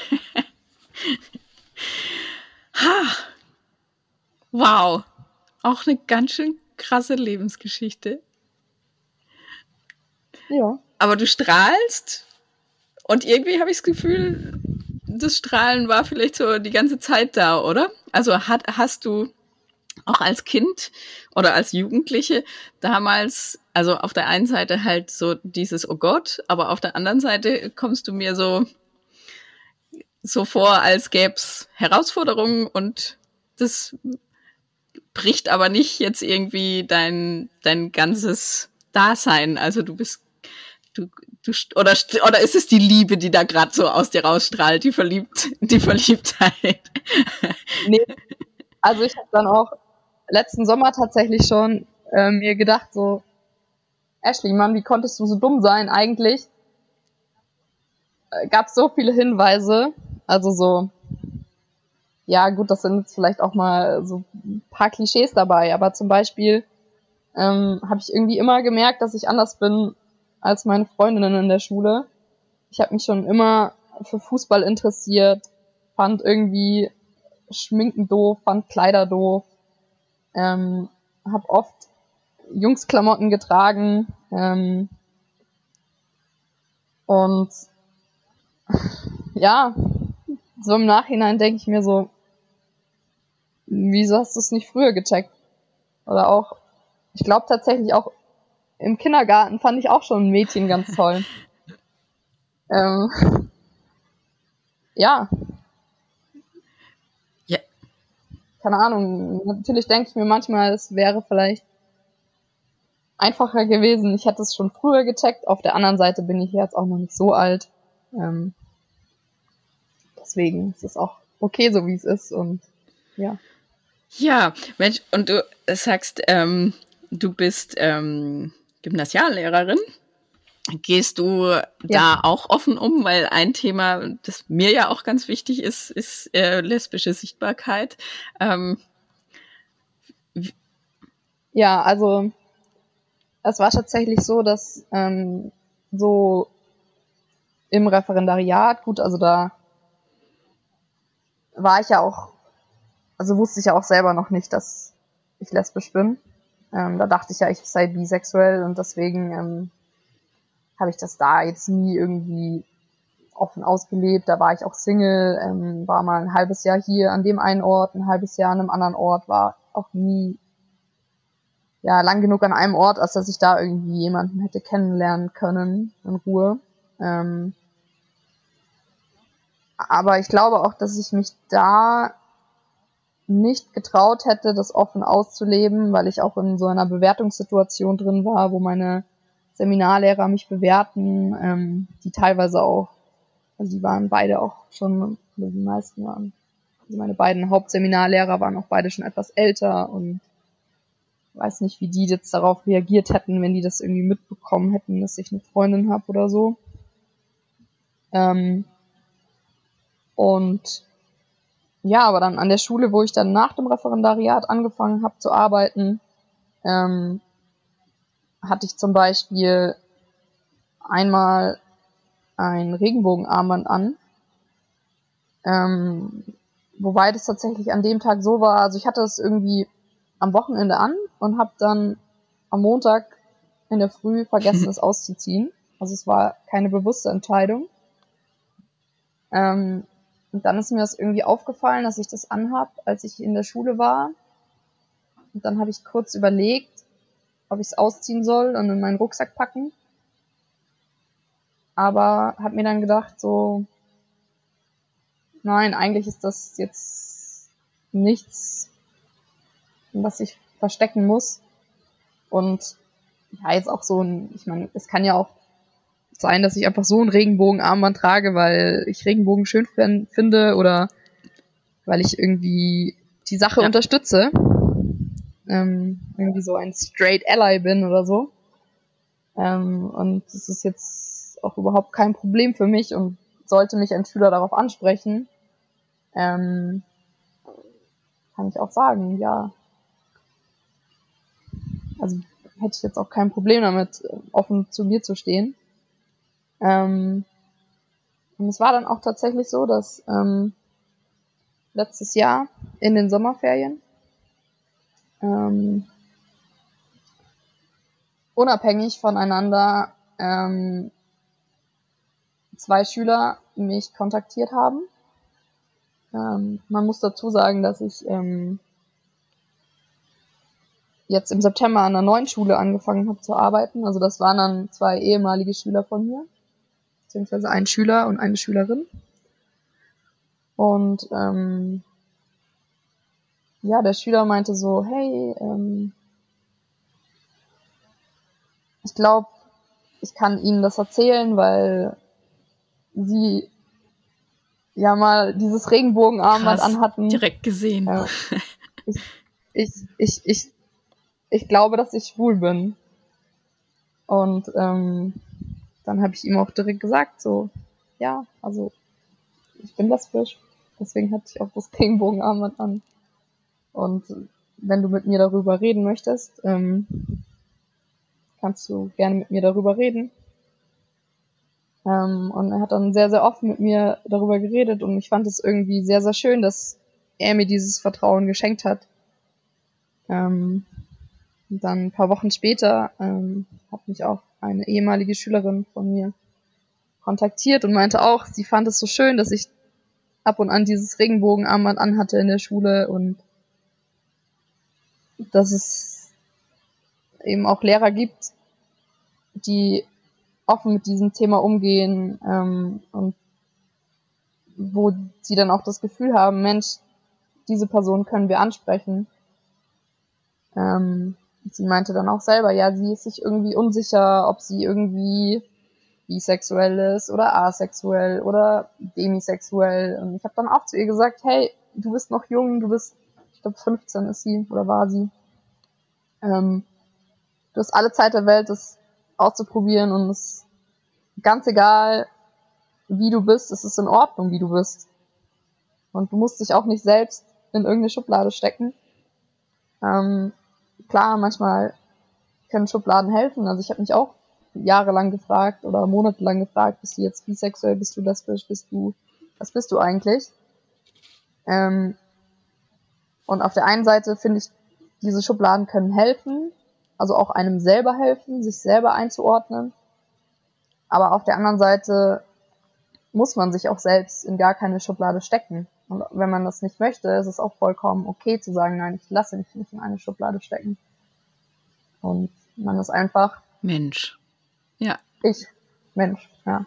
ha. 2.73 3.01
Wow. 4.51 5.03
Auch 5.63 5.87
eine 5.87 5.97
ganz 5.97 6.31
schön 6.31 6.57
krasse 6.77 7.15
Lebensgeschichte. 7.15 8.21
Ja. 10.49 10.79
Aber 10.99 11.15
du 11.15 11.27
strahlst 11.27 12.25
und 13.03 13.25
irgendwie 13.25 13.59
habe 13.59 13.69
ich 13.69 13.77
das 13.77 13.83
Gefühl, 13.83 14.59
das 15.05 15.37
Strahlen 15.37 15.87
war 15.87 16.05
vielleicht 16.05 16.35
so 16.35 16.59
die 16.59 16.71
ganze 16.71 16.99
Zeit 16.99 17.37
da, 17.37 17.61
oder? 17.61 17.91
Also 18.11 18.47
hat, 18.47 18.77
hast 18.77 19.05
du 19.05 19.31
auch 20.07 20.21
als 20.21 20.45
Kind 20.45 20.91
oder 21.35 21.53
als 21.53 21.71
Jugendliche 21.71 22.43
damals, 22.79 23.59
also 23.73 23.97
auf 23.97 24.13
der 24.13 24.27
einen 24.27 24.47
Seite 24.47 24.83
halt 24.83 25.11
so 25.11 25.35
dieses 25.43 25.87
Oh 25.87 25.97
Gott, 25.97 26.39
aber 26.47 26.69
auf 26.69 26.79
der 26.79 26.95
anderen 26.95 27.19
Seite 27.19 27.71
kommst 27.71 28.07
du 28.07 28.13
mir 28.13 28.35
so 28.35 28.65
so 30.23 30.45
vor, 30.45 30.81
als 30.81 31.09
gäb's 31.09 31.69
Herausforderungen 31.73 32.67
und 32.67 33.17
das 33.57 33.95
bricht 35.13 35.49
aber 35.49 35.69
nicht 35.69 35.99
jetzt 35.99 36.21
irgendwie 36.21 36.85
dein 36.85 37.49
dein 37.63 37.91
ganzes 37.91 38.69
Dasein. 38.91 39.57
Also 39.57 39.81
du 39.81 39.95
bist 39.95 40.21
du 40.93 41.07
du 41.43 41.51
oder 41.75 41.93
oder 42.25 42.39
ist 42.39 42.55
es 42.55 42.67
die 42.67 42.79
Liebe, 42.79 43.17
die 43.17 43.31
da 43.31 43.43
gerade 43.43 43.73
so 43.73 43.87
aus 43.87 44.09
dir 44.09 44.23
rausstrahlt, 44.25 44.83
die 44.83 44.91
verliebt 44.91 45.49
die 45.61 45.79
Verliebtheit? 45.79 46.81
nee. 47.87 48.05
Also 48.81 49.03
ich 49.03 49.15
habe 49.17 49.27
dann 49.31 49.47
auch 49.47 49.71
letzten 50.29 50.65
Sommer 50.65 50.91
tatsächlich 50.91 51.47
schon 51.47 51.85
äh, 52.11 52.31
mir 52.31 52.55
gedacht, 52.55 52.93
so, 52.93 53.21
Ashley, 54.21 54.53
Mann, 54.53 54.73
wie 54.73 54.81
konntest 54.81 55.19
du 55.19 55.25
so 55.25 55.35
dumm 55.35 55.61
sein? 55.61 55.89
Eigentlich 55.89 56.47
äh, 58.31 58.47
gab 58.47 58.69
so 58.69 58.89
viele 58.89 59.13
Hinweise, 59.13 59.93
also 60.25 60.51
so, 60.51 60.89
ja 62.25 62.49
gut, 62.49 62.69
das 62.69 62.81
sind 62.81 62.99
jetzt 62.99 63.15
vielleicht 63.15 63.41
auch 63.41 63.53
mal 63.53 64.05
so 64.05 64.23
ein 64.33 64.61
paar 64.69 64.89
Klischees 64.89 65.31
dabei, 65.31 65.73
aber 65.73 65.93
zum 65.93 66.07
Beispiel 66.07 66.63
ähm, 67.35 67.81
habe 67.87 67.99
ich 67.99 68.13
irgendwie 68.13 68.37
immer 68.37 68.63
gemerkt, 68.63 69.01
dass 69.01 69.13
ich 69.13 69.29
anders 69.29 69.55
bin 69.55 69.95
als 70.41 70.65
meine 70.65 70.85
Freundinnen 70.85 71.35
in 71.35 71.49
der 71.49 71.59
Schule. 71.59 72.05
Ich 72.69 72.79
habe 72.79 72.93
mich 72.93 73.03
schon 73.03 73.25
immer 73.25 73.73
für 74.03 74.19
Fußball 74.19 74.63
interessiert, 74.63 75.43
fand 75.95 76.21
irgendwie 76.21 76.91
Schminken 77.49 78.07
doof, 78.07 78.39
fand 78.43 78.69
Kleider 78.69 79.05
doof, 79.05 79.45
ähm, 80.37 80.89
habe 81.25 81.49
oft 81.49 81.73
Jungsklamotten 82.53 83.29
getragen 83.29 84.07
ähm, 84.31 84.87
und 87.05 87.49
ja, 89.33 89.73
so 90.61 90.75
im 90.75 90.85
Nachhinein 90.85 91.37
denke 91.37 91.57
ich 91.57 91.67
mir 91.67 91.81
so, 91.81 92.09
wieso 93.65 94.17
hast 94.17 94.35
du 94.35 94.39
es 94.39 94.51
nicht 94.51 94.69
früher 94.69 94.93
gecheckt? 94.93 95.31
Oder 96.05 96.29
auch, 96.29 96.57
ich 97.13 97.23
glaube 97.23 97.45
tatsächlich 97.47 97.93
auch 97.93 98.11
im 98.79 98.97
Kindergarten 98.97 99.59
fand 99.59 99.79
ich 99.79 99.89
auch 99.89 100.03
schon 100.03 100.27
ein 100.27 100.31
Mädchen 100.31 100.67
ganz 100.67 100.95
toll. 100.95 101.25
ähm, 102.71 103.49
ja, 104.95 105.29
keine 108.69 108.83
Ahnung, 108.83 109.41
natürlich 109.45 109.87
denke 109.87 110.09
ich 110.09 110.15
mir 110.15 110.25
manchmal, 110.25 110.73
es 110.73 110.93
wäre 110.93 111.23
vielleicht 111.25 111.63
einfacher 113.17 113.65
gewesen. 113.65 114.13
Ich 114.13 114.25
hätte 114.25 114.41
es 114.41 114.53
schon 114.53 114.71
früher 114.71 115.05
gecheckt. 115.05 115.47
Auf 115.47 115.61
der 115.61 115.73
anderen 115.73 115.97
Seite 115.97 116.21
bin 116.21 116.41
ich 116.41 116.51
jetzt 116.51 116.75
auch 116.75 116.85
noch 116.85 116.97
nicht 116.97 117.13
so 117.13 117.31
alt. 117.31 117.69
Ähm, 118.13 118.53
deswegen 120.19 120.71
ist 120.71 120.83
es 120.83 120.97
auch 120.97 121.15
okay, 121.39 121.71
so 121.71 121.87
wie 121.87 121.93
es 121.93 122.03
ist 122.03 122.33
und 122.33 122.59
ja. 123.15 123.37
Ja, 124.17 124.53
Mensch, 124.77 125.01
und 125.11 125.29
du 125.29 125.45
sagst, 125.69 126.21
ähm, 126.27 126.73
du 127.09 127.31
bist 127.31 127.75
ähm, 127.77 128.51
Gymnasiallehrerin. 128.81 129.79
Gehst 130.81 131.19
du 131.19 131.45
ja. 131.45 131.63
da 131.87 132.19
auch 132.23 132.49
offen 132.49 132.77
um? 132.77 133.03
Weil 133.03 133.27
ein 133.27 133.53
Thema, 133.53 134.09
das 134.23 134.45
mir 134.49 134.71
ja 134.71 134.89
auch 134.89 135.03
ganz 135.03 135.27
wichtig 135.27 135.63
ist, 135.63 135.91
ist 135.91 136.29
äh, 136.33 136.61
lesbische 136.61 137.13
Sichtbarkeit. 137.13 137.97
Ähm, 138.39 138.77
ja, 141.53 141.81
also 141.81 142.31
es 143.43 143.59
war 143.59 143.71
tatsächlich 143.71 144.21
so, 144.21 144.41
dass 144.41 144.85
ähm, 144.91 145.51
so 145.91 146.49
im 147.69 147.87
Referendariat, 147.87 148.83
gut, 148.83 148.99
also 148.99 149.17
da 149.17 149.51
war 151.55 151.79
ich 151.79 151.89
ja 151.89 152.01
auch, 152.01 152.33
also 153.17 153.37
wusste 153.37 153.59
ich 153.59 153.65
ja 153.67 153.73
auch 153.73 153.83
selber 153.83 154.13
noch 154.13 154.29
nicht, 154.29 154.53
dass 154.53 154.93
ich 155.39 155.51
lesbisch 155.51 155.91
bin. 155.93 156.17
Ähm, 156.73 156.97
da 156.97 157.07
dachte 157.07 157.33
ich 157.33 157.39
ja, 157.39 157.49
ich 157.49 157.59
sei 157.59 157.87
bisexuell 157.87 158.63
und 158.63 158.77
deswegen 158.77 159.31
ähm, 159.31 159.71
habe 160.79 160.89
ich 160.89 160.97
das 160.97 161.17
da 161.17 161.41
jetzt 161.41 161.69
nie 161.69 161.95
irgendwie 161.95 162.63
offen 163.33 163.63
ausgelebt. 163.63 164.27
Da 164.27 164.39
war 164.39 164.53
ich 164.53 164.65
auch 164.65 164.73
Single, 164.73 165.39
ähm, 165.43 165.87
war 165.87 166.03
mal 166.03 166.21
ein 166.21 166.33
halbes 166.33 166.63
Jahr 166.63 166.81
hier 166.81 167.11
an 167.11 167.23
dem 167.23 167.39
einen 167.39 167.61
Ort, 167.61 167.95
ein 167.95 168.07
halbes 168.07 168.37
Jahr 168.37 168.51
an 168.51 168.59
einem 168.59 168.69
anderen 168.69 168.95
Ort, 168.95 169.27
war 169.27 169.55
auch 169.73 169.87
nie 169.93 170.37
ja 171.81 172.01
lang 172.01 172.21
genug 172.21 172.43
an 172.43 172.53
einem 172.53 172.75
Ort, 172.75 172.99
als 172.99 173.13
dass 173.13 173.29
ich 173.29 173.37
da 173.37 173.59
irgendwie 173.59 173.99
jemanden 173.99 174.39
hätte 174.41 174.59
kennenlernen 174.59 175.33
können 175.33 175.93
in 176.03 176.15
Ruhe. 176.15 176.59
Ähm, 176.99 177.53
aber 179.77 180.19
ich 180.19 180.27
glaube 180.27 180.59
auch, 180.61 180.73
dass 180.73 180.97
ich 180.97 181.11
mich 181.13 181.31
da 181.49 182.13
nicht 183.27 183.73
getraut 183.73 184.25
hätte, 184.25 184.53
das 184.53 184.73
offen 184.73 185.03
auszuleben, 185.03 185.91
weil 185.91 186.07
ich 186.07 186.21
auch 186.21 186.37
in 186.37 186.57
so 186.57 186.65
einer 186.65 186.85
Bewertungssituation 186.85 187.97
drin 187.97 188.25
war, 188.25 188.51
wo 188.51 188.59
meine 188.59 189.03
Seminarlehrer 189.57 190.27
mich 190.27 190.47
bewerten, 190.47 191.35
ähm, 191.41 191.87
die 192.03 192.11
teilweise 192.11 192.61
auch, 192.61 192.89
also 193.57 193.75
die 193.75 193.81
waren 193.81 194.07
beide 194.07 194.39
auch 194.39 194.55
schon, 194.71 195.17
die 195.35 195.45
meisten 195.45 196.05
waren, 196.05 196.31
also 196.85 196.97
meine 196.97 197.15
beiden 197.15 197.49
Hauptseminarlehrer 197.49 198.39
waren 198.39 198.55
auch 198.55 198.67
beide 198.69 198.91
schon 198.91 199.03
etwas 199.03 199.31
älter 199.31 199.89
und 199.89 200.19
weiß 201.33 201.61
nicht, 201.61 201.81
wie 201.81 201.87
die 201.87 202.05
jetzt 202.05 202.33
darauf 202.33 202.65
reagiert 202.67 203.09
hätten, 203.09 203.41
wenn 203.41 203.55
die 203.55 203.61
das 203.61 203.81
irgendwie 203.81 204.03
mitbekommen 204.03 204.73
hätten, 204.73 205.01
dass 205.01 205.17
ich 205.17 205.31
eine 205.31 205.41
Freundin 205.41 205.91
habe 205.91 206.03
oder 206.07 206.29
so. 206.29 206.57
Ähm, 208.11 208.63
und 210.15 210.83
ja, 211.81 212.01
aber 212.01 212.19
dann 212.19 212.37
an 212.37 212.49
der 212.49 212.57
Schule, 212.57 212.91
wo 212.91 213.01
ich 213.01 213.11
dann 213.11 213.31
nach 213.31 213.53
dem 213.53 213.67
Referendariat 213.67 214.49
angefangen 214.49 215.03
habe 215.03 215.17
zu 215.17 215.31
arbeiten, 215.31 215.99
ähm, 216.63 217.21
hatte 218.49 218.65
ich 218.65 218.77
zum 218.77 218.93
Beispiel 218.93 219.75
einmal 220.79 221.59
ein 222.37 222.73
Regenbogenarmband 222.73 223.67
an. 223.67 223.95
Ähm, 225.45 226.23
wobei 226.77 227.11
das 227.11 227.25
tatsächlich 227.25 227.71
an 227.71 227.81
dem 227.81 227.99
Tag 227.99 228.21
so 228.21 228.39
war, 228.39 228.61
also 228.61 228.77
ich 228.77 228.85
hatte 228.85 229.01
es 229.01 229.19
irgendwie 229.19 229.67
am 230.19 230.33
Wochenende 230.33 230.77
an 230.77 230.95
und 231.19 231.37
habe 231.37 231.51
dann 231.57 231.97
am 232.49 232.61
Montag 232.61 233.05
in 233.69 233.79
der 233.79 233.89
Früh 233.89 234.25
vergessen, 234.25 234.69
es 234.69 234.79
auszuziehen. 234.79 235.51
Also 235.79 235.93
es 235.93 236.07
war 236.07 236.37
keine 236.49 236.69
bewusste 236.69 237.09
Entscheidung. 237.09 237.67
Ähm, 239.31 239.85
und 240.31 240.45
dann 240.45 240.57
ist 240.57 240.71
mir 240.71 240.79
das 240.79 240.97
irgendwie 240.97 241.23
aufgefallen, 241.23 241.83
dass 241.83 241.97
ich 241.97 242.07
das 242.07 242.29
anhab, 242.29 242.71
als 242.85 243.03
ich 243.03 243.21
in 243.21 243.33
der 243.33 243.43
Schule 243.43 243.77
war. 243.77 244.11
Und 245.33 245.45
dann 245.45 245.59
habe 245.59 245.69
ich 245.69 245.83
kurz 245.83 246.15
überlegt, 246.15 246.76
ob 247.49 247.59
ich 247.59 247.67
es 247.67 247.77
ausziehen 247.77 248.23
soll 248.23 248.55
und 248.55 248.69
in 248.69 248.79
meinen 248.79 248.97
Rucksack 248.97 249.35
packen. 249.35 249.71
Aber 251.75 252.35
habe 252.39 252.55
mir 252.55 252.63
dann 252.63 252.81
gedacht, 252.81 253.19
so, 253.19 253.65
nein, 255.43 255.73
eigentlich 255.73 256.07
ist 256.07 256.23
das 256.23 256.57
jetzt 256.57 257.49
nichts, 257.91 258.69
was 259.93 260.19
ich 260.19 260.37
verstecken 260.59 261.05
muss. 261.05 261.41
Und 262.29 262.75
ja, 263.43 263.53
jetzt 263.53 263.69
auch 263.69 263.83
so 263.83 264.01
ein, 264.01 264.29
ich 264.35 264.47
meine, 264.47 264.69
es 264.73 264.87
kann 264.87 265.05
ja 265.05 265.13
auch 265.13 265.29
sein, 266.11 266.41
dass 266.41 266.55
ich 266.55 266.65
einfach 266.65 266.83
so 266.83 267.01
ein 267.01 267.09
Regenbogenarmband 267.09 267.97
trage, 267.97 268.33
weil 268.33 268.85
ich 268.87 269.05
Regenbogen 269.05 269.45
schön 269.45 269.67
finde 269.67 270.55
oder 270.55 270.89
weil 271.85 272.01
ich 272.01 272.17
irgendwie 272.17 272.95
die 273.29 273.37
Sache 273.37 273.61
ja. 273.61 273.67
unterstütze. 273.67 274.31
Ähm, 275.47 275.99
irgendwie 276.17 276.41
so 276.41 276.55
ein 276.55 276.73
straight 276.73 277.23
Ally 277.27 277.59
bin 277.59 277.85
oder 277.85 278.05
so. 278.05 278.31
Ähm, 279.37 279.89
und 279.89 280.23
das 280.25 280.49
ist 280.49 280.63
jetzt 280.63 281.43
auch 281.43 281.57
überhaupt 281.57 281.93
kein 281.93 282.13
Problem 282.13 282.55
für 282.55 282.67
mich 282.67 282.93
und 282.93 283.17
sollte 283.45 283.77
mich 283.77 283.93
ein 283.93 284.05
Schüler 284.05 284.31
darauf 284.31 284.53
ansprechen, 284.53 285.27
ähm, 286.15 286.83
kann 288.35 288.49
ich 288.49 288.59
auch 288.59 288.71
sagen, 288.71 289.17
ja. 289.17 289.51
Also 291.99 292.17
hätte 292.59 292.75
ich 292.75 292.83
jetzt 292.83 292.97
auch 292.97 293.09
kein 293.09 293.31
Problem 293.31 293.61
damit, 293.61 294.03
offen 294.31 294.67
zu 294.71 294.83
mir 294.83 295.01
zu 295.01 295.15
stehen. 295.15 295.55
Ähm, 296.59 297.25
und 298.37 298.49
es 298.49 298.59
war 298.59 298.71
dann 298.71 298.85
auch 298.85 299.01
tatsächlich 299.01 299.49
so, 299.49 299.65
dass 299.65 300.03
ähm, 300.07 300.53
letztes 301.73 302.13
Jahr 302.13 302.47
in 302.79 302.95
den 302.95 303.09
Sommerferien 303.09 303.81
ähm, 305.21 305.85
unabhängig 308.35 308.99
voneinander 308.99 309.93
ähm, 310.19 310.91
zwei 312.55 312.83
Schüler 312.85 313.37
mich 313.55 313.93
kontaktiert 313.93 314.51
haben. 314.51 314.81
Ähm, 316.13 316.61
man 316.69 316.85
muss 316.85 316.99
dazu 316.99 317.29
sagen, 317.29 317.63
dass 317.63 317.81
ich 317.81 318.07
ähm, 318.07 318.59
jetzt 321.07 321.31
im 321.31 321.41
September 321.41 321.81
an 321.81 321.95
einer 321.95 322.01
neuen 322.01 322.27
Schule 322.27 322.57
angefangen 322.57 323.07
habe 323.09 323.21
zu 323.21 323.35
arbeiten. 323.35 323.85
Also 323.85 323.99
das 323.99 324.19
waren 324.19 324.37
dann 324.37 324.71
zwei 324.71 324.99
ehemalige 324.99 325.53
Schüler 325.53 325.83
von 325.83 326.07
mir 326.07 326.25
beziehungsweise 327.07 327.49
ein 327.49 327.65
Schüler 327.65 328.07
und 328.07 328.19
eine 328.19 328.35
Schülerin. 328.35 328.85
Und 330.55 331.07
ähm, 331.11 331.83
ja, 333.67 333.81
der 333.81 333.93
Schüler 333.93 334.25
meinte 334.25 334.55
so, 334.55 334.85
hey, 334.85 335.35
ähm, 335.39 335.91
ich 338.83 338.95
glaube, 338.95 339.27
ich 340.01 340.13
kann 340.13 340.39
Ihnen 340.39 340.61
das 340.61 340.77
erzählen, 340.77 341.35
weil 341.35 341.95
Sie 342.95 343.47
ja 344.75 344.95
mal 344.95 345.33
dieses 345.33 345.71
Regenbogenarmband 345.71 346.61
anhatten. 346.61 347.09
Direkt 347.09 347.43
gesehen. 347.43 347.87
Äh, 347.87 348.05
ich, 348.85 349.01
ich, 349.53 349.73
ich, 349.97 350.21
ich, 350.25 350.51
ich 351.29 351.47
glaube, 351.47 351.77
dass 351.77 351.93
ich 351.93 352.07
schwul 352.07 352.35
bin. 352.35 352.75
Und 354.05 354.49
ähm, 354.55 355.13
dann 355.83 356.01
habe 356.01 356.13
ich 356.13 356.23
ihm 356.23 356.37
auch 356.37 356.51
direkt 356.51 356.79
gesagt, 356.79 357.21
so, 357.21 357.49
ja, 357.99 358.25
also 358.41 358.71
ich 359.59 359.75
bin 359.75 359.89
lesbisch, 359.89 360.37
deswegen 360.79 361.11
hatte 361.11 361.25
ich 361.27 361.41
auch 361.41 361.49
das 361.53 361.69
Regenbogenarmband 361.77 362.59
an. 362.59 362.81
Und 363.77 364.05
wenn 364.57 364.81
du 364.81 364.89
mit 364.89 365.05
mir 365.05 365.19
darüber 365.19 365.61
reden 365.61 365.83
möchtest, 365.83 366.41
ähm, 366.43 366.87
kannst 368.41 368.67
du 368.69 368.89
gerne 368.97 369.13
mit 369.13 369.29
mir 369.29 369.43
darüber 369.43 369.77
reden. 369.77 370.09
Ähm, 371.85 372.31
und 372.31 372.51
er 372.51 372.59
hat 372.59 372.71
dann 372.71 372.91
sehr, 372.91 373.11
sehr 373.11 373.23
offen 373.23 373.49
mit 373.49 373.59
mir 373.59 373.99
darüber 374.05 374.39
geredet 374.39 374.81
und 374.81 374.97
ich 374.97 375.09
fand 375.09 375.27
es 375.27 375.37
irgendwie 375.37 375.83
sehr, 375.83 376.01
sehr 376.01 376.13
schön, 376.13 376.41
dass 376.41 376.79
er 377.19 377.35
mir 377.35 377.45
dieses 377.45 377.79
Vertrauen 377.79 378.25
geschenkt 378.25 378.65
hat. 378.65 378.87
Ähm, 380.09 380.65
dann 381.49 381.85
ein 381.85 381.91
paar 381.91 382.09
Wochen 382.09 382.31
später 382.31 382.89
ähm, 382.99 383.45
hat 383.71 383.87
mich 383.87 384.03
auch 384.03 384.23
eine 384.41 384.67
ehemalige 384.67 385.13
Schülerin 385.13 385.67
von 385.73 385.93
mir 385.93 386.13
kontaktiert 387.03 387.63
und 387.63 387.73
meinte 387.73 388.01
auch, 388.01 388.25
sie 388.25 388.43
fand 388.43 388.67
es 388.67 388.79
so 388.79 388.87
schön, 388.87 389.17
dass 389.17 389.31
ich 389.31 389.49
ab 390.23 390.39
und 390.39 390.49
an 390.49 390.65
dieses 390.65 390.97
Regenbogenarmband 390.97 391.77
anhatte 391.77 392.17
in 392.17 392.27
der 392.27 392.39
Schule 392.39 392.87
und 392.87 393.17
dass 395.17 395.51
es 395.51 396.09
eben 397.23 397.45
auch 397.45 397.63
Lehrer 397.63 397.91
gibt, 397.91 398.31
die 399.33 399.83
offen 400.45 400.73
mit 400.73 400.85
diesem 400.85 401.13
Thema 401.13 401.37
umgehen 401.37 402.19
ähm, 402.25 402.81
und 402.91 403.15
wo 404.55 404.93
sie 405.21 405.35
dann 405.35 405.51
auch 405.51 405.63
das 405.63 405.81
Gefühl 405.81 406.13
haben, 406.13 406.41
Mensch, 406.41 406.77
diese 407.47 407.67
Person 407.67 408.05
können 408.05 408.29
wir 408.29 408.39
ansprechen. 408.39 409.07
Ähm, 410.55 411.15
sie 411.51 411.63
meinte 411.63 411.93
dann 411.93 412.09
auch 412.09 412.21
selber, 412.21 412.51
ja, 412.51 412.75
sie 412.75 412.93
ist 412.93 413.03
sich 413.03 413.21
irgendwie 413.21 413.55
unsicher, 413.55 414.27
ob 414.27 414.41
sie 414.41 414.63
irgendwie 414.63 415.43
bisexuell 416.07 416.95
ist 416.95 417.11
oder 417.11 417.35
asexuell 417.35 418.21
oder 418.21 418.69
demisexuell. 418.79 419.99
Und 420.01 420.15
ich 420.15 420.23
habe 420.23 420.33
dann 420.35 420.47
auch 420.47 420.65
zu 420.65 420.77
ihr 420.77 420.85
gesagt, 420.85 421.23
hey, 421.23 421.51
du 421.75 421.91
bist 421.91 422.09
noch 422.11 422.23
jung, 422.29 422.59
du 422.59 422.69
bist, 422.69 422.95
ich 423.37 423.43
glaube 423.43 423.57
15 423.57 424.07
ist 424.07 424.23
sie 424.23 424.45
oder 424.49 424.67
war 424.67 424.89
sie. 424.89 425.09
Ähm, 426.23 426.63
du 427.53 427.59
hast 427.59 427.71
alle 427.71 427.91
Zeit 427.91 428.15
der 428.15 428.25
Welt, 428.25 428.49
das 428.49 428.79
auszuprobieren 429.15 429.91
und 429.91 430.09
es 430.09 430.45
ganz 431.21 431.45
egal, 431.45 432.07
wie 432.87 433.11
du 433.11 433.21
bist, 433.21 433.51
es 433.51 433.63
ist 433.63 433.77
in 433.77 433.87
Ordnung, 433.87 434.31
wie 434.31 434.39
du 434.39 434.49
bist. 434.49 434.87
Und 435.91 436.11
du 436.11 436.17
musst 436.17 436.39
dich 436.39 436.53
auch 436.53 436.65
nicht 436.65 436.83
selbst 436.83 437.25
in 437.53 437.63
irgendeine 437.63 437.89
Schublade 437.89 438.31
stecken. 438.31 438.73
Ähm, 439.83 440.33
klar, 440.89 441.17
manchmal 441.17 441.73
können 442.49 442.67
Schubladen 442.67 443.11
helfen. 443.11 443.47
Also 443.47 443.61
ich 443.61 443.69
habe 443.69 443.81
mich 443.81 443.93
auch 443.93 444.15
jahrelang 444.53 445.11
gefragt 445.11 445.63
oder 445.63 445.85
monatelang 445.85 446.39
gefragt, 446.39 446.81
bist 446.81 446.97
du 446.97 447.03
jetzt 447.03 447.27
bisexuell, 447.27 447.75
bist 447.75 447.95
du 447.97 448.01
lesbisch, 448.01 448.47
bist 448.47 448.71
du, 448.71 448.95
was 449.37 449.51
bist 449.51 449.71
du 449.71 449.77
eigentlich? 449.77 450.31
Ähm, 451.45 451.95
und 453.27 453.43
auf 453.43 453.53
der 453.53 453.65
einen 453.65 453.85
Seite 453.85 454.15
finde 454.15 454.39
ich, 454.39 454.49
diese 455.03 455.21
Schubladen 455.21 455.67
können 455.67 455.93
helfen, 455.93 456.51
also 456.97 457.15
auch 457.15 457.29
einem 457.29 457.59
selber 457.59 457.93
helfen, 457.95 458.41
sich 458.41 458.57
selber 458.57 458.93
einzuordnen. 458.93 459.73
Aber 460.89 461.11
auf 461.11 461.25
der 461.25 461.35
anderen 461.35 461.59
Seite 461.59 462.23
muss 463.11 463.35
man 463.35 463.51
sich 463.51 463.69
auch 463.69 463.77
selbst 463.77 464.23
in 464.23 464.37
gar 464.37 464.55
keine 464.55 464.79
Schublade 464.79 465.21
stecken. 465.21 465.67
Und 465.89 466.03
wenn 466.11 466.29
man 466.29 466.45
das 466.45 466.61
nicht 466.61 466.79
möchte, 466.79 467.09
ist 467.09 467.27
es 467.27 467.39
auch 467.39 467.53
vollkommen 467.55 468.07
okay 468.07 468.39
zu 468.39 468.53
sagen, 468.53 468.77
nein, 468.77 468.95
ich 468.95 469.09
lasse 469.09 469.37
mich 469.37 469.53
nicht 469.53 469.73
in 469.73 469.79
eine 469.79 469.99
Schublade 469.99 470.41
stecken. 470.41 470.77
Und 472.01 472.31
man 472.55 472.79
ist 472.79 472.89
einfach 472.89 473.41
Mensch. 473.61 474.17
Ja. 474.77 474.99
Ich. 475.21 475.47
Mensch, 475.95 476.29
ja. 476.45 476.65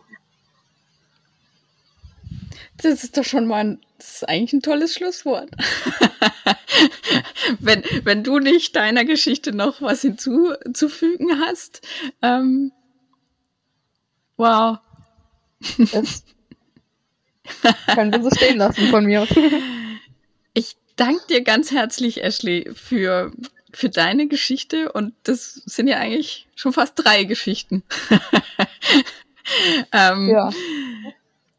Das 2.77 3.05
ist 3.05 3.17
doch 3.17 3.25
schon 3.25 3.47
mal 3.47 3.59
ein, 3.59 3.81
das 3.99 4.17
ist 4.17 4.29
eigentlich 4.29 4.53
ein 4.53 4.63
tolles 4.63 4.95
Schlusswort. 4.95 5.51
wenn, 7.59 7.83
wenn 8.05 8.25
du 8.25 8.39
nicht 8.39 8.77
deiner 8.77 9.05
Geschichte 9.05 9.53
noch 9.53 9.83
was 9.83 10.03
hinzuzufügen 10.03 11.41
hast. 11.41 11.87
Ähm, 12.23 12.73
wow. 14.37 14.79
Das 15.93 16.25
können 17.95 18.13
wir 18.13 18.23
so 18.23 18.31
stehen 18.31 18.59
lassen 18.59 18.89
von 18.89 19.05
mir. 19.05 19.27
Ich 20.53 20.77
danke 20.97 21.25
dir 21.29 21.45
ganz 21.45 21.71
herzlich, 21.71 22.25
Ashley, 22.25 22.69
für, 22.75 23.31
für 23.73 23.89
deine 23.89 24.27
Geschichte 24.27 24.91
und 24.91 25.15
das 25.23 25.55
sind 25.65 25.87
ja 25.87 25.99
eigentlich 25.99 26.49
schon 26.57 26.73
fast 26.73 26.95
drei 26.97 27.23
Geschichten. 27.23 27.85
ähm, 29.93 30.29
ja. 30.29 30.51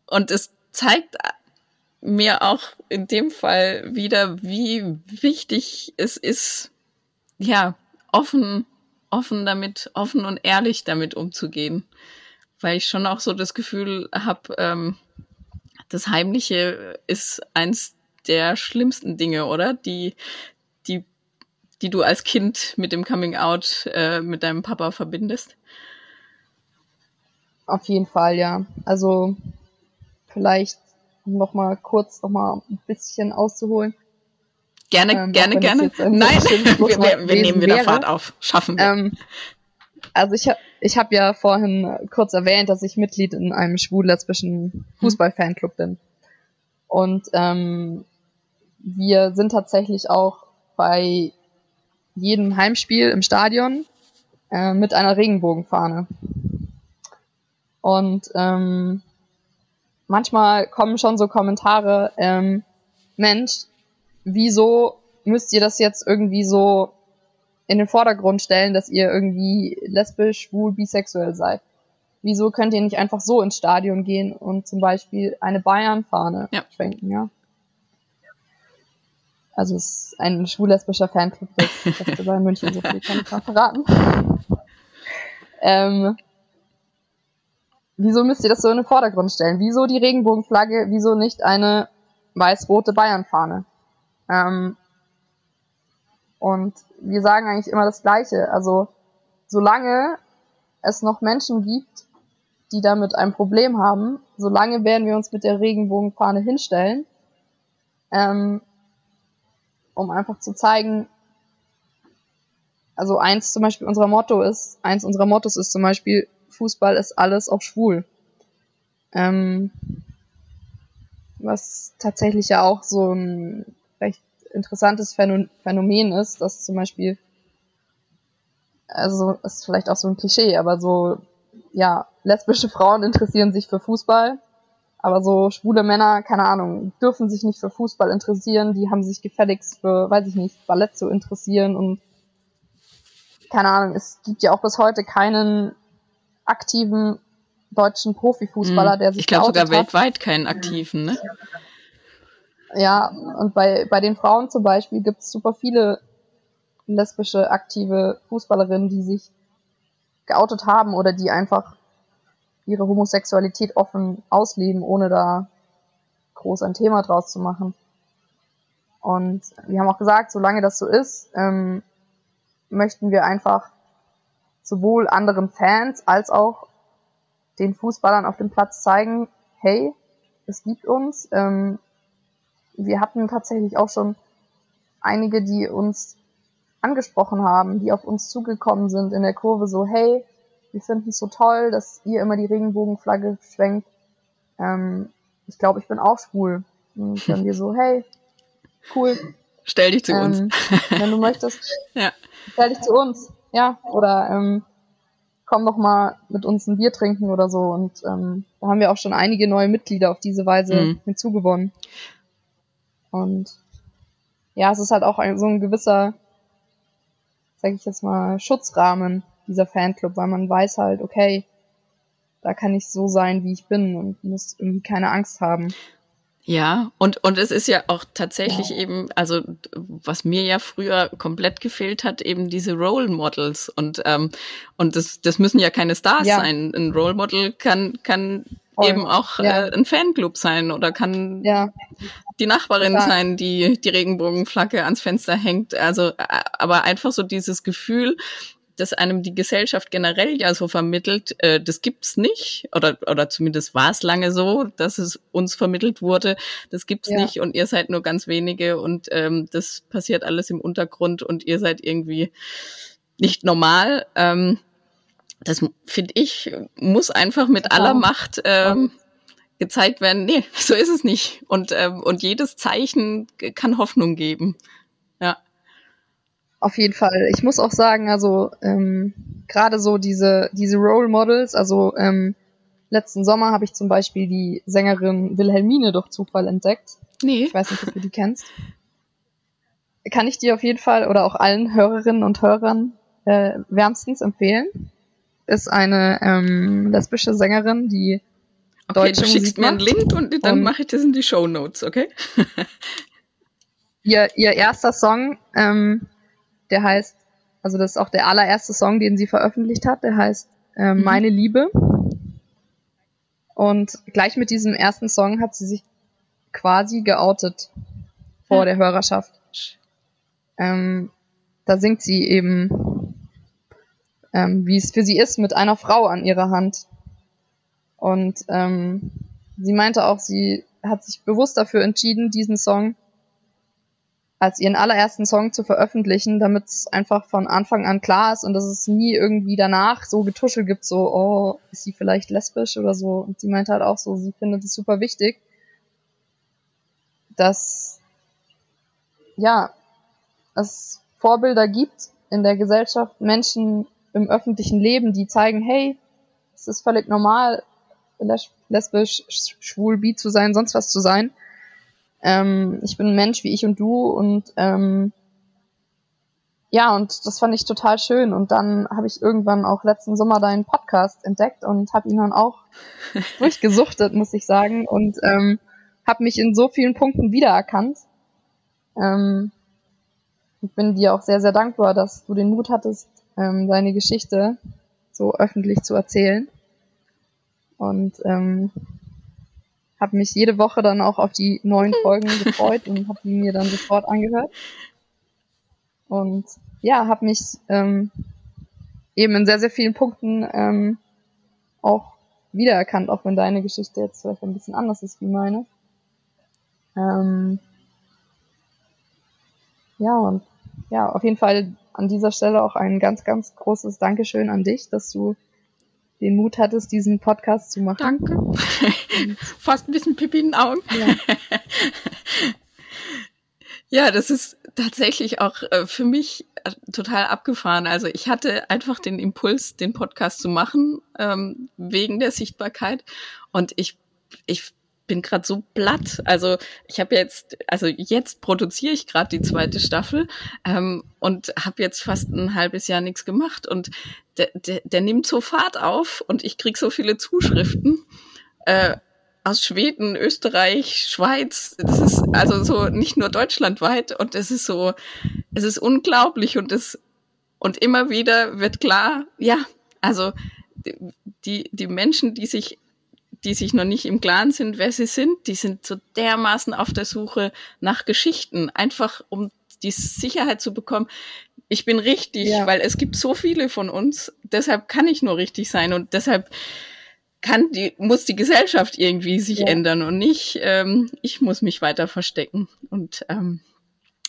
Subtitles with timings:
[0.08, 1.18] Und es zeigt
[2.02, 6.72] mir auch in dem Fall wieder, wie wichtig es ist,
[7.38, 7.76] ja,
[8.12, 8.66] offen,
[9.10, 11.86] offen damit, offen und ehrlich damit umzugehen.
[12.60, 14.98] Weil ich schon auch so das Gefühl habe, ähm,
[15.90, 17.96] das Heimliche ist eins
[18.28, 19.74] der schlimmsten Dinge, oder?
[19.74, 20.16] Die,
[20.88, 21.04] die,
[21.82, 25.56] die du als Kind mit dem Coming Out äh, mit deinem Papa verbindest.
[27.66, 28.66] Auf jeden Fall, ja.
[28.86, 29.36] Also
[30.34, 30.80] vielleicht
[31.26, 33.94] um noch mal kurz noch mal ein bisschen auszuholen.
[34.90, 35.92] Gerne, ähm, gerne, gerne.
[35.98, 37.86] Nein, wir, wir, wir nehmen wieder wäre.
[37.86, 38.34] Fahrt auf.
[38.40, 38.86] Schaffen wir.
[38.86, 39.18] Ähm,
[40.14, 44.86] also ich habe ich hab ja vorhin kurz erwähnt, dass ich Mitglied in einem schwul-lesbischen
[45.00, 45.98] Fußball-Fanclub bin.
[46.88, 48.04] Und ähm,
[48.80, 51.32] wir sind tatsächlich auch bei
[52.16, 53.86] jedem Heimspiel im Stadion
[54.50, 56.08] äh, mit einer Regenbogenfahne.
[57.82, 59.02] Und ähm,
[60.12, 62.64] manchmal kommen schon so Kommentare, ähm,
[63.16, 63.64] Mensch,
[64.24, 66.92] wieso müsst ihr das jetzt irgendwie so
[67.68, 71.62] in den Vordergrund stellen, dass ihr irgendwie lesbisch, schwul, bisexuell seid?
[72.22, 76.66] Wieso könnt ihr nicht einfach so ins Stadion gehen und zum Beispiel eine Bayern-Fahne ja.
[76.76, 77.30] schwenken, ja?
[79.56, 83.42] Also es ist ein schwul-lesbischer Fanclub, das, das bei München so viel kann ich mal
[83.42, 83.86] verraten.
[85.62, 86.18] ähm,
[87.98, 89.60] wieso müsst ihr das so in den Vordergrund stellen?
[89.60, 90.88] Wieso die Regenbogenflagge?
[90.90, 91.90] Wieso nicht eine
[92.36, 93.66] weiß-rote Bayernfahne?
[94.30, 94.78] Ähm,
[96.40, 98.52] und wir sagen eigentlich immer das Gleiche.
[98.52, 98.88] Also,
[99.48, 100.18] solange
[100.82, 102.06] es noch Menschen gibt,
[102.72, 107.06] die damit ein Problem haben, solange werden wir uns mit der Regenbogenfahne hinstellen,
[108.12, 108.62] ähm,
[109.94, 111.08] um einfach zu zeigen,
[112.96, 116.28] also eins zum Beispiel unserer Motto ist, eins unserer Mottos ist zum Beispiel,
[116.62, 118.06] Fußball ist alles auch schwul.
[119.14, 119.72] Ähm,
[121.40, 123.66] was tatsächlich ja auch so ein
[124.00, 124.22] recht
[124.54, 127.18] interessantes Phänomen ist, dass zum Beispiel,
[128.88, 131.18] also ist vielleicht auch so ein Klischee, aber so,
[131.74, 134.38] ja, lesbische Frauen interessieren sich für Fußball,
[135.00, 139.24] aber so schwule Männer, keine Ahnung, dürfen sich nicht für Fußball interessieren, die haben sich
[139.24, 142.00] gefälligst für, weiß ich nicht, Ballett zu interessieren und
[143.50, 145.76] keine Ahnung, es gibt ja auch bis heute keinen
[146.46, 147.20] aktiven
[147.72, 149.72] deutschen Profifußballer, der sich Ich glaube sogar hat.
[149.72, 151.18] weltweit keinen aktiven, ne?
[152.76, 156.00] Ja, und bei, bei den Frauen zum Beispiel gibt es super viele
[156.88, 159.30] lesbische aktive Fußballerinnen, die sich
[160.26, 161.76] geoutet haben oder die einfach
[162.66, 165.48] ihre Homosexualität offen ausleben, ohne da
[166.36, 167.74] groß ein Thema draus zu machen.
[169.02, 171.84] Und wir haben auch gesagt, solange das so ist, ähm,
[172.70, 173.70] möchten wir einfach
[174.64, 176.68] sowohl anderen Fans als auch
[177.60, 179.28] den Fußballern auf dem Platz zeigen,
[179.60, 179.94] hey,
[180.48, 181.28] es gibt uns.
[181.32, 181.80] Ähm,
[182.74, 184.16] wir hatten tatsächlich auch schon
[185.02, 186.16] einige, die uns
[186.82, 190.24] angesprochen haben, die auf uns zugekommen sind in der Kurve, so, hey,
[190.72, 193.88] wir finden es so toll, dass ihr immer die Regenbogenflagge schwenkt.
[194.58, 195.10] Ähm,
[195.48, 196.64] ich glaube, ich bin auch schwul.
[196.96, 198.04] Und dann wir so, hey,
[198.96, 199.18] cool.
[199.64, 200.40] Stell dich zu ähm, uns.
[200.90, 201.60] wenn du möchtest,
[201.94, 202.12] ja.
[202.54, 203.32] stell dich zu uns.
[203.52, 204.64] Ja, oder ähm,
[205.46, 207.60] komm doch mal mit uns ein Bier trinken oder so.
[207.60, 211.02] Und ähm, da haben wir auch schon einige neue Mitglieder auf diese Weise mhm.
[211.06, 211.72] hinzugewonnen.
[213.12, 213.52] Und
[214.56, 216.14] ja, es ist halt auch ein, so ein gewisser,
[217.58, 221.44] sag ich jetzt mal, Schutzrahmen dieser Fanclub, weil man weiß halt, okay,
[222.42, 225.74] da kann ich so sein, wie ich bin und muss irgendwie keine Angst haben.
[226.44, 229.42] Ja, und, und es ist ja auch tatsächlich eben, also
[229.76, 233.70] was mir ja früher komplett gefehlt hat, eben diese Role Models.
[233.70, 234.32] Und, ähm,
[234.76, 236.38] und das, das müssen ja keine Stars ja.
[236.38, 236.74] sein.
[236.76, 238.90] Ein Role Model kann, kann Voll.
[238.90, 239.68] eben auch ja.
[239.68, 241.72] äh, ein Fanclub sein oder kann ja.
[242.40, 245.76] die Nachbarin sein, die die Regenbogenflagge ans Fenster hängt.
[245.76, 248.18] Also, äh, aber einfach so dieses Gefühl,
[248.76, 253.74] das einem die Gesellschaft generell ja so vermittelt, äh, das gibt's nicht oder oder zumindest
[253.76, 256.36] war es lange so, dass es uns vermittelt wurde,
[256.70, 257.18] das gibt's ja.
[257.18, 261.46] nicht und ihr seid nur ganz wenige und ähm, das passiert alles im Untergrund und
[261.46, 262.32] ihr seid irgendwie
[263.20, 264.06] nicht normal.
[264.16, 264.60] Ähm,
[265.44, 267.72] das finde ich muss einfach mit ja.
[267.72, 268.92] aller Macht ähm,
[269.60, 270.26] gezeigt werden.
[270.26, 274.56] Nee, so ist es nicht und ähm, und jedes Zeichen kann Hoffnung geben.
[276.62, 277.28] Auf jeden Fall.
[277.36, 279.14] Ich muss auch sagen, also ähm,
[279.48, 282.36] gerade so diese, diese Role Models, also ähm,
[282.92, 286.98] letzten Sommer habe ich zum Beispiel die Sängerin Wilhelmine durch Zufall entdeckt.
[287.24, 287.46] Nee.
[287.46, 288.46] Ich weiß nicht, ob du die kennst.
[290.12, 292.94] Kann ich dir auf jeden Fall oder auch allen Hörerinnen und Hörern
[293.26, 294.68] äh, wärmstens empfehlen.
[295.48, 298.22] Ist eine ähm, lesbische Sängerin, die
[298.88, 301.24] okay, deutsche du schickst Musik mir einen Link und dann mache ich das in die
[301.24, 302.08] Show Notes, okay?
[304.04, 306.08] ihr, ihr erster Song ähm,
[306.72, 307.16] der heißt,
[307.62, 311.04] also das ist auch der allererste Song, den sie veröffentlicht hat, der heißt äh, mhm.
[311.04, 311.70] Meine Liebe.
[313.54, 315.84] Und gleich mit diesem ersten Song hat sie sich
[316.52, 317.70] quasi geoutet
[318.48, 318.66] vor ja.
[318.66, 319.32] der Hörerschaft.
[320.58, 321.12] Ähm,
[321.66, 323.16] da singt sie eben,
[324.34, 326.88] ähm, wie es für sie ist, mit einer Frau an ihrer Hand.
[327.98, 329.12] Und ähm,
[329.58, 332.96] sie meinte auch, sie hat sich bewusst dafür entschieden, diesen Song
[334.42, 338.56] als ihren allerersten Song zu veröffentlichen, damit es einfach von Anfang an klar ist und
[338.56, 342.96] dass es nie irgendwie danach so Getuschel gibt, so, oh, ist sie vielleicht lesbisch oder
[342.96, 343.20] so.
[343.20, 345.40] Und sie meinte halt auch so, sie findet es super wichtig,
[347.36, 348.00] dass,
[349.38, 349.70] ja,
[350.56, 355.96] es Vorbilder gibt in der Gesellschaft, Menschen im öffentlichen Leben, die zeigen, hey,
[356.56, 357.62] es ist völlig normal,
[358.70, 361.32] lesbisch, schwul, bi zu sein, sonst was zu sein
[362.22, 365.12] ähm, ich bin ein Mensch wie ich und du und ähm,
[366.74, 368.32] ja, und das fand ich total schön.
[368.32, 372.32] Und dann habe ich irgendwann auch letzten Sommer deinen Podcast entdeckt und habe ihn dann
[372.32, 372.60] auch
[373.40, 375.60] durchgesuchtet, muss ich sagen, und ähm,
[376.08, 377.98] habe mich in so vielen Punkten wiedererkannt.
[378.96, 379.52] Ähm,
[380.62, 384.58] ich bin dir auch sehr, sehr dankbar, dass du den Mut hattest, ähm, deine Geschichte
[385.12, 386.48] so öffentlich zu erzählen.
[387.78, 388.72] Und ähm,
[390.02, 393.54] habe mich jede Woche dann auch auf die neuen Folgen gefreut und habe die mir
[393.54, 394.52] dann sofort angehört.
[396.10, 396.46] Und
[396.82, 397.40] ja, habe mich
[397.70, 398.12] ähm,
[399.16, 400.98] eben in sehr, sehr vielen Punkten ähm,
[401.82, 402.14] auch
[402.52, 405.66] wiedererkannt, auch wenn deine Geschichte jetzt vielleicht ein bisschen anders ist wie meine.
[406.98, 407.60] Ähm,
[410.00, 410.42] ja, und
[410.90, 414.90] ja, auf jeden Fall an dieser Stelle auch ein ganz, ganz großes Dankeschön an dich,
[414.90, 415.36] dass du
[416.22, 418.20] den Mut hattest, diesen Podcast zu machen.
[418.20, 418.38] Danke.
[419.60, 420.82] Fast ein bisschen Pipi in den Augen.
[420.98, 421.16] Ja.
[423.90, 427.88] ja, das ist tatsächlich auch äh, für mich äh, total abgefahren.
[427.88, 433.04] Also ich hatte einfach den Impuls, den Podcast zu machen, ähm, wegen der Sichtbarkeit.
[433.52, 433.98] Und ich,
[434.46, 434.74] ich
[435.08, 436.22] bin gerade so platt.
[436.26, 440.28] Also ich habe jetzt, also jetzt produziere ich gerade die zweite Staffel
[440.66, 443.92] ähm, und habe jetzt fast ein halbes Jahr nichts gemacht und
[444.38, 448.06] der, der, der nimmt so Fahrt auf und ich krieg so viele Zuschriften.
[448.66, 448.98] Äh,
[449.44, 454.94] aus Schweden, Österreich, Schweiz, das ist also so nicht nur deutschlandweit und es ist so,
[455.54, 457.00] es ist unglaublich und es
[457.58, 459.58] und immer wieder wird klar, ja,
[460.00, 460.32] also
[461.46, 462.78] die die Menschen, die sich
[463.44, 466.94] die sich noch nicht im Klaren sind, wer sie sind, die sind so dermaßen auf
[466.94, 469.52] der Suche nach Geschichten, einfach um
[469.84, 471.08] die Sicherheit zu bekommen,
[471.68, 472.68] ich bin richtig, ja.
[472.68, 476.50] weil es gibt so viele von uns, deshalb kann ich nur richtig sein und deshalb
[477.42, 479.68] kann die, muss die Gesellschaft irgendwie sich ja.
[479.68, 482.68] ändern und nicht, ähm, ich muss mich weiter verstecken.
[482.90, 483.62] Und, ähm,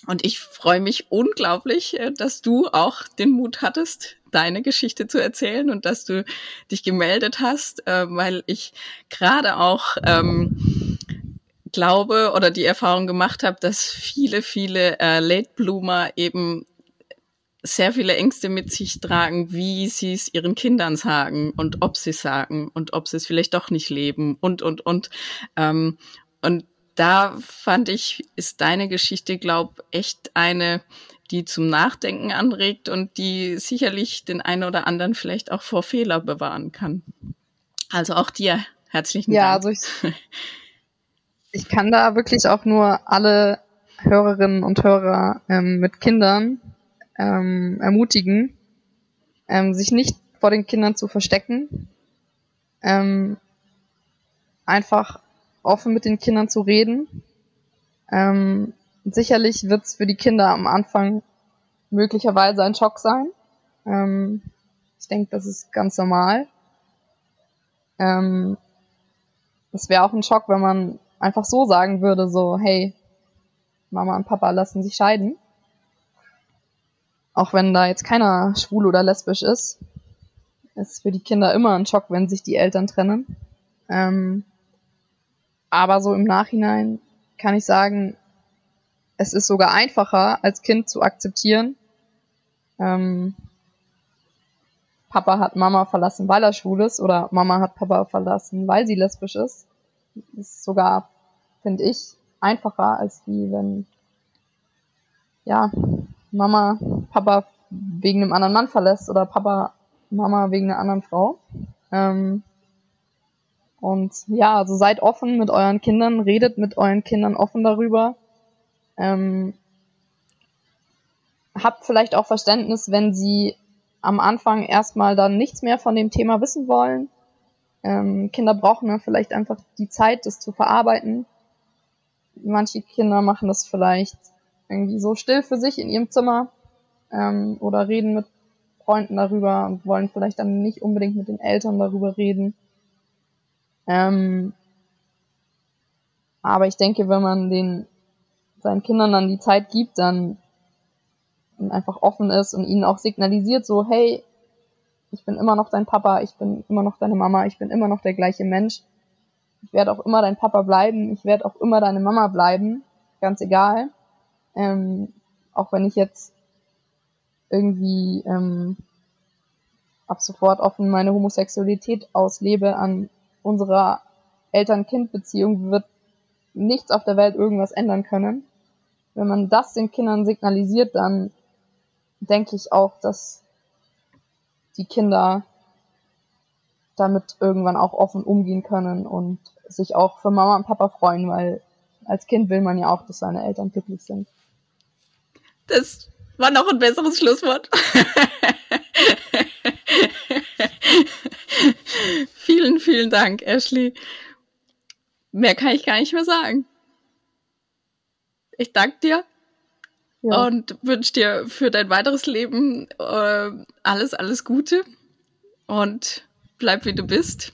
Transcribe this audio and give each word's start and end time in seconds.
und 0.07 0.25
ich 0.27 0.41
freue 0.41 0.81
mich 0.81 1.07
unglaublich, 1.11 1.99
äh, 1.99 2.13
dass 2.13 2.43
du 2.43 2.69
auch 2.69 3.03
den 3.19 3.31
Mut 3.31 3.63
hattest, 3.63 4.17
deine 4.31 4.63
Geschichte 4.63 5.07
zu 5.07 5.19
erzählen 5.19 5.71
und 5.71 5.85
dass 5.85 6.05
du 6.05 6.25
dich 6.71 6.83
gemeldet 6.83 7.41
hast, 7.41 7.87
äh, 7.87 8.07
weil 8.09 8.43
ich 8.47 8.73
gerade 9.11 9.59
auch 9.59 9.97
ähm, 10.05 10.99
glaube 11.71 12.33
oder 12.35 12.51
die 12.51 12.65
Erfahrung 12.65 13.07
gemacht 13.07 13.43
habe, 13.43 13.59
dass 13.61 13.85
viele, 13.85 14.43
viele 14.43 14.99
äh, 15.01 15.21
Late 15.21 15.51
Bloomer 15.57 16.11
eben 16.17 16.67
sehr 17.63 17.93
viele 17.93 18.17
Ängste 18.17 18.49
mit 18.49 18.73
sich 18.73 19.01
tragen, 19.01 19.53
wie 19.53 19.89
sie 19.89 20.13
es 20.15 20.33
ihren 20.35 20.57
Kindern 20.57 20.97
sagen 20.97 21.53
und 21.57 21.77
ob 21.81 21.97
sie 21.97 22.13
sagen 22.13 22.69
und 22.75 22.93
ob 22.93 23.07
sie 23.07 23.19
es 23.19 23.27
vielleicht 23.27 23.55
doch 23.55 23.71
nicht 23.71 23.89
leben 23.89 24.37
und 24.41 24.63
und 24.63 24.85
und 24.85 25.11
ähm, 25.57 25.97
und 26.41 26.65
da 26.95 27.37
fand 27.41 27.89
ich 27.89 28.25
ist 28.37 28.61
deine 28.61 28.89
Geschichte 28.89 29.39
glaub 29.39 29.83
echt 29.91 30.31
eine 30.35 30.83
die 31.31 31.45
zum 31.47 31.69
Nachdenken 31.69 32.31
anregt 32.31 32.91
und 32.91 33.17
die 33.17 33.57
sicherlich 33.57 34.27
den 34.27 34.43
einen 34.43 34.65
oder 34.65 34.87
anderen 34.87 35.15
vielleicht 35.15 35.51
auch 35.51 35.63
vor 35.63 35.83
Fehler 35.83 36.21
bewahren 36.21 36.73
kann. 36.73 37.03
Also 37.91 38.15
auch 38.15 38.29
dir 38.29 38.63
herzlichen 38.91 39.33
ja, 39.33 39.59
Dank. 39.59 39.65
Also 39.65 39.71
ich, 39.71 40.15
Ich 41.55 41.69
kann 41.69 41.93
da 41.93 42.15
wirklich 42.15 42.47
auch 42.47 42.65
nur 42.65 43.01
alle 43.05 43.61
Hörerinnen 43.99 44.65
und 44.65 44.83
Hörer 44.83 45.43
ähm, 45.51 45.81
mit 45.81 46.01
Kindern 46.01 46.61
ähm, 47.19 47.79
ermutigen, 47.83 48.57
ähm, 49.49 49.75
sich 49.75 49.93
nicht 49.93 50.17
vor 50.41 50.51
den 50.51 50.67
Kindern 50.67 50.97
zu 50.97 51.09
verstecken, 51.09 51.89
ähm, 52.81 53.37
einfach 54.65 55.21
offen 55.63 55.95
mit 55.95 56.05
den 56.05 56.19
Kindern 56.19 56.49
zu 56.49 56.61
reden. 56.61 57.09
Ähm, 58.11 58.75
sicherlich 59.05 59.69
wird 59.69 59.85
es 59.85 59.95
für 59.95 60.07
die 60.07 60.17
Kinder 60.17 60.49
am 60.49 60.67
Anfang 60.67 61.23
möglicherweise 61.91 62.63
ein 62.63 62.75
Schock 62.75 62.99
sein. 62.99 63.31
Ähm, 63.87 64.43
ich 65.01 65.09
denke, 65.09 65.31
das 65.31 65.47
ist 65.47 65.73
ganz 65.73 65.99
normal. 65.99 66.47
Ähm, 67.99 68.57
es 69.73 69.89
wäre 69.89 70.05
auch 70.05 70.13
ein 70.13 70.23
Schock, 70.23 70.49
wenn 70.49 70.61
man 70.61 70.99
einfach 71.19 71.45
so 71.45 71.65
sagen 71.65 72.03
würde, 72.03 72.29
so, 72.29 72.59
hey, 72.59 72.95
Mama 73.91 74.17
und 74.17 74.27
Papa 74.27 74.51
lassen 74.51 74.83
sich 74.83 74.95
scheiden. 74.95 75.37
Auch 77.35 77.53
wenn 77.53 77.73
da 77.73 77.87
jetzt 77.87 78.05
keiner 78.05 78.55
schwul 78.57 78.87
oder 78.87 79.03
lesbisch 79.03 79.43
ist, 79.43 79.79
ist 80.75 81.03
für 81.03 81.13
die 81.13 81.21
Kinder 81.21 81.55
immer 81.55 81.75
ein 81.75 81.87
Schock, 81.87 82.07
wenn 82.09 82.29
sich 82.29 82.43
die 82.43 82.57
Eltern 82.57 82.87
trennen. 82.87 83.37
Ähm, 83.89 84.45
aber 85.73 86.03
so 86.03 86.13
im 86.13 86.25
Nachhinein 86.25 87.01
kann 87.39 87.55
ich 87.55 87.65
sagen, 87.65 88.15
es 89.17 89.33
ist 89.33 89.47
sogar 89.47 89.73
einfacher 89.73 90.45
als 90.45 90.61
Kind 90.61 90.91
zu 90.91 91.01
akzeptieren. 91.01 91.77
Ähm, 92.79 93.35
Papa 95.09 95.39
hat 95.39 95.57
Mama 95.57 95.87
verlassen, 95.87 96.29
weil 96.29 96.43
er 96.43 96.53
schwul 96.53 96.83
ist, 96.83 97.01
oder 97.01 97.29
Mama 97.31 97.61
hat 97.61 97.75
Papa 97.75 98.05
verlassen, 98.05 98.69
weil 98.69 98.87
sie 98.87 98.97
lesbisch 98.97 99.35
ist. 99.35 99.67
Das 100.15 100.47
ist 100.47 100.65
sogar, 100.65 101.09
finde 101.63 101.85
ich, 101.85 102.17
einfacher 102.39 102.99
als 102.99 103.23
wie 103.25 103.51
wenn, 103.51 103.87
ja, 105.47 105.71
Mama 106.33 106.79
Papa 107.13 107.47
wegen 107.71 108.23
einem 108.23 108.35
anderen 108.35 108.53
Mann 108.53 108.69
verlässt 108.69 109.09
oder 109.09 109.25
Papa 109.25 109.73
Mama 110.11 110.51
wegen 110.51 110.71
einer 110.71 110.81
anderen 110.81 111.03
Frau. 111.03 111.39
Ähm, 111.91 112.43
und 113.83 114.13
ja, 114.29 114.59
also 114.59 114.77
seid 114.77 115.03
offen 115.03 115.39
mit 115.39 115.51
euren 115.51 115.81
Kindern, 115.81 116.21
redet 116.21 116.57
mit 116.57 116.79
euren 116.79 117.03
Kindern 117.03 117.35
offen 117.35 117.65
darüber. 117.65 118.15
Ähm, 118.97 119.55
habt 121.61 121.85
vielleicht 121.85 122.15
auch 122.15 122.27
Verständnis, 122.27 122.93
wenn 122.93 123.13
sie 123.13 123.57
am 124.01 124.21
Anfang 124.21 124.63
erstmal 124.63 125.17
dann 125.17 125.37
nichts 125.37 125.63
mehr 125.63 125.81
von 125.81 125.97
dem 125.97 126.13
Thema 126.13 126.41
wissen 126.41 126.69
wollen. 126.69 127.09
Ähm, 127.83 128.31
Kinder 128.31 128.55
brauchen 128.55 128.87
dann 128.87 129.01
vielleicht 129.01 129.33
einfach 129.33 129.59
die 129.79 129.89
Zeit, 129.89 130.27
das 130.27 130.39
zu 130.39 130.53
verarbeiten. 130.53 131.27
Manche 132.37 132.83
Kinder 132.83 133.21
machen 133.21 133.49
das 133.49 133.67
vielleicht 133.67 134.17
irgendwie 134.69 135.01
so 135.01 135.17
still 135.17 135.43
für 135.43 135.57
sich 135.57 135.81
in 135.81 135.89
ihrem 135.89 136.09
Zimmer 136.09 136.53
ähm, 137.11 137.57
oder 137.59 137.89
reden 137.89 138.15
mit 138.15 138.27
Freunden 138.85 139.17
darüber 139.17 139.67
und 139.67 139.85
wollen 139.85 140.09
vielleicht 140.09 140.39
dann 140.39 140.63
nicht 140.63 140.83
unbedingt 140.83 141.17
mit 141.17 141.27
den 141.27 141.41
Eltern 141.41 141.81
darüber 141.81 142.17
reden. 142.17 142.55
Ähm, 143.87 144.53
aber 146.43 146.67
ich 146.67 146.77
denke, 146.77 147.09
wenn 147.09 147.23
man 147.23 147.51
den 147.51 147.87
seinen 148.61 148.83
Kindern 148.83 149.13
dann 149.13 149.29
die 149.29 149.39
Zeit 149.39 149.71
gibt, 149.71 149.99
dann 149.99 150.39
einfach 151.71 152.03
offen 152.03 152.31
ist 152.31 152.55
und 152.55 152.65
ihnen 152.65 152.85
auch 152.85 152.99
signalisiert, 152.99 153.67
so, 153.67 153.89
hey, 153.89 154.23
ich 155.11 155.25
bin 155.25 155.37
immer 155.37 155.57
noch 155.57 155.69
dein 155.69 155.87
Papa, 155.87 156.21
ich 156.21 156.35
bin 156.35 156.65
immer 156.69 156.83
noch 156.83 156.99
deine 156.99 157.15
Mama, 157.15 157.47
ich 157.47 157.59
bin 157.59 157.71
immer 157.71 157.89
noch 157.89 158.01
der 158.01 158.15
gleiche 158.15 158.45
Mensch. 158.45 158.83
Ich 159.63 159.73
werde 159.73 159.93
auch 159.93 160.05
immer 160.05 160.23
dein 160.23 160.37
Papa 160.37 160.63
bleiben, 160.63 161.13
ich 161.13 161.25
werde 161.25 161.45
auch 161.45 161.57
immer 161.57 161.81
deine 161.81 162.01
Mama 162.01 162.29
bleiben, 162.29 162.83
ganz 163.21 163.41
egal. 163.41 163.91
Ähm, 164.57 165.13
auch 165.53 165.73
wenn 165.73 165.85
ich 165.85 165.95
jetzt 165.95 166.33
irgendwie 167.51 168.23
ähm, 168.27 168.77
ab 170.07 170.21
sofort 170.23 170.61
offen 170.61 170.89
meine 170.89 171.13
Homosexualität 171.13 172.09
auslebe 172.13 172.77
an 172.77 173.09
unserer 173.43 174.03
Eltern-Kind-Beziehung, 174.53 175.71
wird 175.71 175.85
nichts 176.55 176.91
auf 176.91 177.05
der 177.05 177.17
Welt 177.17 177.35
irgendwas 177.35 177.73
ändern 177.73 178.05
können. 178.05 178.45
Wenn 179.15 179.29
man 179.29 179.49
das 179.49 179.75
den 179.75 179.91
Kindern 179.91 180.25
signalisiert, 180.25 180.95
dann 180.95 181.31
denke 182.21 182.57
ich 182.57 182.73
auch, 182.73 182.99
dass 183.01 183.43
die 184.77 184.85
Kinder 184.85 185.45
damit 186.97 187.37
irgendwann 187.41 187.77
auch 187.77 187.93
offen 187.93 188.23
umgehen 188.23 188.63
können 188.63 189.07
und 189.07 189.39
sich 189.69 189.95
auch 189.95 190.21
für 190.21 190.31
Mama 190.31 190.57
und 190.57 190.67
Papa 190.67 190.89
freuen, 190.89 191.29
weil 191.29 191.61
als 192.05 192.27
Kind 192.27 192.51
will 192.51 192.61
man 192.61 192.79
ja 192.79 192.91
auch, 192.91 193.07
dass 193.07 193.19
seine 193.19 193.45
Eltern 193.45 193.73
glücklich 193.73 194.03
sind. 194.03 194.29
Das 195.67 196.09
war 196.37 196.51
noch 196.51 196.69
ein 196.69 196.79
besseres 196.79 197.19
Schlusswort. 197.19 197.71
vielen, 202.35 202.79
vielen 202.81 203.11
Dank, 203.11 203.43
Ashley. 203.43 203.95
Mehr 205.33 205.55
kann 205.55 205.75
ich 205.75 205.85
gar 205.85 205.99
nicht 205.99 206.13
mehr 206.13 206.25
sagen. 206.25 206.67
Ich 208.59 208.73
danke 208.73 208.97
dir 209.03 209.25
ja. 210.23 210.45
und 210.47 210.77
wünsche 210.83 211.13
dir 211.13 211.47
für 211.49 211.71
dein 211.71 211.91
weiteres 211.91 212.27
Leben 212.27 212.89
äh, 212.99 213.51
alles, 213.83 214.15
alles 214.15 214.45
Gute 214.45 214.85
und 215.67 216.27
bleib 216.59 216.85
wie 216.85 216.95
du 216.95 217.07
bist. 217.07 217.53